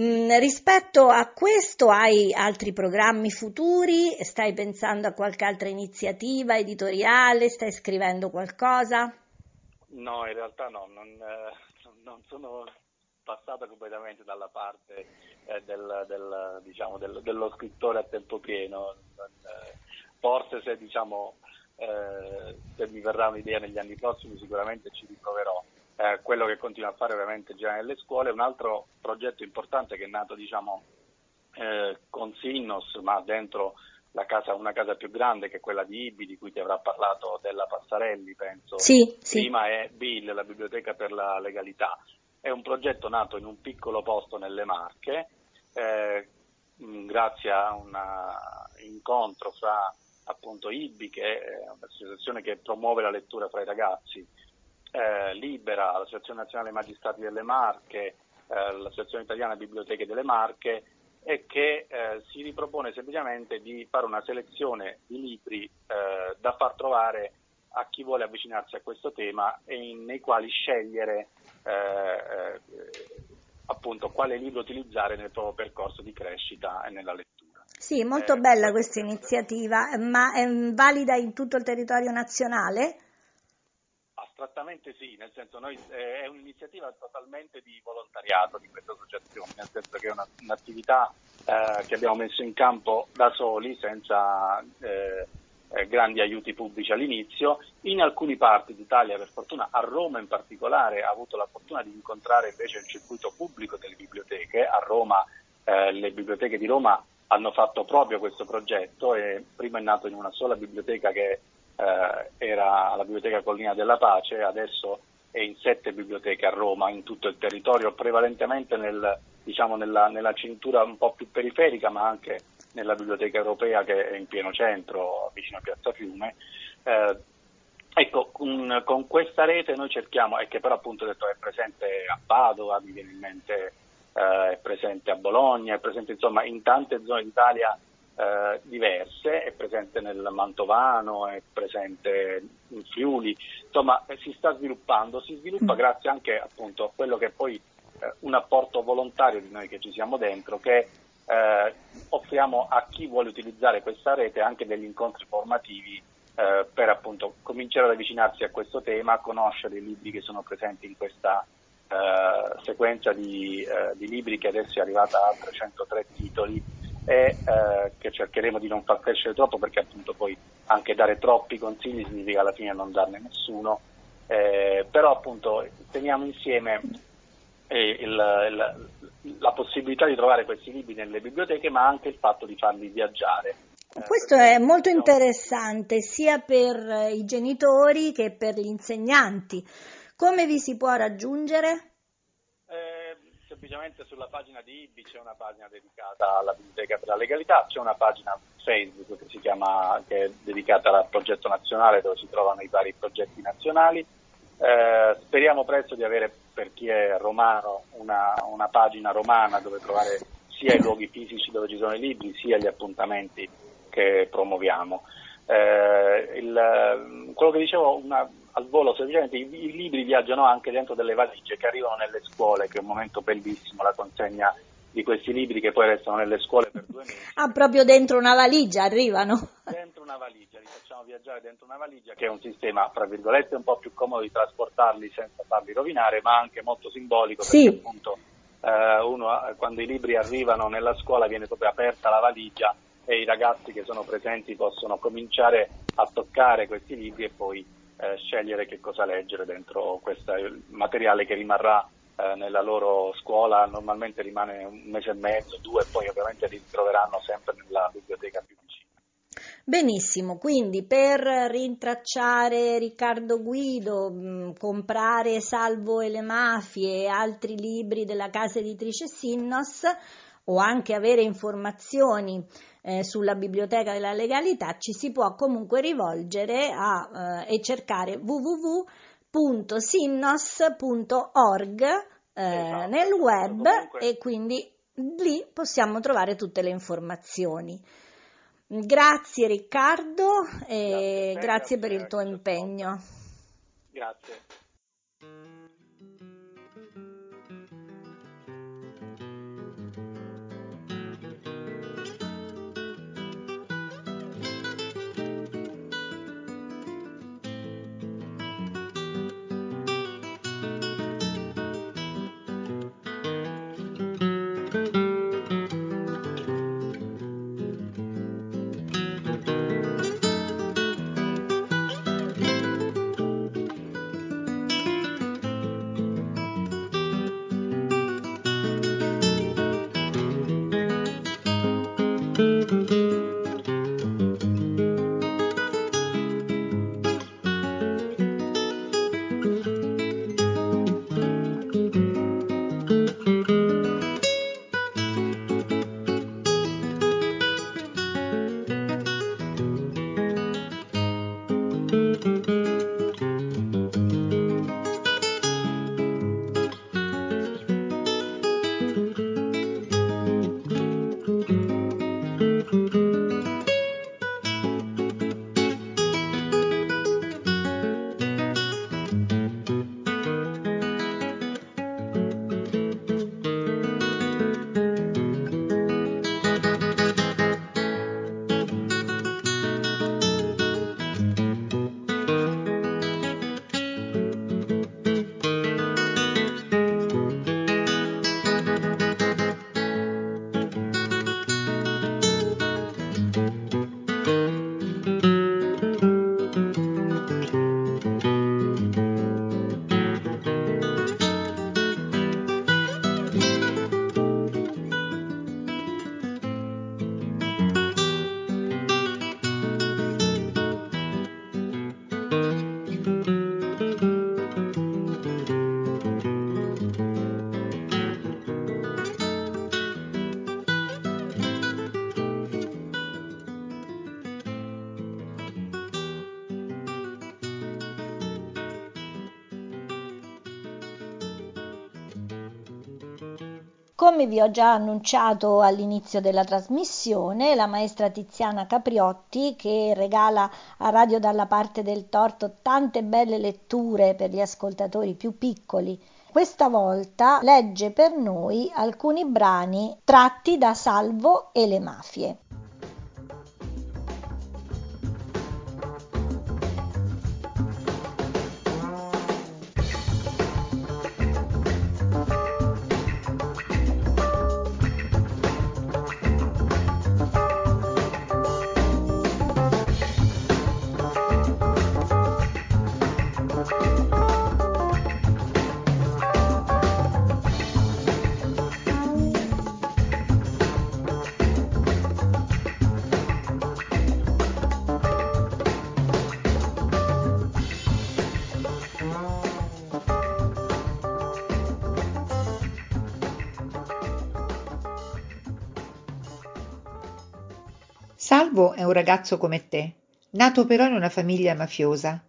Mm, 0.00 0.30
rispetto 0.38 1.08
a 1.08 1.32
questo 1.32 1.90
hai 1.90 2.32
altri 2.32 2.72
programmi 2.72 3.30
futuri? 3.30 4.16
Stai 4.20 4.52
pensando 4.52 5.08
a 5.08 5.12
qualche 5.12 5.44
altra 5.44 5.68
iniziativa 5.68 6.56
editoriale? 6.56 7.48
Stai 7.48 7.72
scrivendo 7.72 8.30
qualcosa? 8.30 9.12
No, 9.88 10.26
in 10.26 10.34
realtà 10.34 10.68
no, 10.68 10.86
non, 10.86 11.08
eh, 11.08 11.52
non 12.04 12.22
sono 12.28 12.64
passato 13.28 13.66
completamente 13.66 14.24
dalla 14.24 14.48
parte 14.48 15.06
eh, 15.44 15.62
del, 15.64 16.06
del, 16.08 16.62
diciamo, 16.64 16.96
del, 16.96 17.20
dello 17.22 17.50
scrittore 17.50 17.98
a 17.98 18.04
tempo 18.04 18.38
pieno. 18.38 18.94
Eh, 19.16 19.76
forse 20.18 20.62
se, 20.62 20.78
diciamo, 20.78 21.34
eh, 21.76 22.56
se 22.74 22.88
mi 22.88 23.00
verrà 23.00 23.28
un'idea 23.28 23.58
negli 23.58 23.76
anni 23.76 23.96
prossimi 23.96 24.38
sicuramente 24.38 24.88
ci 24.92 25.04
riproverò 25.06 25.62
eh, 25.96 26.20
quello 26.22 26.46
che 26.46 26.56
continuo 26.56 26.88
a 26.88 26.94
fare 26.94 27.12
ovviamente 27.12 27.54
già 27.54 27.74
nelle 27.74 27.96
scuole. 27.96 28.30
Un 28.30 28.40
altro 28.40 28.86
progetto 29.02 29.44
importante 29.44 29.98
che 29.98 30.04
è 30.04 30.08
nato 30.08 30.34
diciamo, 30.34 30.82
eh, 31.52 31.98
con 32.08 32.34
Sinnos, 32.36 32.94
ma 33.02 33.20
dentro 33.20 33.74
casa, 34.24 34.54
una 34.54 34.72
casa 34.72 34.94
più 34.94 35.10
grande 35.10 35.50
che 35.50 35.58
è 35.58 35.60
quella 35.60 35.84
di 35.84 36.06
Ibi, 36.06 36.24
di 36.24 36.38
cui 36.38 36.50
ti 36.50 36.60
avrà 36.60 36.78
parlato 36.78 37.38
della 37.42 37.66
Passarelli, 37.66 38.34
penso. 38.34 38.78
Sì, 38.78 39.16
sì. 39.20 39.40
Prima 39.42 39.68
è 39.68 39.90
Bill, 39.92 40.32
la 40.32 40.44
biblioteca 40.44 40.94
per 40.94 41.12
la 41.12 41.38
legalità. 41.38 41.98
È 42.40 42.50
un 42.50 42.62
progetto 42.62 43.08
nato 43.08 43.36
in 43.36 43.44
un 43.44 43.60
piccolo 43.60 44.02
posto 44.02 44.38
nelle 44.38 44.64
Marche, 44.64 45.28
eh, 45.74 46.28
grazie 46.76 47.50
a 47.50 47.74
un 47.74 47.96
incontro 48.84 49.50
fra 49.52 49.92
appunto 50.24 50.70
IBI, 50.70 51.10
che 51.10 51.40
è 51.40 51.70
un'associazione 51.70 52.42
che 52.42 52.56
promuove 52.56 53.02
la 53.02 53.10
lettura 53.10 53.48
fra 53.48 53.62
i 53.62 53.64
ragazzi, 53.64 54.26
eh, 54.90 55.34
Libera, 55.34 55.98
l'Associazione 55.98 56.42
Nazionale 56.42 56.70
Magistrati 56.70 57.20
delle 57.20 57.42
Marche, 57.42 58.16
eh, 58.46 58.72
l'Associazione 58.72 59.24
Italiana 59.24 59.56
Biblioteche 59.56 60.06
delle 60.06 60.22
Marche 60.22 60.84
e 61.22 61.44
che 61.46 61.86
eh, 61.88 62.22
si 62.28 62.42
ripropone 62.42 62.92
semplicemente 62.92 63.60
di 63.60 63.86
fare 63.90 64.06
una 64.06 64.22
selezione 64.22 65.00
di 65.06 65.20
libri 65.20 65.64
eh, 65.64 66.36
da 66.38 66.54
far 66.56 66.74
trovare 66.74 67.32
a 67.72 67.86
chi 67.90 68.02
vuole 68.02 68.24
avvicinarsi 68.24 68.76
a 68.76 68.80
questo 68.80 69.12
tema 69.12 69.60
e 69.64 69.74
in, 69.76 70.04
nei 70.04 70.20
quali 70.20 70.48
scegliere 70.48 71.28
eh, 71.68 72.60
eh, 72.76 72.96
appunto 73.66 74.10
quale 74.10 74.38
libro 74.38 74.60
utilizzare 74.60 75.16
nel 75.16 75.30
proprio 75.30 75.52
percorso 75.52 76.00
di 76.00 76.12
crescita 76.12 76.82
e 76.84 76.90
nella 76.90 77.12
lettura. 77.12 77.62
Sì, 77.66 78.02
molto 78.04 78.36
bella 78.36 78.70
questa 78.70 79.00
iniziativa, 79.00 79.96
ma 79.98 80.32
è 80.32 80.48
valida 80.72 81.14
in 81.14 81.32
tutto 81.34 81.56
il 81.56 81.62
territorio 81.62 82.10
nazionale? 82.10 82.96
Astrattamente 84.14 84.94
sì, 84.94 85.16
nel 85.16 85.30
senso 85.34 85.58
noi, 85.58 85.78
eh, 85.90 86.22
è 86.22 86.26
un'iniziativa 86.26 86.92
totalmente 86.98 87.60
di 87.60 87.80
volontariato 87.84 88.58
di 88.58 88.68
questa 88.68 88.92
associazione, 88.92 89.52
nel 89.56 89.68
senso 89.70 89.96
che 89.98 90.08
è 90.08 90.10
una, 90.10 90.26
un'attività 90.42 91.12
eh, 91.44 91.84
che 91.86 91.94
abbiamo 91.94 92.16
messo 92.16 92.42
in 92.42 92.54
campo 92.54 93.08
da 93.12 93.30
soli, 93.30 93.76
senza 93.80 94.64
eh, 95.70 95.86
grandi 95.86 96.20
aiuti 96.20 96.54
pubblici 96.54 96.92
all'inizio. 96.92 97.58
In 97.82 98.00
alcune 98.00 98.36
parti 98.36 98.74
d'Italia, 98.74 99.16
per 99.16 99.28
fortuna, 99.28 99.68
a 99.70 99.80
Roma 99.80 100.18
in 100.18 100.28
particolare, 100.28 101.02
ha 101.02 101.10
avuto 101.10 101.36
la 101.36 101.48
fortuna 101.50 101.82
di 101.82 101.92
incontrare 101.92 102.50
invece 102.50 102.78
il 102.78 102.86
circuito 102.86 103.32
pubblico 103.36 103.76
delle 103.76 103.96
biblioteche. 103.96 104.64
A 104.64 104.82
Roma 104.86 105.24
eh, 105.64 105.92
le 105.92 106.10
biblioteche 106.10 106.58
di 106.58 106.66
Roma 106.66 107.02
hanno 107.28 107.52
fatto 107.52 107.84
proprio 107.84 108.18
questo 108.18 108.44
progetto 108.44 109.14
e 109.14 109.44
prima 109.54 109.78
è 109.78 109.82
nato 109.82 110.06
in 110.06 110.14
una 110.14 110.30
sola 110.30 110.56
biblioteca 110.56 111.12
che 111.12 111.40
eh, 111.76 112.30
era 112.38 112.94
la 112.96 113.04
Biblioteca 113.04 113.42
Collina 113.42 113.74
della 113.74 113.98
Pace, 113.98 114.42
adesso 114.42 115.00
è 115.30 115.40
in 115.40 115.56
sette 115.56 115.92
biblioteche 115.92 116.46
a 116.46 116.50
Roma, 116.50 116.90
in 116.90 117.02
tutto 117.02 117.28
il 117.28 117.38
territorio, 117.38 117.92
prevalentemente 117.92 118.76
nel, 118.76 119.18
diciamo, 119.44 119.76
nella, 119.76 120.08
nella, 120.08 120.32
cintura 120.32 120.82
un 120.82 120.96
po' 120.96 121.12
più 121.12 121.30
periferica, 121.30 121.90
ma 121.90 122.08
anche 122.08 122.40
nella 122.72 122.94
biblioteca 122.94 123.38
europea 123.38 123.84
che 123.84 124.10
è 124.10 124.16
in 124.16 124.26
pieno 124.26 124.52
centro, 124.52 125.30
vicino 125.34 125.58
a 125.58 125.62
Piazza 125.62 125.92
Fiume. 125.92 126.34
Eh, 126.82 127.16
ecco, 127.94 128.28
con, 128.32 128.82
con, 128.84 129.06
questa 129.06 129.44
rete 129.44 129.74
noi 129.74 129.88
cerchiamo, 129.88 130.38
e 130.38 130.48
che 130.48 130.60
però 130.60 130.74
appunto 130.74 131.04
detto, 131.04 131.28
è 131.28 131.36
presente 131.38 132.04
a 132.08 132.18
Padova, 132.24 132.80
mi 132.80 132.92
viene 132.92 133.12
in 133.12 133.18
mente, 133.18 133.72
eh, 134.12 134.50
è 134.52 134.58
presente 134.60 135.10
a 135.10 135.16
Bologna, 135.16 135.74
è 135.74 135.78
presente 135.78 136.12
insomma 136.12 136.44
in 136.44 136.62
tante 136.62 137.02
zone 137.04 137.24
d'Italia 137.24 137.78
eh, 138.18 138.60
diverse, 138.64 139.44
è 139.44 139.52
presente 139.52 140.00
nel 140.00 140.26
Mantovano, 140.30 141.28
è 141.28 141.40
presente 141.52 142.42
in 142.68 142.84
Friuli, 142.84 143.36
insomma 143.64 144.04
eh, 144.06 144.16
si 144.18 144.34
sta 144.36 144.56
sviluppando, 144.56 145.20
si 145.20 145.36
sviluppa 145.36 145.74
mm. 145.74 145.76
grazie 145.76 146.10
anche 146.10 146.38
appunto 146.38 146.84
a 146.84 146.90
quello 146.94 147.16
che 147.16 147.26
è 147.26 147.30
poi 147.30 147.54
eh, 148.00 148.12
un 148.20 148.34
apporto 148.34 148.82
volontario 148.82 149.40
di 149.40 149.50
noi 149.50 149.68
che 149.68 149.78
ci 149.78 149.92
siamo 149.92 150.16
dentro, 150.16 150.58
che 150.58 150.88
eh, 151.28 151.74
offriamo 152.08 152.66
a 152.68 152.86
chi 152.88 153.06
vuole 153.06 153.28
utilizzare 153.28 153.82
questa 153.82 154.14
rete 154.14 154.40
anche 154.40 154.66
degli 154.66 154.84
incontri 154.84 155.26
formativi 155.28 156.02
eh, 156.34 156.66
per 156.72 156.88
appunto 156.88 157.34
cominciare 157.42 157.86
ad 157.86 157.92
avvicinarsi 157.92 158.44
a 158.44 158.50
questo 158.50 158.80
tema, 158.80 159.18
conoscere 159.18 159.76
i 159.76 159.84
libri 159.84 160.10
che 160.10 160.20
sono 160.20 160.42
presenti 160.42 160.86
in 160.86 160.96
questa 160.96 161.44
eh, 161.88 162.62
sequenza 162.62 163.12
di, 163.12 163.66
di 163.96 164.08
libri 164.08 164.38
che 164.38 164.48
adesso 164.48 164.78
è 164.78 164.82
arrivata 164.82 165.18
a 165.18 165.36
303 165.38 166.06
titoli 166.14 166.62
e 167.04 167.36
eh, 167.42 167.92
che 167.96 168.10
cercheremo 168.10 168.58
di 168.58 168.68
non 168.68 168.84
far 168.84 169.00
crescere 169.00 169.34
troppo 169.34 169.58
perché 169.58 169.80
appunto 169.80 170.12
poi 170.12 170.36
anche 170.66 170.94
dare 170.94 171.18
troppi 171.18 171.56
consigli 171.58 172.04
significa 172.04 172.40
alla 172.40 172.52
fine 172.52 172.72
non 172.74 172.92
darne 172.92 173.18
nessuno, 173.18 173.80
eh, 174.26 174.86
però 174.90 175.12
appunto 175.12 175.66
teniamo 175.90 176.26
insieme 176.26 176.80
eh, 177.68 177.90
il, 178.00 178.10
il, 179.22 179.36
la 179.38 179.52
possibilità 179.52 180.06
di 180.06 180.16
trovare 180.16 180.44
questi 180.44 180.72
libri 180.72 180.94
nelle 180.94 181.20
biblioteche 181.20 181.70
ma 181.70 181.86
anche 181.86 182.08
il 182.08 182.16
fatto 182.18 182.46
di 182.46 182.56
farli 182.56 182.88
viaggiare. 182.88 183.54
Eh, 183.94 184.02
Questo 184.06 184.34
è 184.34 184.58
molto 184.58 184.88
interessante 184.88 186.00
sia 186.00 186.40
per 186.40 187.10
i 187.12 187.24
genitori 187.24 188.12
che 188.12 188.32
per 188.32 188.54
gli 188.54 188.66
insegnanti. 188.66 189.64
Come 190.16 190.46
vi 190.46 190.58
si 190.58 190.76
può 190.76 190.94
raggiungere? 190.96 191.88
semplicemente 193.58 194.04
sulla 194.04 194.28
pagina 194.30 194.62
di 194.62 194.82
IBI 194.82 195.02
c'è 195.02 195.18
una 195.18 195.34
pagina 195.36 195.66
dedicata 195.68 196.38
alla 196.38 196.52
biblioteca 196.52 196.96
per 196.96 197.08
la 197.08 197.16
legalità, 197.16 197.64
c'è 197.66 197.80
una 197.80 197.94
pagina 197.94 198.38
Facebook 198.62 199.18
che 199.18 199.28
si 199.28 199.40
chiama 199.40 200.00
che 200.06 200.24
è 200.24 200.30
dedicata 200.42 200.90
al 200.90 201.08
progetto 201.10 201.48
nazionale 201.48 202.00
dove 202.00 202.16
si 202.16 202.28
trovano 202.30 202.60
i 202.60 202.68
vari 202.68 202.94
progetti 202.96 203.40
nazionali. 203.40 204.06
Eh, 204.60 205.16
speriamo 205.22 205.64
presto 205.64 205.94
di 205.94 206.04
avere 206.04 206.32
per 206.58 206.72
chi 206.74 206.88
è 206.88 207.16
romano 207.20 207.84
una, 207.98 208.34
una, 208.50 208.66
pagina 208.66 209.12
romana 209.12 209.60
dove 209.60 209.78
trovare 209.78 210.18
sia 210.48 210.74
i 210.74 210.82
luoghi 210.82 211.06
fisici 211.06 211.52
dove 211.52 211.68
ci 211.68 211.78
sono 211.78 211.94
i 211.94 212.00
libri 212.00 212.34
sia 212.34 212.56
gli 212.56 212.66
appuntamenti 212.66 213.48
che 213.88 214.26
promuoviamo. 214.28 215.04
Eh, 215.46 216.36
il, 216.40 217.32
quello 217.32 217.52
che 217.52 217.58
dicevo, 217.60 217.94
una, 217.98 218.28
al 218.54 218.68
volo 218.68 218.92
semplicemente 218.96 219.36
i, 219.36 219.48
i, 219.48 219.70
libri 219.70 220.02
viaggiano 220.02 220.46
anche 220.46 220.72
dentro 220.72 220.96
delle 220.96 221.14
valigie 221.14 221.56
che 221.56 221.68
arrivano 221.68 221.94
nelle 221.94 222.20
scuole, 222.24 222.66
che 222.66 222.78
è 222.78 222.80
un 222.80 222.88
momento 222.88 223.20
bellissimo, 223.20 223.84
la 223.84 223.94
consegna 223.94 224.52
di 224.90 225.02
questi 225.02 225.32
libri 225.32 225.60
che 225.60 225.72
poi 225.72 225.86
restano 225.86 226.16
nelle 226.16 226.38
scuole 226.38 226.70
per 226.70 226.84
due 226.86 227.02
mesi. 227.04 227.16
Ah, 227.34 227.50
proprio 227.50 227.84
dentro 227.84 228.18
una 228.18 228.34
valigia 228.34 228.84
arrivano? 228.84 229.48
Dentro 229.64 230.02
una 230.02 230.16
valigia, 230.16 230.58
li 230.58 230.66
facciamo 230.66 231.02
viaggiare 231.04 231.40
dentro 231.40 231.66
una 231.66 231.76
valigia 231.76 232.14
che 232.14 232.26
è 232.26 232.28
un 232.28 232.40
sistema, 232.40 232.90
fra 232.92 233.06
virgolette, 233.06 233.56
un 233.56 233.64
po' 233.64 233.78
più 233.78 233.92
comodo 233.92 234.22
di 234.22 234.32
trasportarli 234.32 235.10
senza 235.14 235.42
farli 235.46 235.72
rovinare, 235.72 236.20
ma 236.22 236.38
anche 236.38 236.62
molto 236.62 236.90
simbolico 236.90 237.42
sì. 237.42 237.64
perché 237.64 237.78
appunto 237.78 238.18
eh, 238.60 239.00
uno, 239.02 239.54
quando 239.56 239.82
i 239.82 239.86
libri 239.86 240.16
arrivano 240.16 240.68
nella 240.68 240.94
scuola 240.96 241.26
viene 241.26 241.46
proprio 241.46 241.68
aperta 241.68 242.10
la 242.10 242.20
valigia 242.20 242.74
e 243.04 243.20
i 243.20 243.24
ragazzi 243.24 243.72
che 243.72 243.84
sono 243.84 244.02
presenti 244.02 244.54
possono 244.54 244.98
cominciare 244.98 245.70
a 245.94 246.08
toccare 246.12 246.66
questi 246.66 246.96
libri 246.96 247.24
e 247.24 247.30
poi 247.34 247.64
eh, 247.96 248.16
scegliere 248.16 248.66
che 248.66 248.80
cosa 248.80 249.04
leggere 249.04 249.44
dentro 249.44 249.98
questo 250.02 250.32
materiale 250.68 251.24
che 251.24 251.34
rimarrà 251.34 251.88
eh, 252.18 252.34
nella 252.34 252.62
loro 252.62 253.12
scuola, 253.14 253.64
normalmente 253.66 254.22
rimane 254.22 254.64
un 254.64 254.82
mese 254.86 255.10
e 255.10 255.14
mezzo, 255.14 255.58
due, 255.60 255.86
poi 255.88 256.08
ovviamente 256.08 256.48
li 256.48 256.60
troveranno 256.68 257.20
sempre 257.24 257.54
nella 257.62 257.88
biblioteca 257.92 258.42
più 258.44 258.56
vicina. 258.60 258.86
Benissimo, 259.64 260.36
quindi 260.36 260.84
per 260.84 261.20
rintracciare 261.20 262.78
Riccardo 262.78 263.40
Guido, 263.40 264.10
mh, 264.10 264.54
comprare 264.58 265.40
Salvo 265.40 266.00
e 266.00 266.08
le 266.08 266.22
mafie 266.22 267.04
e 267.04 267.06
altri 267.06 267.54
libri 267.54 268.04
della 268.04 268.30
casa 268.30 268.58
editrice 268.58 269.06
Sinnos 269.06 269.82
o 270.44 270.58
anche 270.58 270.94
avere 270.94 271.22
informazioni 271.22 272.44
eh, 272.82 273.04
sulla 273.04 273.34
biblioteca 273.34 273.92
della 273.92 274.12
legalità, 274.12 274.76
ci 274.78 274.92
si 274.92 275.12
può 275.12 275.34
comunque 275.34 275.82
rivolgere 275.82 276.72
a, 276.72 277.44
eh, 277.46 277.54
e 277.54 277.60
cercare 277.60 278.18
www.sinnos.org 279.30 281.82
eh, 281.82 281.98
esatto. 282.32 282.88
nel 282.88 283.12
web 283.12 283.62
comunque. 283.62 284.00
e 284.00 284.18
quindi 284.18 284.68
lì 285.18 285.46
possiamo 285.52 286.00
trovare 286.00 286.34
tutte 286.34 286.62
le 286.62 286.70
informazioni. 286.70 287.78
Grazie 288.66 289.46
Riccardo 289.46 290.42
e 290.66 291.34
grazie, 291.34 291.40
grazie 291.40 291.78
per 291.78 291.92
il 291.92 292.06
tuo 292.06 292.20
impegno. 292.20 292.98
Grazie. 293.90 294.40
Come 434.18 434.30
vi 434.30 434.40
ho 434.40 434.50
già 434.50 434.72
annunciato 434.72 435.60
all'inizio 435.60 436.20
della 436.20 436.42
trasmissione, 436.42 437.54
la 437.54 437.68
maestra 437.68 438.10
Tiziana 438.10 438.66
Capriotti, 438.66 439.54
che 439.54 439.92
regala 439.94 440.50
a 440.78 440.90
Radio 440.90 441.20
dalla 441.20 441.46
parte 441.46 441.84
del 441.84 442.08
torto 442.08 442.54
tante 442.60 443.04
belle 443.04 443.38
letture 443.38 444.16
per 444.16 444.30
gli 444.30 444.40
ascoltatori 444.40 445.14
più 445.14 445.38
piccoli, 445.38 445.96
questa 446.32 446.68
volta 446.68 447.38
legge 447.42 447.92
per 447.92 448.16
noi 448.16 448.68
alcuni 448.74 449.24
brani 449.24 449.96
tratti 450.02 450.58
da 450.58 450.74
Salvo 450.74 451.50
e 451.52 451.68
le 451.68 451.78
mafie. 451.78 452.38
Un 498.88 498.94
ragazzo 498.94 499.38
come 499.38 499.68
te, 499.68 499.94
nato 500.30 500.66
però 500.66 500.86
in 500.86 500.94
una 500.94 501.10
famiglia 501.10 501.54
mafiosa. 501.54 502.22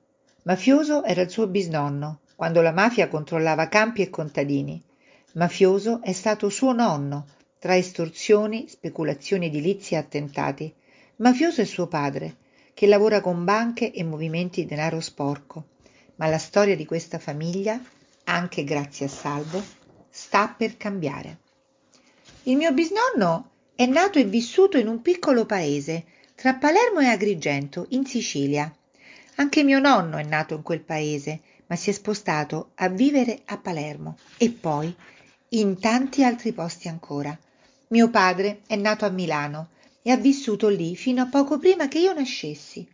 Mafioso 0.44 1.04
era 1.04 1.22
il 1.22 1.30
suo 1.30 1.48
bisnonno, 1.48 2.20
quando 2.36 2.62
la 2.62 2.72
mafia 2.72 3.08
controllava 3.08 3.68
campi 3.68 4.02
e 4.02 4.10
contadini. 4.10 4.82
Mafioso 5.34 6.02
è 6.02 6.12
stato 6.12 6.50
suo 6.50 6.74
nonno, 6.74 7.28
tra 7.60 7.76
estorsioni, 7.76 8.68
speculazioni 8.68 9.48
edilizie 9.48 9.98
e 9.98 10.00
attentati. 10.02 10.74
Mafioso 11.18 11.62
è 11.62 11.66
suo 11.66 11.88
padre, 11.88 12.38
che 12.74 12.88
lavora 12.88 13.22
con 13.22 13.44
banche 13.44 13.92
e 13.92 14.04
movimenti 14.04 14.62
di 14.62 14.68
denaro 14.68 15.00
sporco. 15.00 15.66
Ma 16.16 16.28
la 16.28 16.38
storia 16.38 16.76
di 16.76 16.86
questa 16.86 17.20
famiglia, 17.20 17.82
anche 18.26 18.64
grazie 18.66 19.06
a 19.06 19.10
Salvo, 19.10 19.64
sta 20.10 20.54
per 20.58 20.76
cambiare. 20.76 21.40
Il 22.44 22.58
mio 22.58 22.74
bisnonno 22.74 23.52
è 23.76 23.86
nato 23.86 24.20
e 24.20 24.26
vissuto 24.26 24.78
in 24.78 24.88
un 24.88 25.02
piccolo 25.02 25.46
paese 25.46 26.06
tra 26.40 26.54
Palermo 26.54 27.02
e 27.02 27.08
Agrigento, 27.08 27.88
in 27.90 28.06
Sicilia. 28.06 28.74
Anche 29.36 29.62
mio 29.66 29.80
nonno 29.80 30.16
è 30.16 30.24
nato 30.24 30.56
in 30.56 30.62
quel 30.62 30.80
paese, 30.80 31.42
ma 31.66 31.76
si 31.76 31.90
è 31.90 31.94
spostato 31.94 32.72
a 32.76 32.88
vivere 32.88 33.42
a 33.44 33.58
Palermo 33.58 34.18
e 34.38 34.50
poi 34.50 34.96
in 35.50 35.78
tanti 35.82 36.24
altri 36.24 36.54
posti 36.54 36.88
ancora. 36.88 37.38
Mio 37.90 38.10
padre 38.10 38.62
è 38.68 38.78
nato 38.78 39.04
a 39.04 39.10
Milano 39.10 39.72
e 40.02 40.12
ha 40.12 40.16
vissuto 40.16 40.70
lì 40.70 40.96
fino 40.96 41.22
a 41.22 41.26
poco 41.26 41.60
prima 41.60 41.90
che 41.90 42.00
io 42.00 42.14
nascessi. 42.14 42.88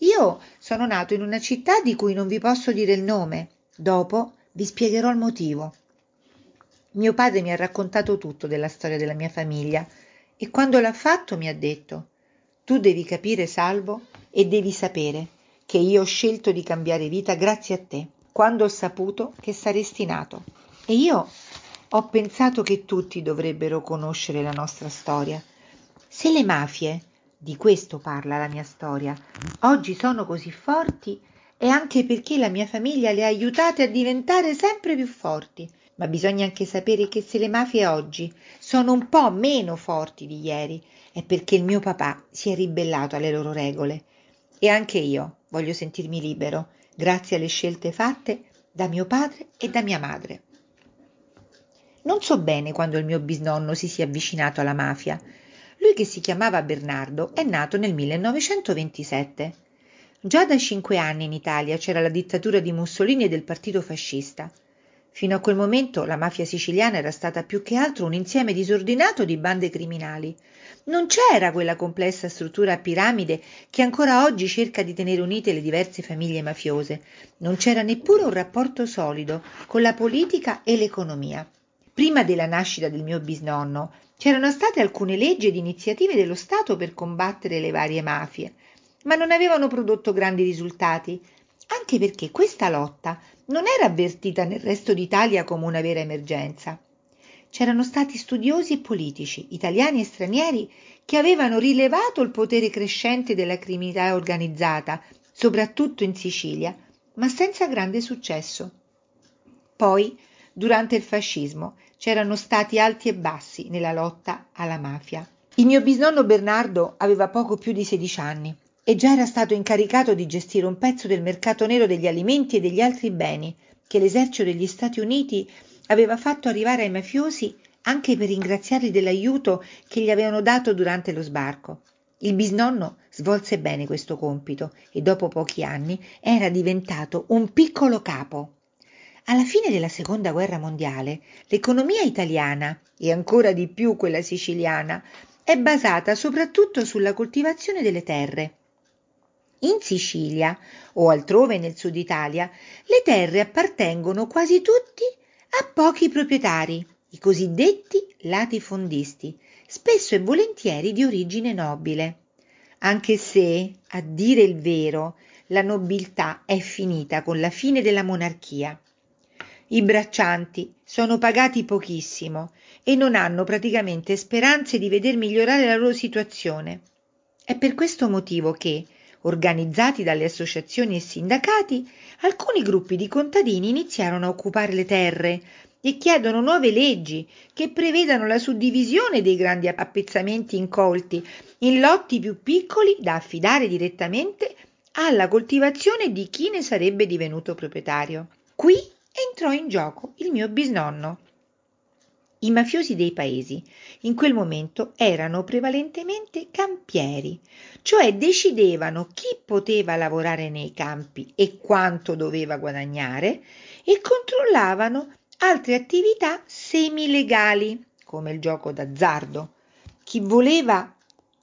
Io 0.00 0.42
sono 0.58 0.84
nato 0.84 1.14
in 1.14 1.22
una 1.22 1.40
città 1.40 1.80
di 1.80 1.94
cui 1.94 2.12
non 2.12 2.28
vi 2.28 2.38
posso 2.38 2.70
dire 2.70 2.92
il 2.92 3.02
nome. 3.02 3.48
Dopo 3.74 4.34
vi 4.52 4.66
spiegherò 4.66 5.08
il 5.08 5.16
motivo. 5.16 5.74
Mio 6.90 7.14
padre 7.14 7.40
mi 7.40 7.50
ha 7.50 7.56
raccontato 7.56 8.18
tutto 8.18 8.46
della 8.46 8.68
storia 8.68 8.98
della 8.98 9.14
mia 9.14 9.30
famiglia 9.30 9.88
e 10.36 10.50
quando 10.50 10.80
l'ha 10.80 10.92
fatto 10.92 11.38
mi 11.38 11.48
ha 11.48 11.54
detto 11.54 12.08
tu 12.64 12.78
devi 12.78 13.04
capire 13.04 13.46
salvo 13.46 14.02
e 14.30 14.46
devi 14.46 14.72
sapere 14.72 15.26
che 15.66 15.78
io 15.78 16.02
ho 16.02 16.06
scelto 16.06 16.50
di 16.50 16.62
cambiare 16.62 17.08
vita 17.08 17.34
grazie 17.34 17.74
a 17.74 17.78
te 17.78 18.06
quando 18.32 18.64
ho 18.64 18.68
saputo 18.68 19.32
che 19.40 19.52
saresti 19.52 20.04
nato. 20.06 20.42
E 20.86 20.94
io 20.94 21.28
ho 21.88 22.08
pensato 22.08 22.62
che 22.62 22.84
tutti 22.84 23.22
dovrebbero 23.22 23.80
conoscere 23.80 24.42
la 24.42 24.50
nostra 24.50 24.88
storia. 24.88 25.42
Se 26.08 26.32
le 26.32 26.44
mafie 26.44 27.02
di 27.44 27.56
questo 27.56 27.98
parla 27.98 28.38
la 28.38 28.48
mia 28.48 28.62
storia 28.62 29.14
oggi 29.60 29.94
sono 29.94 30.24
così 30.24 30.50
forti 30.50 31.20
è 31.58 31.66
anche 31.66 32.06
perché 32.06 32.38
la 32.38 32.48
mia 32.48 32.66
famiglia 32.66 33.12
le 33.12 33.22
ha 33.22 33.26
aiutate 33.26 33.82
a 33.82 33.86
diventare 33.86 34.54
sempre 34.54 34.96
più 34.96 35.06
forti 35.06 35.70
ma 35.96 36.08
bisogna 36.08 36.44
anche 36.44 36.64
sapere 36.64 37.08
che 37.08 37.22
se 37.22 37.38
le 37.38 37.48
mafie 37.48 37.86
oggi 37.86 38.32
sono 38.58 38.92
un 38.92 39.08
po' 39.08 39.30
meno 39.30 39.76
forti 39.76 40.26
di 40.26 40.40
ieri 40.40 40.82
è 41.12 41.22
perché 41.22 41.54
il 41.54 41.64
mio 41.64 41.80
papà 41.80 42.24
si 42.30 42.50
è 42.50 42.54
ribellato 42.54 43.16
alle 43.16 43.30
loro 43.30 43.52
regole 43.52 44.04
e 44.58 44.68
anche 44.68 44.98
io 44.98 45.36
voglio 45.48 45.72
sentirmi 45.72 46.20
libero 46.20 46.68
grazie 46.96 47.36
alle 47.36 47.46
scelte 47.46 47.92
fatte 47.92 48.44
da 48.72 48.88
mio 48.88 49.06
padre 49.06 49.48
e 49.56 49.68
da 49.68 49.82
mia 49.82 49.98
madre. 49.98 50.42
Non 52.02 52.20
so 52.20 52.38
bene 52.38 52.72
quando 52.72 52.98
il 52.98 53.04
mio 53.04 53.20
bisnonno 53.20 53.74
si 53.74 53.88
sia 53.88 54.04
avvicinato 54.04 54.60
alla 54.60 54.74
mafia. 54.74 55.20
Lui 55.78 55.94
che 55.94 56.04
si 56.04 56.20
chiamava 56.20 56.62
Bernardo 56.62 57.34
è 57.34 57.44
nato 57.44 57.78
nel 57.78 57.94
1927. 57.94 59.54
Già 60.20 60.44
da 60.44 60.58
cinque 60.58 60.98
anni 60.98 61.24
in 61.24 61.32
Italia 61.32 61.76
c'era 61.76 62.00
la 62.00 62.08
dittatura 62.08 62.58
di 62.58 62.72
Mussolini 62.72 63.24
e 63.24 63.28
del 63.28 63.42
partito 63.42 63.80
fascista. 63.80 64.50
Fino 65.16 65.36
a 65.36 65.38
quel 65.38 65.54
momento 65.54 66.04
la 66.04 66.16
mafia 66.16 66.44
siciliana 66.44 66.98
era 66.98 67.12
stata 67.12 67.44
più 67.44 67.62
che 67.62 67.76
altro 67.76 68.04
un 68.04 68.14
insieme 68.14 68.52
disordinato 68.52 69.24
di 69.24 69.36
bande 69.36 69.70
criminali. 69.70 70.34
Non 70.86 71.06
c'era 71.06 71.52
quella 71.52 71.76
complessa 71.76 72.28
struttura 72.28 72.72
a 72.72 72.78
piramide 72.78 73.40
che 73.70 73.82
ancora 73.82 74.24
oggi 74.24 74.48
cerca 74.48 74.82
di 74.82 74.92
tenere 74.92 75.22
unite 75.22 75.52
le 75.52 75.62
diverse 75.62 76.02
famiglie 76.02 76.42
mafiose. 76.42 77.02
Non 77.38 77.54
c'era 77.54 77.82
neppure 77.82 78.24
un 78.24 78.32
rapporto 78.32 78.86
solido 78.86 79.40
con 79.68 79.82
la 79.82 79.94
politica 79.94 80.64
e 80.64 80.76
l'economia. 80.76 81.48
Prima 81.94 82.24
della 82.24 82.46
nascita 82.46 82.88
del 82.88 83.04
mio 83.04 83.20
bisnonno 83.20 83.92
c'erano 84.18 84.50
state 84.50 84.80
alcune 84.80 85.16
leggi 85.16 85.46
ed 85.46 85.54
iniziative 85.54 86.16
dello 86.16 86.34
Stato 86.34 86.74
per 86.74 86.92
combattere 86.92 87.60
le 87.60 87.70
varie 87.70 88.02
mafie, 88.02 88.54
ma 89.04 89.14
non 89.14 89.30
avevano 89.30 89.68
prodotto 89.68 90.12
grandi 90.12 90.42
risultati, 90.42 91.22
anche 91.68 91.98
perché 91.98 92.30
questa 92.30 92.68
lotta 92.68 93.20
non 93.46 93.64
era 93.66 93.86
avvertita 93.86 94.44
nel 94.44 94.60
resto 94.60 94.94
d'Italia 94.94 95.44
come 95.44 95.66
una 95.66 95.80
vera 95.80 96.00
emergenza. 96.00 96.78
C'erano 97.50 97.84
stati 97.84 98.16
studiosi 98.16 98.74
e 98.74 98.78
politici, 98.78 99.48
italiani 99.50 100.00
e 100.00 100.04
stranieri, 100.04 100.70
che 101.04 101.18
avevano 101.18 101.58
rilevato 101.58 102.20
il 102.22 102.30
potere 102.30 102.70
crescente 102.70 103.34
della 103.34 103.58
criminalità 103.58 104.14
organizzata, 104.14 105.00
soprattutto 105.30 106.02
in 106.02 106.14
Sicilia, 106.14 106.76
ma 107.14 107.28
senza 107.28 107.66
grande 107.68 108.00
successo. 108.00 108.70
Poi, 109.76 110.18
durante 110.52 110.96
il 110.96 111.02
fascismo, 111.02 111.76
c'erano 111.98 112.34
stati 112.36 112.78
alti 112.78 113.08
e 113.08 113.14
bassi 113.14 113.68
nella 113.68 113.92
lotta 113.92 114.48
alla 114.52 114.78
mafia. 114.78 115.28
Il 115.56 115.66
mio 115.66 115.80
bisnonno 115.80 116.24
Bernardo 116.24 116.94
aveva 116.96 117.28
poco 117.28 117.56
più 117.56 117.72
di 117.72 117.84
16 117.84 118.20
anni 118.20 118.56
e 118.86 118.96
già 118.96 119.12
era 119.14 119.24
stato 119.24 119.54
incaricato 119.54 120.12
di 120.12 120.26
gestire 120.26 120.66
un 120.66 120.76
pezzo 120.76 121.08
del 121.08 121.22
mercato 121.22 121.66
nero 121.66 121.86
degli 121.86 122.06
alimenti 122.06 122.56
e 122.56 122.60
degli 122.60 122.82
altri 122.82 123.10
beni 123.10 123.56
che 123.86 123.98
l'esercito 123.98 124.44
degli 124.44 124.66
Stati 124.66 125.00
Uniti 125.00 125.50
aveva 125.86 126.18
fatto 126.18 126.48
arrivare 126.48 126.82
ai 126.82 126.90
mafiosi 126.90 127.56
anche 127.82 128.16
per 128.16 128.28
ringraziarli 128.28 128.90
dell'aiuto 128.90 129.64
che 129.88 130.02
gli 130.02 130.10
avevano 130.10 130.42
dato 130.42 130.74
durante 130.74 131.12
lo 131.12 131.22
sbarco. 131.22 131.80
Il 132.18 132.34
bisnonno 132.34 132.96
svolse 133.10 133.58
bene 133.58 133.86
questo 133.86 134.18
compito 134.18 134.72
e 134.92 135.00
dopo 135.00 135.28
pochi 135.28 135.64
anni 135.64 135.98
era 136.20 136.50
diventato 136.50 137.24
un 137.28 137.52
piccolo 137.52 138.02
capo. 138.02 138.52
Alla 139.24 139.44
fine 139.44 139.70
della 139.70 139.88
seconda 139.88 140.32
guerra 140.32 140.58
mondiale 140.58 141.20
l'economia 141.48 142.02
italiana 142.02 142.78
e 142.98 143.10
ancora 143.10 143.52
di 143.52 143.66
più 143.68 143.96
quella 143.96 144.20
siciliana 144.20 145.02
è 145.42 145.56
basata 145.56 146.14
soprattutto 146.14 146.84
sulla 146.84 147.14
coltivazione 147.14 147.80
delle 147.80 148.02
terre 148.02 148.56
in 149.64 149.78
Sicilia 149.80 150.58
o 150.94 151.10
altrove 151.10 151.58
nel 151.58 151.76
sud 151.76 151.96
Italia 151.96 152.50
le 152.86 153.02
terre 153.04 153.40
appartengono 153.40 154.26
quasi 154.26 154.62
tutti 154.62 155.04
a 155.60 155.70
pochi 155.72 156.08
proprietari, 156.08 156.84
i 157.10 157.18
cosiddetti 157.18 157.98
latifondisti, 158.22 159.38
spesso 159.66 160.14
e 160.14 160.20
volentieri 160.20 160.92
di 160.92 161.04
origine 161.04 161.52
nobile. 161.52 162.18
Anche 162.78 163.16
se, 163.16 163.72
a 163.88 164.00
dire 164.00 164.42
il 164.42 164.56
vero, 164.56 165.16
la 165.48 165.62
nobiltà 165.62 166.42
è 166.44 166.58
finita 166.58 167.22
con 167.22 167.38
la 167.38 167.50
fine 167.50 167.82
della 167.82 168.02
monarchia. 168.02 168.78
I 169.68 169.82
braccianti 169.82 170.74
sono 170.84 171.18
pagati 171.18 171.64
pochissimo 171.64 172.52
e 172.82 172.96
non 172.96 173.14
hanno 173.14 173.44
praticamente 173.44 174.16
speranze 174.16 174.78
di 174.78 174.88
veder 174.88 175.16
migliorare 175.16 175.66
la 175.66 175.76
loro 175.76 175.92
situazione. 175.92 176.80
È 177.44 177.56
per 177.56 177.74
questo 177.74 178.08
motivo 178.08 178.52
che, 178.52 178.84
organizzati 179.24 180.02
dalle 180.02 180.24
associazioni 180.24 180.96
e 180.96 181.00
sindacati, 181.00 181.88
alcuni 182.20 182.62
gruppi 182.62 182.96
di 182.96 183.08
contadini 183.08 183.68
iniziarono 183.68 184.26
a 184.26 184.30
occupare 184.30 184.72
le 184.72 184.84
terre 184.84 185.42
e 185.80 185.98
chiedono 185.98 186.40
nuove 186.40 186.70
leggi 186.70 187.28
che 187.52 187.68
prevedano 187.68 188.26
la 188.26 188.38
suddivisione 188.38 189.20
dei 189.20 189.36
grandi 189.36 189.68
appezzamenti 189.68 190.56
incolti 190.56 191.22
in 191.58 191.80
lotti 191.80 192.20
più 192.20 192.42
piccoli 192.42 192.96
da 193.00 193.16
affidare 193.16 193.68
direttamente 193.68 194.56
alla 194.92 195.28
coltivazione 195.28 196.12
di 196.12 196.28
chi 196.30 196.50
ne 196.50 196.62
sarebbe 196.62 197.06
divenuto 197.06 197.54
proprietario. 197.54 198.28
Qui 198.54 198.74
entrò 199.12 199.52
in 199.52 199.68
gioco 199.68 200.12
il 200.16 200.30
mio 200.30 200.48
bisnonno. 200.48 201.18
I 202.44 202.50
mafiosi 202.50 202.94
dei 202.94 203.12
paesi 203.12 203.62
in 204.00 204.14
quel 204.14 204.34
momento 204.34 204.92
erano 204.96 205.44
prevalentemente 205.44 206.48
campieri, 206.50 207.40
cioè 207.80 208.12
decidevano 208.16 209.08
chi 209.14 209.38
poteva 209.42 209.96
lavorare 209.96 210.50
nei 210.50 210.74
campi 210.74 211.32
e 211.34 211.56
quanto 211.56 212.14
doveva 212.14 212.58
guadagnare 212.58 213.40
e 213.82 213.98
controllavano 214.02 215.10
altre 215.38 215.74
attività 215.74 216.42
semilegali 216.44 217.82
come 218.04 218.32
il 218.32 218.40
gioco 218.40 218.72
d'azzardo. 218.72 219.52
Chi 220.02 220.20
voleva 220.20 220.94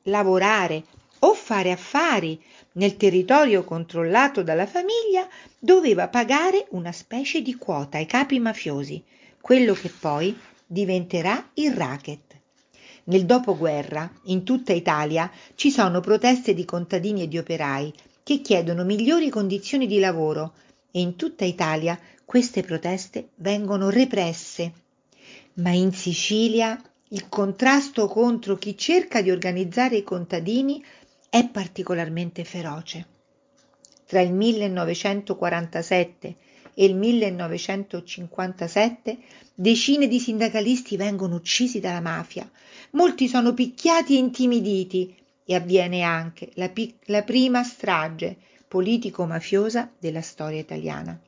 lavorare 0.03 0.83
o 1.21 1.33
fare 1.33 1.71
affari 1.71 2.39
nel 2.73 2.95
territorio 2.95 3.63
controllato 3.63 4.43
dalla 4.43 4.67
famiglia 4.67 5.27
doveva 5.57 6.07
pagare 6.09 6.67
una 6.69 6.91
specie 6.91 7.41
di 7.41 7.55
quota 7.55 7.97
ai 7.97 8.05
capi 8.05 8.37
mafiosi, 8.37 9.03
quello 9.41 9.73
che 9.73 9.89
poi 9.89 10.37
diventerà 10.71 11.49
il 11.55 11.73
racket. 11.73 12.39
Nel 13.05 13.25
dopoguerra, 13.25 14.09
in 14.25 14.43
tutta 14.45 14.71
Italia, 14.71 15.29
ci 15.55 15.69
sono 15.69 15.99
proteste 15.99 16.53
di 16.53 16.63
contadini 16.63 17.23
e 17.23 17.27
di 17.27 17.37
operai 17.37 17.93
che 18.23 18.39
chiedono 18.39 18.85
migliori 18.85 19.29
condizioni 19.29 19.85
di 19.85 19.99
lavoro 19.99 20.53
e 20.89 21.01
in 21.01 21.17
tutta 21.17 21.43
Italia 21.43 21.99
queste 22.23 22.61
proteste 22.61 23.31
vengono 23.35 23.89
represse. 23.89 24.71
Ma 25.55 25.71
in 25.71 25.91
Sicilia 25.91 26.81
il 27.09 27.27
contrasto 27.27 28.07
contro 28.07 28.55
chi 28.55 28.77
cerca 28.77 29.21
di 29.21 29.29
organizzare 29.29 29.97
i 29.97 30.03
contadini 30.03 30.81
è 31.29 31.49
particolarmente 31.49 32.45
feroce. 32.45 33.05
Tra 34.05 34.21
il 34.21 34.31
1947 34.31 36.35
e 36.73 36.85
il 36.85 36.95
1957 36.95 39.17
decine 39.53 40.07
di 40.07 40.19
sindacalisti 40.19 40.97
vengono 40.97 41.35
uccisi 41.35 41.79
dalla 41.79 42.01
mafia, 42.01 42.49
molti 42.91 43.27
sono 43.27 43.53
picchiati 43.53 44.15
e 44.15 44.19
intimiditi 44.19 45.15
e 45.45 45.55
avviene 45.55 46.01
anche 46.01 46.49
la, 46.55 46.69
pic- 46.69 46.95
la 47.05 47.23
prima 47.23 47.63
strage 47.63 48.35
politico-mafiosa 48.67 49.89
della 49.99 50.21
storia 50.21 50.59
italiana. 50.59 51.19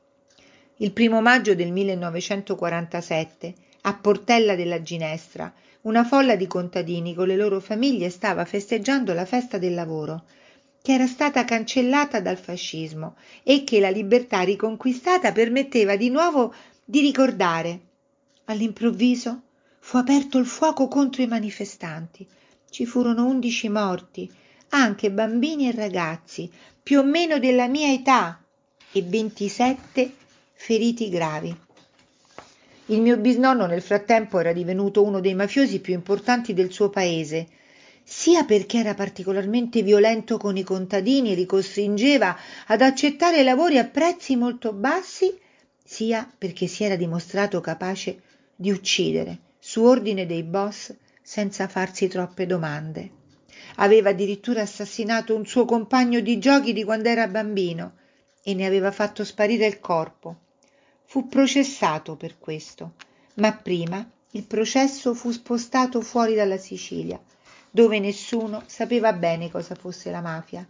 Il 0.78 0.92
primo 0.92 1.22
maggio 1.22 1.56
del 1.56 1.72
1947, 1.72 3.54
a 3.82 3.94
Portella 3.94 4.56
della 4.56 4.82
Ginestra, 4.82 5.54
una 5.82 6.06
folla 6.06 6.36
di 6.36 6.48
contadini 6.48 7.14
con 7.14 7.28
le 7.28 7.36
loro 7.36 7.60
famiglie 7.60 8.10
stava 8.10 8.46
festeggiando 8.46 9.14
la 9.14 9.26
festa 9.26 9.58
del 9.58 9.74
lavoro 9.74 10.24
che 10.84 10.92
era 10.92 11.08
stata 11.08 11.46
cancellata 11.46 12.20
dal 12.20 12.38
fascismo 12.38 13.16
e 13.42 13.64
che 13.64 13.80
la 13.80 13.90
libertà 13.90 14.42
riconquistata 14.42 15.32
permetteva 15.32 15.96
di 15.96 16.10
nuovo 16.10 16.54
di 16.84 17.00
ricordare. 17.00 17.80
All'improvviso 18.46 19.44
fu 19.80 19.96
aperto 19.96 20.38
il 20.40 20.46
fuoco 20.46 20.90
contro 20.90 21.22
i 21.22 21.28
manifestanti. 21.28 22.28
Ci 22.70 22.86
furono 22.86 23.26
undici 23.26 23.70
morti, 23.70 24.30
anche 24.72 25.10
bambini 25.10 25.70
e 25.70 25.72
ragazzi, 25.72 26.52
più 26.84 27.00
o 27.00 27.04
meno 27.04 27.40
della 27.40 27.70
mia 27.70 27.90
età, 27.90 28.44
e 28.92 29.02
27 29.04 30.14
feriti 30.52 31.08
gravi. 31.08 31.56
Il 32.88 33.00
mio 33.00 33.16
bisnonno 33.16 33.68
nel 33.68 33.82
frattempo 33.82 34.38
era 34.38 34.52
divenuto 34.52 35.02
uno 35.02 35.22
dei 35.22 35.34
mafiosi 35.34 35.80
più 35.80 35.94
importanti 35.94 36.54
del 36.54 36.74
suo 36.74 36.90
paese 36.90 37.48
sia 38.16 38.44
perché 38.44 38.78
era 38.78 38.94
particolarmente 38.94 39.82
violento 39.82 40.38
con 40.38 40.56
i 40.56 40.62
contadini 40.62 41.32
e 41.32 41.36
li 41.36 41.48
costringeva 41.48 42.38
ad 42.68 42.82
accettare 42.82 43.42
lavori 43.42 43.80
a 43.80 43.86
prezzi 43.86 44.36
molto 44.36 44.72
bassi, 44.72 45.36
sia 45.84 46.32
perché 46.38 46.68
si 46.68 46.84
era 46.84 46.96
dimostrato 46.96 47.60
capace 47.60 48.22
di 48.56 48.70
uccidere 48.70 49.40
su 49.58 49.82
ordine 49.82 50.28
dei 50.28 50.44
boss 50.44 50.96
senza 51.24 51.68
farsi 51.68 52.08
troppe 52.08 52.46
domande. 52.46 53.10
Aveva 53.78 54.12
addirittura 54.12 54.62
assassinato 54.62 55.36
un 55.36 55.48
suo 55.48 55.66
compagno 55.66 56.20
di 56.20 56.38
giochi 56.38 56.72
di 56.72 56.84
quando 56.84 57.10
era 57.10 57.28
bambino 57.28 57.96
e 58.44 58.54
ne 58.54 58.68
aveva 58.68 58.92
fatto 58.92 59.26
sparire 59.26 59.66
il 59.66 59.80
corpo. 59.80 60.36
Fu 61.06 61.28
processato 61.28 62.16
per 62.16 62.38
questo, 62.38 62.94
ma 63.36 63.52
prima 63.54 64.08
il 64.32 64.44
processo 64.44 65.16
fu 65.16 65.32
spostato 65.32 66.00
fuori 66.02 66.36
dalla 66.36 66.58
Sicilia 66.58 67.20
dove 67.76 67.98
nessuno 67.98 68.62
sapeva 68.68 69.14
bene 69.14 69.50
cosa 69.50 69.74
fosse 69.74 70.12
la 70.12 70.22
mafia. 70.22 70.64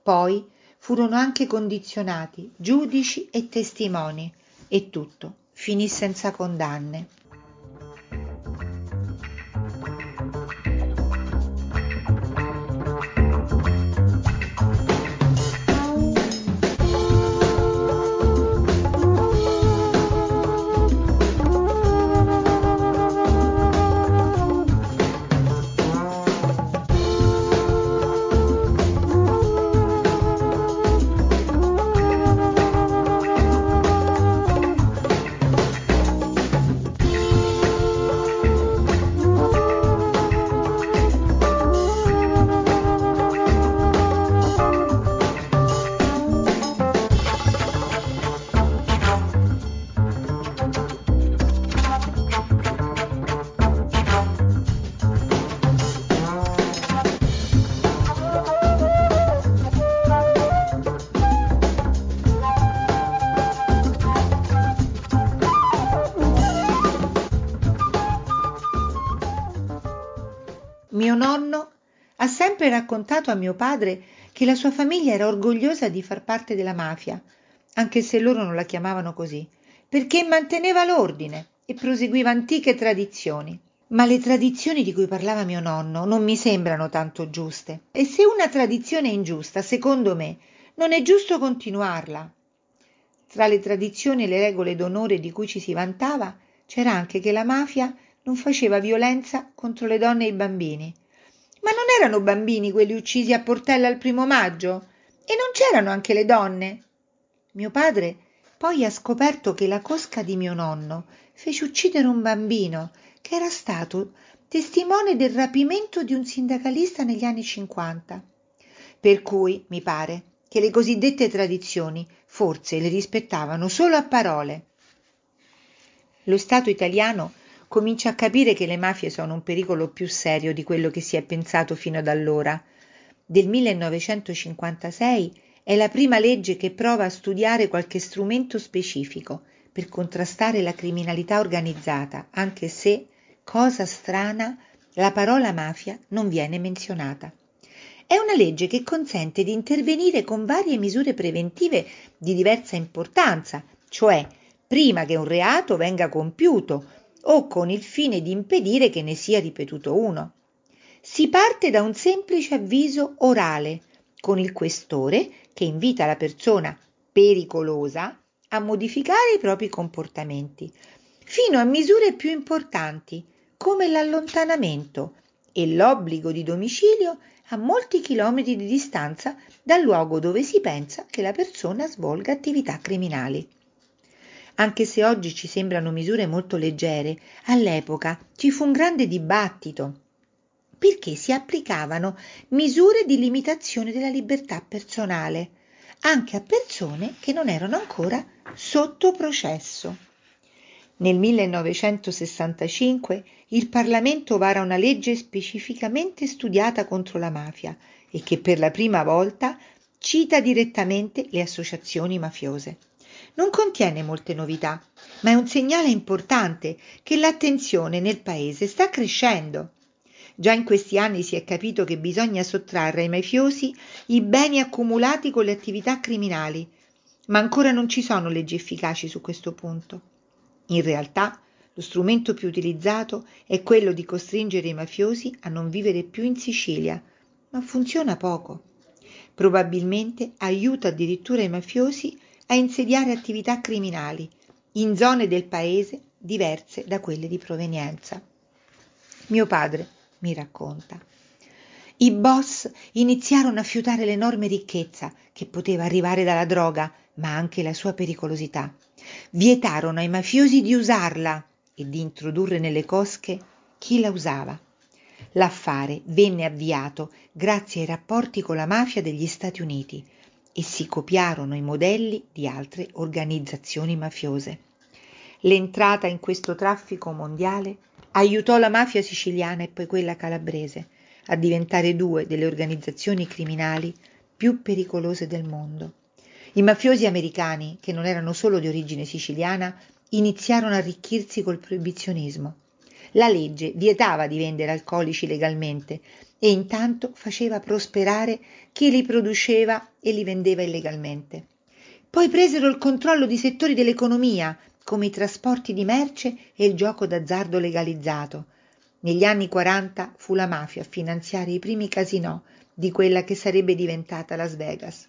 Poi 0.00 0.48
furono 0.78 1.16
anche 1.16 1.48
condizionati 1.48 2.48
giudici 2.54 3.28
e 3.28 3.48
testimoni 3.48 4.32
e 4.68 4.88
tutto 4.88 5.34
finì 5.50 5.88
senza 5.88 6.30
condanne. 6.30 7.08
Sempre 72.64 72.70
raccontato 72.70 73.30
a 73.30 73.34
mio 73.34 73.52
padre 73.52 74.02
che 74.32 74.46
la 74.46 74.54
sua 74.54 74.70
famiglia 74.70 75.12
era 75.12 75.26
orgogliosa 75.26 75.90
di 75.90 76.02
far 76.02 76.24
parte 76.24 76.54
della 76.54 76.72
mafia, 76.72 77.22
anche 77.74 78.00
se 78.00 78.18
loro 78.20 78.42
non 78.42 78.54
la 78.54 78.64
chiamavano 78.64 79.12
così, 79.12 79.46
perché 79.86 80.24
manteneva 80.24 80.84
l'ordine 80.86 81.48
e 81.66 81.74
proseguiva 81.74 82.30
antiche 82.30 82.74
tradizioni. 82.74 83.58
Ma 83.88 84.06
le 84.06 84.18
tradizioni 84.18 84.82
di 84.82 84.94
cui 84.94 85.06
parlava 85.06 85.44
mio 85.44 85.60
nonno 85.60 86.06
non 86.06 86.24
mi 86.24 86.36
sembrano 86.36 86.88
tanto 86.88 87.28
giuste. 87.28 87.82
E 87.92 88.06
se 88.06 88.24
una 88.24 88.48
tradizione 88.48 89.10
è 89.10 89.12
ingiusta, 89.12 89.60
secondo 89.60 90.16
me, 90.16 90.38
non 90.76 90.92
è 90.92 91.02
giusto 91.02 91.38
continuarla. 91.38 92.32
Tra 93.28 93.46
le 93.46 93.58
tradizioni 93.58 94.24
e 94.24 94.26
le 94.26 94.40
regole 94.40 94.74
d'onore 94.74 95.20
di 95.20 95.30
cui 95.30 95.46
ci 95.46 95.60
si 95.60 95.74
vantava, 95.74 96.34
c'era 96.64 96.92
anche 96.92 97.20
che 97.20 97.30
la 97.30 97.44
mafia 97.44 97.94
non 98.22 98.36
faceva 98.36 98.78
violenza 98.78 99.50
contro 99.54 99.86
le 99.86 99.98
donne 99.98 100.24
e 100.24 100.28
i 100.28 100.32
bambini. 100.32 100.94
Ma 101.64 101.70
non 101.70 101.86
erano 101.98 102.20
bambini 102.20 102.70
quelli 102.70 102.92
uccisi 102.92 103.32
a 103.32 103.40
Portella 103.40 103.88
il 103.88 103.96
primo 103.96 104.26
maggio? 104.26 104.86
E 105.24 105.34
non 105.34 105.48
c'erano 105.54 105.90
anche 105.90 106.12
le 106.12 106.26
donne? 106.26 106.82
Mio 107.52 107.70
padre 107.70 108.16
poi 108.58 108.84
ha 108.84 108.90
scoperto 108.90 109.54
che 109.54 109.66
la 109.66 109.80
cosca 109.80 110.22
di 110.22 110.36
mio 110.36 110.52
nonno 110.52 111.06
fece 111.32 111.64
uccidere 111.64 112.06
un 112.06 112.20
bambino 112.20 112.90
che 113.22 113.36
era 113.36 113.48
stato 113.48 114.12
testimone 114.46 115.16
del 115.16 115.30
rapimento 115.30 116.02
di 116.02 116.12
un 116.12 116.26
sindacalista 116.26 117.02
negli 117.02 117.24
anni 117.24 117.42
50. 117.42 118.22
Per 119.00 119.22
cui 119.22 119.64
mi 119.68 119.80
pare 119.80 120.22
che 120.48 120.60
le 120.60 120.70
cosiddette 120.70 121.30
tradizioni 121.30 122.06
forse 122.26 122.78
le 122.78 122.88
rispettavano 122.88 123.68
solo 123.68 123.96
a 123.96 124.02
parole. 124.02 124.66
Lo 126.24 126.36
Stato 126.36 126.68
italiano 126.68 127.32
comincia 127.74 128.10
a 128.10 128.14
capire 128.14 128.54
che 128.54 128.66
le 128.66 128.76
mafie 128.76 129.10
sono 129.10 129.34
un 129.34 129.42
pericolo 129.42 129.88
più 129.88 130.06
serio 130.06 130.54
di 130.54 130.62
quello 130.62 130.90
che 130.90 131.00
si 131.00 131.16
è 131.16 131.22
pensato 131.22 131.74
fino 131.74 131.98
ad 131.98 132.06
allora. 132.06 132.62
del 133.26 133.48
1956 133.48 135.32
è 135.64 135.74
la 135.74 135.88
prima 135.88 136.20
legge 136.20 136.56
che 136.56 136.70
prova 136.70 137.06
a 137.06 137.10
studiare 137.10 137.66
qualche 137.66 137.98
strumento 137.98 138.60
specifico 138.60 139.42
per 139.72 139.88
contrastare 139.88 140.62
la 140.62 140.72
criminalità 140.72 141.40
organizzata, 141.40 142.28
anche 142.30 142.68
se, 142.68 143.06
cosa 143.42 143.84
strana, 143.86 144.56
la 144.92 145.10
parola 145.10 145.50
mafia 145.50 145.98
non 146.10 146.28
viene 146.28 146.60
menzionata. 146.60 147.32
È 148.06 148.16
una 148.18 148.36
legge 148.36 148.68
che 148.68 148.84
consente 148.84 149.42
di 149.42 149.50
intervenire 149.50 150.22
con 150.22 150.46
varie 150.46 150.78
misure 150.78 151.12
preventive 151.12 151.84
di 152.16 152.34
diversa 152.34 152.76
importanza, 152.76 153.64
cioè 153.88 154.24
prima 154.64 155.04
che 155.04 155.16
un 155.16 155.24
reato 155.24 155.76
venga 155.76 156.08
compiuto 156.08 157.02
o 157.24 157.46
con 157.46 157.70
il 157.70 157.82
fine 157.82 158.20
di 158.20 158.30
impedire 158.30 158.90
che 158.90 159.02
ne 159.02 159.14
sia 159.14 159.40
ripetuto 159.40 159.96
uno. 159.96 160.32
Si 161.00 161.28
parte 161.28 161.70
da 161.70 161.82
un 161.82 161.94
semplice 161.94 162.54
avviso 162.54 163.14
orale 163.18 163.82
con 164.20 164.38
il 164.38 164.52
questore 164.52 165.30
che 165.52 165.64
invita 165.64 166.06
la 166.06 166.16
persona 166.16 166.76
pericolosa 167.12 168.18
a 168.48 168.58
modificare 168.60 169.34
i 169.36 169.38
propri 169.38 169.68
comportamenti, 169.68 170.72
fino 171.24 171.58
a 171.58 171.64
misure 171.64 172.14
più 172.14 172.30
importanti 172.30 173.24
come 173.56 173.88
l'allontanamento 173.88 175.14
e 175.52 175.74
l'obbligo 175.74 176.32
di 176.32 176.42
domicilio 176.42 177.18
a 177.48 177.56
molti 177.56 178.00
chilometri 178.00 178.56
di 178.56 178.66
distanza 178.66 179.36
dal 179.62 179.82
luogo 179.82 180.18
dove 180.18 180.42
si 180.42 180.60
pensa 180.60 181.06
che 181.08 181.22
la 181.22 181.32
persona 181.32 181.86
svolga 181.86 182.32
attività 182.32 182.78
criminali. 182.80 183.46
Anche 184.56 184.84
se 184.84 185.04
oggi 185.04 185.34
ci 185.34 185.48
sembrano 185.48 185.90
misure 185.90 186.26
molto 186.26 186.56
leggere, 186.56 187.18
all'epoca 187.46 188.18
ci 188.36 188.50
fu 188.50 188.64
un 188.64 188.72
grande 188.72 189.08
dibattito 189.08 190.00
perché 190.78 191.16
si 191.16 191.32
applicavano 191.32 192.16
misure 192.48 193.04
di 193.06 193.18
limitazione 193.18 193.90
della 193.90 194.10
libertà 194.10 194.62
personale 194.66 195.50
anche 196.00 196.36
a 196.36 196.40
persone 196.40 197.14
che 197.18 197.32
non 197.32 197.48
erano 197.48 197.76
ancora 197.76 198.24
sotto 198.54 199.12
processo. 199.12 199.96
Nel 200.98 201.18
1965 201.18 203.24
il 203.48 203.68
Parlamento 203.68 204.38
vara 204.38 204.60
una 204.60 204.76
legge 204.76 205.16
specificamente 205.16 206.26
studiata 206.26 206.86
contro 206.86 207.18
la 207.18 207.30
mafia 207.30 207.76
e 208.10 208.22
che 208.22 208.38
per 208.38 208.58
la 208.58 208.70
prima 208.70 209.02
volta 209.02 209.58
cita 209.98 210.40
direttamente 210.40 211.26
le 211.30 211.40
associazioni 211.40 212.18
mafiose. 212.18 212.76
Non 213.36 213.50
contiene 213.50 214.02
molte 214.02 214.32
novità, 214.32 214.80
ma 215.20 215.30
è 215.30 215.34
un 215.34 215.48
segnale 215.48 215.88
importante 215.88 216.76
che 217.02 217.16
l'attenzione 217.16 217.98
nel 217.98 218.20
Paese 218.20 218.68
sta 218.68 218.88
crescendo. 218.90 219.72
Già 220.36 220.52
in 220.52 220.62
questi 220.62 220.98
anni 220.98 221.22
si 221.22 221.34
è 221.34 221.42
capito 221.42 221.84
che 221.84 221.98
bisogna 221.98 222.42
sottrarre 222.42 223.02
ai 223.02 223.08
mafiosi 223.08 223.74
i 224.06 224.20
beni 224.20 224.60
accumulati 224.60 225.30
con 225.30 225.44
le 225.44 225.52
attività 225.52 225.98
criminali, 225.98 226.68
ma 227.26 227.40
ancora 227.40 227.72
non 227.72 227.88
ci 227.88 228.02
sono 228.02 228.28
leggi 228.28 228.54
efficaci 228.54 229.08
su 229.08 229.20
questo 229.20 229.52
punto. 229.52 230.00
In 230.66 230.82
realtà, 230.82 231.40
lo 231.72 231.82
strumento 231.82 232.34
più 232.34 232.46
utilizzato 232.46 233.26
è 233.46 233.64
quello 233.64 233.92
di 233.92 234.04
costringere 234.04 234.68
i 234.68 234.74
mafiosi 234.74 235.36
a 235.40 235.48
non 235.48 235.70
vivere 235.70 236.04
più 236.04 236.22
in 236.22 236.36
Sicilia, 236.36 237.02
ma 237.50 237.60
funziona 237.60 238.16
poco. 238.16 238.62
Probabilmente 239.34 240.34
aiuta 240.38 240.88
addirittura 240.88 241.42
i 241.42 241.48
mafiosi 241.48 242.16
a 242.46 242.54
insediare 242.54 243.12
attività 243.12 243.60
criminali 243.60 244.28
in 244.72 244.96
zone 244.96 245.28
del 245.28 245.44
paese 245.44 246.00
diverse 246.18 246.84
da 246.86 247.00
quelle 247.00 247.28
di 247.28 247.38
provenienza. 247.38 248.20
Mio 249.28 249.46
padre 249.46 249.88
mi 250.18 250.34
racconta. 250.34 250.98
I 251.98 252.10
boss 252.10 252.70
iniziarono 252.92 253.60
a 253.60 253.62
fiutare 253.62 254.04
l'enorme 254.04 254.46
ricchezza 254.46 255.12
che 255.32 255.46
poteva 255.46 255.84
arrivare 255.84 256.24
dalla 256.24 256.44
droga, 256.44 256.92
ma 257.14 257.34
anche 257.34 257.62
la 257.62 257.72
sua 257.72 257.92
pericolosità. 257.92 258.74
Vietarono 259.30 260.00
ai 260.00 260.08
mafiosi 260.08 260.60
di 260.60 260.74
usarla 260.74 261.46
e 261.74 261.88
di 261.88 262.00
introdurre 262.00 262.58
nelle 262.58 262.84
cosche 262.84 263.38
chi 263.78 264.00
la 264.00 264.10
usava. 264.10 264.58
L'affare 265.32 266.02
venne 266.06 266.44
avviato 266.44 267.10
grazie 267.32 267.82
ai 267.82 267.86
rapporti 267.86 268.42
con 268.42 268.56
la 268.56 268.66
mafia 268.66 269.02
degli 269.02 269.26
Stati 269.26 269.62
Uniti 269.62 270.04
e 270.56 270.62
si 270.62 270.86
copiarono 270.86 271.56
i 271.56 271.60
modelli 271.60 272.24
di 272.32 272.46
altre 272.46 272.88
organizzazioni 272.92 273.96
mafiose. 273.96 274.58
L'entrata 275.40 276.06
in 276.06 276.20
questo 276.20 276.54
traffico 276.54 277.10
mondiale 277.10 277.76
aiutò 278.12 278.56
la 278.58 278.68
mafia 278.68 279.02
siciliana 279.02 279.64
e 279.64 279.68
poi 279.68 279.86
quella 279.86 280.14
calabrese 280.14 280.88
a 281.26 281.36
diventare 281.36 281.96
due 281.96 282.26
delle 282.26 282.46
organizzazioni 282.46 283.26
criminali 283.26 283.92
più 284.36 284.62
pericolose 284.62 285.26
del 285.26 285.44
mondo. 285.44 285.92
I 286.52 286.62
mafiosi 286.62 287.06
americani, 287.06 287.78
che 287.80 287.92
non 287.92 288.06
erano 288.06 288.32
solo 288.32 288.60
di 288.60 288.68
origine 288.68 289.04
siciliana, 289.04 289.76
iniziarono 290.10 290.74
a 290.74 290.78
arricchirsi 290.78 291.42
col 291.42 291.58
proibizionismo. 291.58 292.54
La 293.12 293.28
legge 293.28 293.72
vietava 293.74 294.28
di 294.28 294.38
vendere 294.38 294.70
alcolici 294.70 295.26
legalmente 295.26 296.00
e 296.44 296.50
intanto 296.50 297.10
faceva 297.14 297.58
prosperare 297.58 298.38
chi 298.70 298.90
li 298.90 299.00
produceva 299.00 299.92
e 299.98 300.12
li 300.12 300.24
vendeva 300.24 300.60
illegalmente. 300.60 301.46
Poi 302.10 302.28
presero 302.28 302.68
il 302.68 302.76
controllo 302.76 303.24
di 303.24 303.38
settori 303.38 303.72
dell'economia 303.72 304.54
come 304.84 305.06
i 305.06 305.10
trasporti 305.10 305.72
di 305.72 305.86
merce 305.86 306.36
e 306.54 306.66
il 306.66 306.74
gioco 306.74 307.06
d'azzardo 307.06 307.58
legalizzato. 307.58 308.44
Negli 309.00 309.24
anni 309.24 309.48
40 309.48 310.12
fu 310.18 310.34
la 310.34 310.46
mafia 310.46 310.82
a 310.82 310.86
finanziare 310.86 311.50
i 311.50 311.58
primi 311.58 311.88
casinò 311.88 312.38
di 312.74 312.90
quella 312.90 313.24
che 313.24 313.34
sarebbe 313.34 313.74
diventata 313.74 314.36
Las 314.36 314.56
Vegas. 314.56 315.08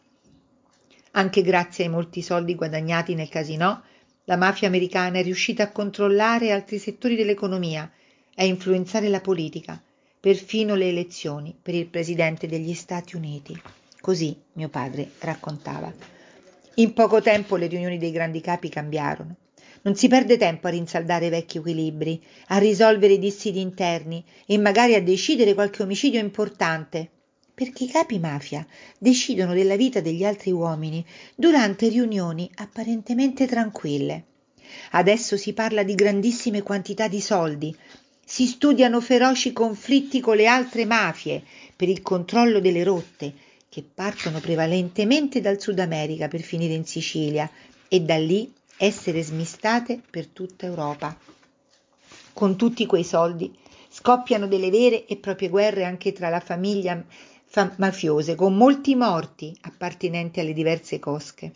Anche 1.12 1.42
grazie 1.42 1.84
ai 1.84 1.90
molti 1.90 2.22
soldi 2.22 2.56
guadagnati 2.56 3.14
nel 3.14 3.28
casinò, 3.28 3.78
la 4.24 4.38
mafia 4.38 4.70
americana 4.70 5.20
è 5.20 5.24
riuscita 5.24 5.64
a 5.64 5.72
controllare 5.74 6.54
altri 6.54 6.78
settori 6.78 7.18
dell'economia 7.18 7.92
e 8.34 8.44
a 8.44 8.46
influenzare 8.46 9.10
la 9.10 9.20
politica, 9.20 9.84
perfino 10.26 10.74
le 10.74 10.88
elezioni 10.88 11.56
per 11.62 11.76
il 11.76 11.86
presidente 11.86 12.48
degli 12.48 12.74
Stati 12.74 13.16
Uniti. 13.16 13.56
Così 14.02 14.36
mio 14.54 14.70
padre 14.70 15.12
raccontava. 15.20 15.94
In 16.78 16.94
poco 16.94 17.22
tempo 17.22 17.58
le 17.58 17.68
riunioni 17.68 18.00
dei 18.00 18.10
grandi 18.10 18.42
capi 18.42 18.68
cambiarono. 18.68 19.36
Non 19.84 19.96
si 19.96 20.08
perde 20.08 20.38
tempo 20.38 20.66
a 20.66 20.72
rinsaldare 20.72 21.28
i 21.28 21.30
vecchi 21.30 21.60
equilibri, 21.60 22.20
a 22.48 22.58
risolvere 22.58 23.14
i 23.14 23.20
dissidi 23.20 23.62
interni 23.62 24.26
e 24.48 24.58
magari 24.58 24.96
a 24.96 25.04
decidere 25.04 25.54
qualche 25.54 25.84
omicidio 25.84 26.20
importante, 26.20 27.08
perché 27.54 27.84
i 27.84 27.90
capi 27.90 28.18
mafia 28.18 28.66
decidono 28.98 29.54
della 29.54 29.76
vita 29.76 30.02
degli 30.02 30.24
altri 30.24 30.50
uomini 30.50 31.06
durante 31.36 31.88
riunioni 31.88 32.50
apparentemente 32.56 33.46
tranquille. 33.46 34.24
Adesso 34.94 35.38
si 35.38 35.54
parla 35.54 35.84
di 35.84 35.94
grandissime 35.94 36.64
quantità 36.64 37.08
di 37.08 37.22
soldi, 37.22 37.78
si 38.28 38.48
studiano 38.48 39.02
feroci 39.02 39.54
conflitti 39.54 40.20
con 40.20 40.36
le 40.36 40.48
altre 40.48 40.84
mafie 40.86 41.44
per 41.76 41.90
il 41.90 42.02
controllo 42.02 42.60
delle 42.60 42.84
rotte, 42.84 43.32
che 43.70 43.84
partono 43.84 44.40
prevalentemente 44.40 45.42
dal 45.42 45.62
Sud 45.62 45.78
America 45.78 46.28
per 46.28 46.42
finire 46.42 46.74
in 46.74 46.86
Sicilia 46.86 47.48
e 47.88 48.02
da 48.02 48.18
lì 48.18 48.52
essere 48.78 49.22
smistate 49.22 50.02
per 50.10 50.26
tutta 50.26 50.66
Europa. 50.66 51.16
Con 52.34 52.56
tutti 52.56 52.88
quei 52.88 53.04
soldi 53.04 53.56
scoppiano 53.90 54.48
delle 54.48 54.72
vere 54.72 55.06
e 55.06 55.18
proprie 55.18 55.50
guerre 55.50 55.84
anche 55.84 56.12
tra 56.12 56.30
la 56.30 56.40
famiglia 56.40 57.02
fa- 57.46 57.74
mafiose, 57.78 58.34
con 58.34 58.58
molti 58.58 58.96
morti 58.96 59.56
appartenenti 59.62 60.40
alle 60.40 60.54
diverse 60.54 60.98
cosche. 60.98 61.54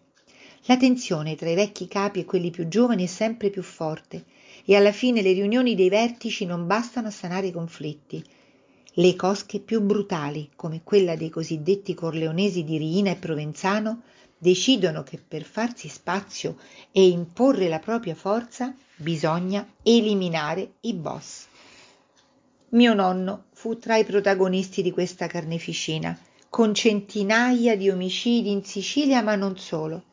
La 0.66 0.78
tensione 0.78 1.36
tra 1.36 1.50
i 1.50 1.56
vecchi 1.56 1.88
capi 1.88 2.20
e 2.20 2.26
quelli 2.26 2.52
più 2.52 2.68
giovani 2.68 3.06
è 3.06 3.08
sempre 3.08 3.50
più 3.50 3.64
forte 3.64 4.24
e 4.70 4.76
alla 4.76 4.92
fine 4.92 5.24
le 5.24 5.32
riunioni 5.34 5.74
dei 5.74 5.90
vertici 5.90 6.46
non 6.46 6.68
bastano 6.68 7.08
a 7.08 7.12
sanare 7.12 7.48
i 7.48 7.52
conflitti. 7.52 8.24
Le 8.94 9.16
cosche 9.16 9.60
più 9.60 9.82
brutali, 9.82 10.52
come 10.56 10.82
quella 10.84 11.16
dei 11.16 11.32
cosiddetti 11.32 11.96
corleonesi 11.96 12.64
di 12.64 12.78
Riina 12.78 13.10
e 13.10 13.16
Provenzano, 13.16 14.04
decidono 14.38 15.02
che 15.02 15.20
per 15.28 15.42
farsi 15.44 15.88
spazio 15.88 16.58
e 16.92 17.08
imporre 17.08 17.68
la 17.68 17.80
propria 17.80 18.14
forza 18.14 18.72
bisogna 18.96 19.68
eliminare 19.82 20.74
i 20.82 20.94
boss. 20.94 21.48
Mio 22.70 22.94
nonno 22.94 23.46
fu 23.54 23.80
tra 23.80 23.98
i 23.98 24.06
protagonisti 24.06 24.84
di 24.84 24.92
questa 24.92 25.26
carneficina, 25.26 26.16
con 26.48 26.76
centinaia 26.76 27.76
di 27.76 27.90
omicidi 27.90 28.52
in 28.52 28.64
Sicilia, 28.64 29.24
ma 29.24 29.34
non 29.34 29.58
solo. 29.58 30.04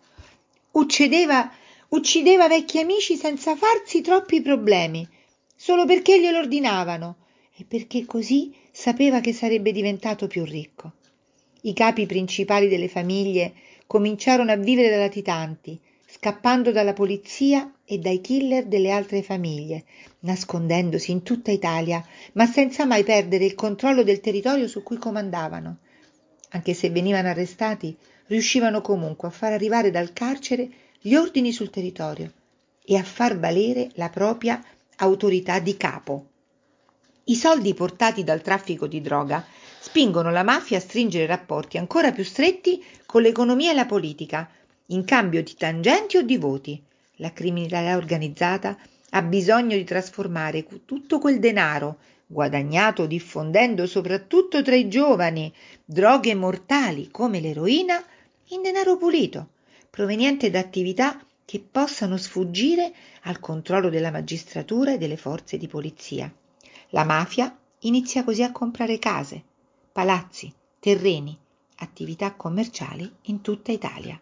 Uccideva, 0.70 1.50
uccideva 1.88 2.48
vecchi 2.48 2.78
amici 2.78 3.16
senza 3.16 3.54
farsi 3.56 4.00
troppi 4.00 4.42
problemi, 4.42 5.06
solo 5.54 5.84
perché 5.86 6.20
glielo 6.20 6.38
ordinavano 6.38 7.16
e 7.56 7.64
perché 7.64 8.04
così 8.04 8.54
sapeva 8.70 9.20
che 9.20 9.32
sarebbe 9.32 9.72
diventato 9.72 10.26
più 10.26 10.44
ricco. 10.44 10.92
I 11.62 11.72
capi 11.72 12.06
principali 12.06 12.68
delle 12.68 12.88
famiglie 12.88 13.54
cominciarono 13.86 14.52
a 14.52 14.56
vivere 14.56 14.90
da 14.90 14.98
latitanti, 14.98 15.80
scappando 16.06 16.72
dalla 16.72 16.92
polizia 16.92 17.72
e 17.84 17.98
dai 17.98 18.20
killer 18.20 18.66
delle 18.66 18.90
altre 18.90 19.22
famiglie, 19.22 19.84
nascondendosi 20.20 21.10
in 21.10 21.22
tutta 21.22 21.50
Italia, 21.50 22.04
ma 22.32 22.46
senza 22.46 22.84
mai 22.84 23.04
perdere 23.04 23.44
il 23.44 23.54
controllo 23.54 24.02
del 24.02 24.20
territorio 24.20 24.68
su 24.68 24.82
cui 24.82 24.98
comandavano. 24.98 25.78
anche 26.50 26.74
se 26.74 26.90
venivano 26.90 27.28
arrestati, 27.28 27.96
riuscivano 28.26 28.80
comunque 28.80 29.28
a 29.28 29.30
far 29.30 29.52
arrivare 29.52 29.90
dal 29.90 30.12
carcere 30.12 30.68
gli 31.06 31.14
ordini 31.14 31.52
sul 31.52 31.70
territorio 31.70 32.32
e 32.84 32.96
a 32.96 33.04
far 33.04 33.38
valere 33.38 33.90
la 33.94 34.08
propria 34.08 34.60
autorità 34.96 35.60
di 35.60 35.76
capo. 35.76 36.30
I 37.26 37.36
soldi 37.36 37.74
portati 37.74 38.24
dal 38.24 38.42
traffico 38.42 38.88
di 38.88 39.00
droga 39.00 39.46
spingono 39.78 40.32
la 40.32 40.42
mafia 40.42 40.78
a 40.78 40.80
stringere 40.80 41.26
rapporti 41.26 41.78
ancora 41.78 42.10
più 42.10 42.24
stretti 42.24 42.84
con 43.06 43.22
l'economia 43.22 43.70
e 43.70 43.74
la 43.74 43.86
politica, 43.86 44.50
in 44.86 45.04
cambio 45.04 45.44
di 45.44 45.54
tangenti 45.54 46.16
o 46.16 46.22
di 46.22 46.38
voti. 46.38 46.82
La 47.18 47.32
criminalità 47.32 47.96
organizzata 47.96 48.76
ha 49.10 49.22
bisogno 49.22 49.76
di 49.76 49.84
trasformare 49.84 50.66
tutto 50.84 51.20
quel 51.20 51.38
denaro 51.38 51.98
guadagnato 52.26 53.06
diffondendo 53.06 53.86
soprattutto 53.86 54.60
tra 54.60 54.74
i 54.74 54.88
giovani 54.88 55.54
droghe 55.84 56.34
mortali 56.34 57.12
come 57.12 57.38
l'eroina 57.38 58.04
in 58.48 58.62
denaro 58.62 58.96
pulito, 58.96 59.50
proveniente 59.96 60.50
da 60.50 60.58
attività 60.58 61.18
che 61.46 61.58
possano 61.58 62.18
sfuggire 62.18 62.92
al 63.22 63.40
controllo 63.40 63.88
della 63.88 64.10
magistratura 64.10 64.92
e 64.92 64.98
delle 64.98 65.16
forze 65.16 65.56
di 65.56 65.68
polizia. 65.68 66.30
La 66.90 67.02
mafia 67.02 67.56
inizia 67.80 68.22
così 68.22 68.42
a 68.42 68.52
comprare 68.52 68.98
case, 68.98 69.42
palazzi, 69.90 70.52
terreni, 70.78 71.34
attività 71.76 72.34
commerciali 72.34 73.10
in 73.22 73.40
tutta 73.40 73.72
Italia. 73.72 74.20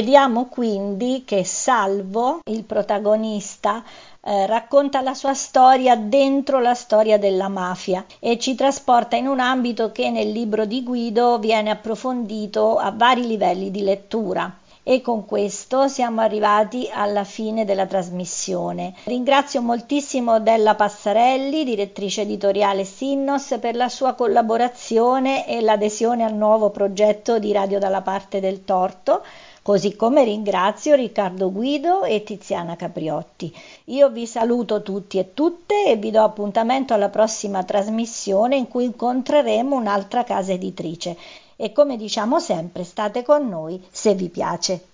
Vediamo 0.00 0.46
quindi 0.46 1.24
che 1.26 1.44
Salvo, 1.44 2.40
il 2.46 2.64
protagonista, 2.64 3.84
eh, 4.22 4.46
racconta 4.46 5.02
la 5.02 5.12
sua 5.12 5.34
storia 5.34 5.94
dentro 5.94 6.58
la 6.58 6.72
storia 6.72 7.18
della 7.18 7.48
mafia 7.48 8.06
e 8.18 8.38
ci 8.38 8.54
trasporta 8.54 9.16
in 9.16 9.26
un 9.26 9.40
ambito 9.40 9.92
che 9.92 10.08
nel 10.08 10.30
libro 10.30 10.64
di 10.64 10.82
Guido 10.82 11.38
viene 11.38 11.68
approfondito 11.68 12.78
a 12.78 12.90
vari 12.92 13.26
livelli 13.26 13.70
di 13.70 13.82
lettura. 13.82 14.50
E 14.82 15.02
con 15.02 15.26
questo 15.26 15.86
siamo 15.88 16.22
arrivati 16.22 16.88
alla 16.90 17.24
fine 17.24 17.66
della 17.66 17.84
trasmissione. 17.84 18.94
Ringrazio 19.04 19.60
moltissimo 19.60 20.40
Della 20.40 20.74
Passarelli, 20.74 21.62
direttrice 21.62 22.22
editoriale 22.22 22.84
Sinnos, 22.86 23.58
per 23.60 23.76
la 23.76 23.90
sua 23.90 24.14
collaborazione 24.14 25.46
e 25.46 25.60
l'adesione 25.60 26.24
al 26.24 26.34
nuovo 26.34 26.70
progetto 26.70 27.38
di 27.38 27.52
Radio 27.52 27.78
dalla 27.78 28.00
parte 28.00 28.40
del 28.40 28.64
torto 28.64 29.22
così 29.62 29.96
come 29.96 30.24
ringrazio 30.24 30.94
Riccardo 30.94 31.50
Guido 31.52 32.02
e 32.04 32.22
Tiziana 32.22 32.76
Capriotti. 32.76 33.54
Io 33.86 34.10
vi 34.10 34.26
saluto 34.26 34.82
tutti 34.82 35.18
e 35.18 35.34
tutte 35.34 35.84
e 35.86 35.96
vi 35.96 36.10
do 36.10 36.22
appuntamento 36.22 36.94
alla 36.94 37.08
prossima 37.08 37.62
trasmissione 37.64 38.56
in 38.56 38.68
cui 38.68 38.84
incontreremo 38.84 39.76
un'altra 39.76 40.24
casa 40.24 40.52
editrice. 40.52 41.16
E 41.56 41.72
come 41.72 41.96
diciamo 41.96 42.40
sempre, 42.40 42.84
state 42.84 43.22
con 43.22 43.48
noi 43.48 43.82
se 43.90 44.14
vi 44.14 44.28
piace. 44.28 44.89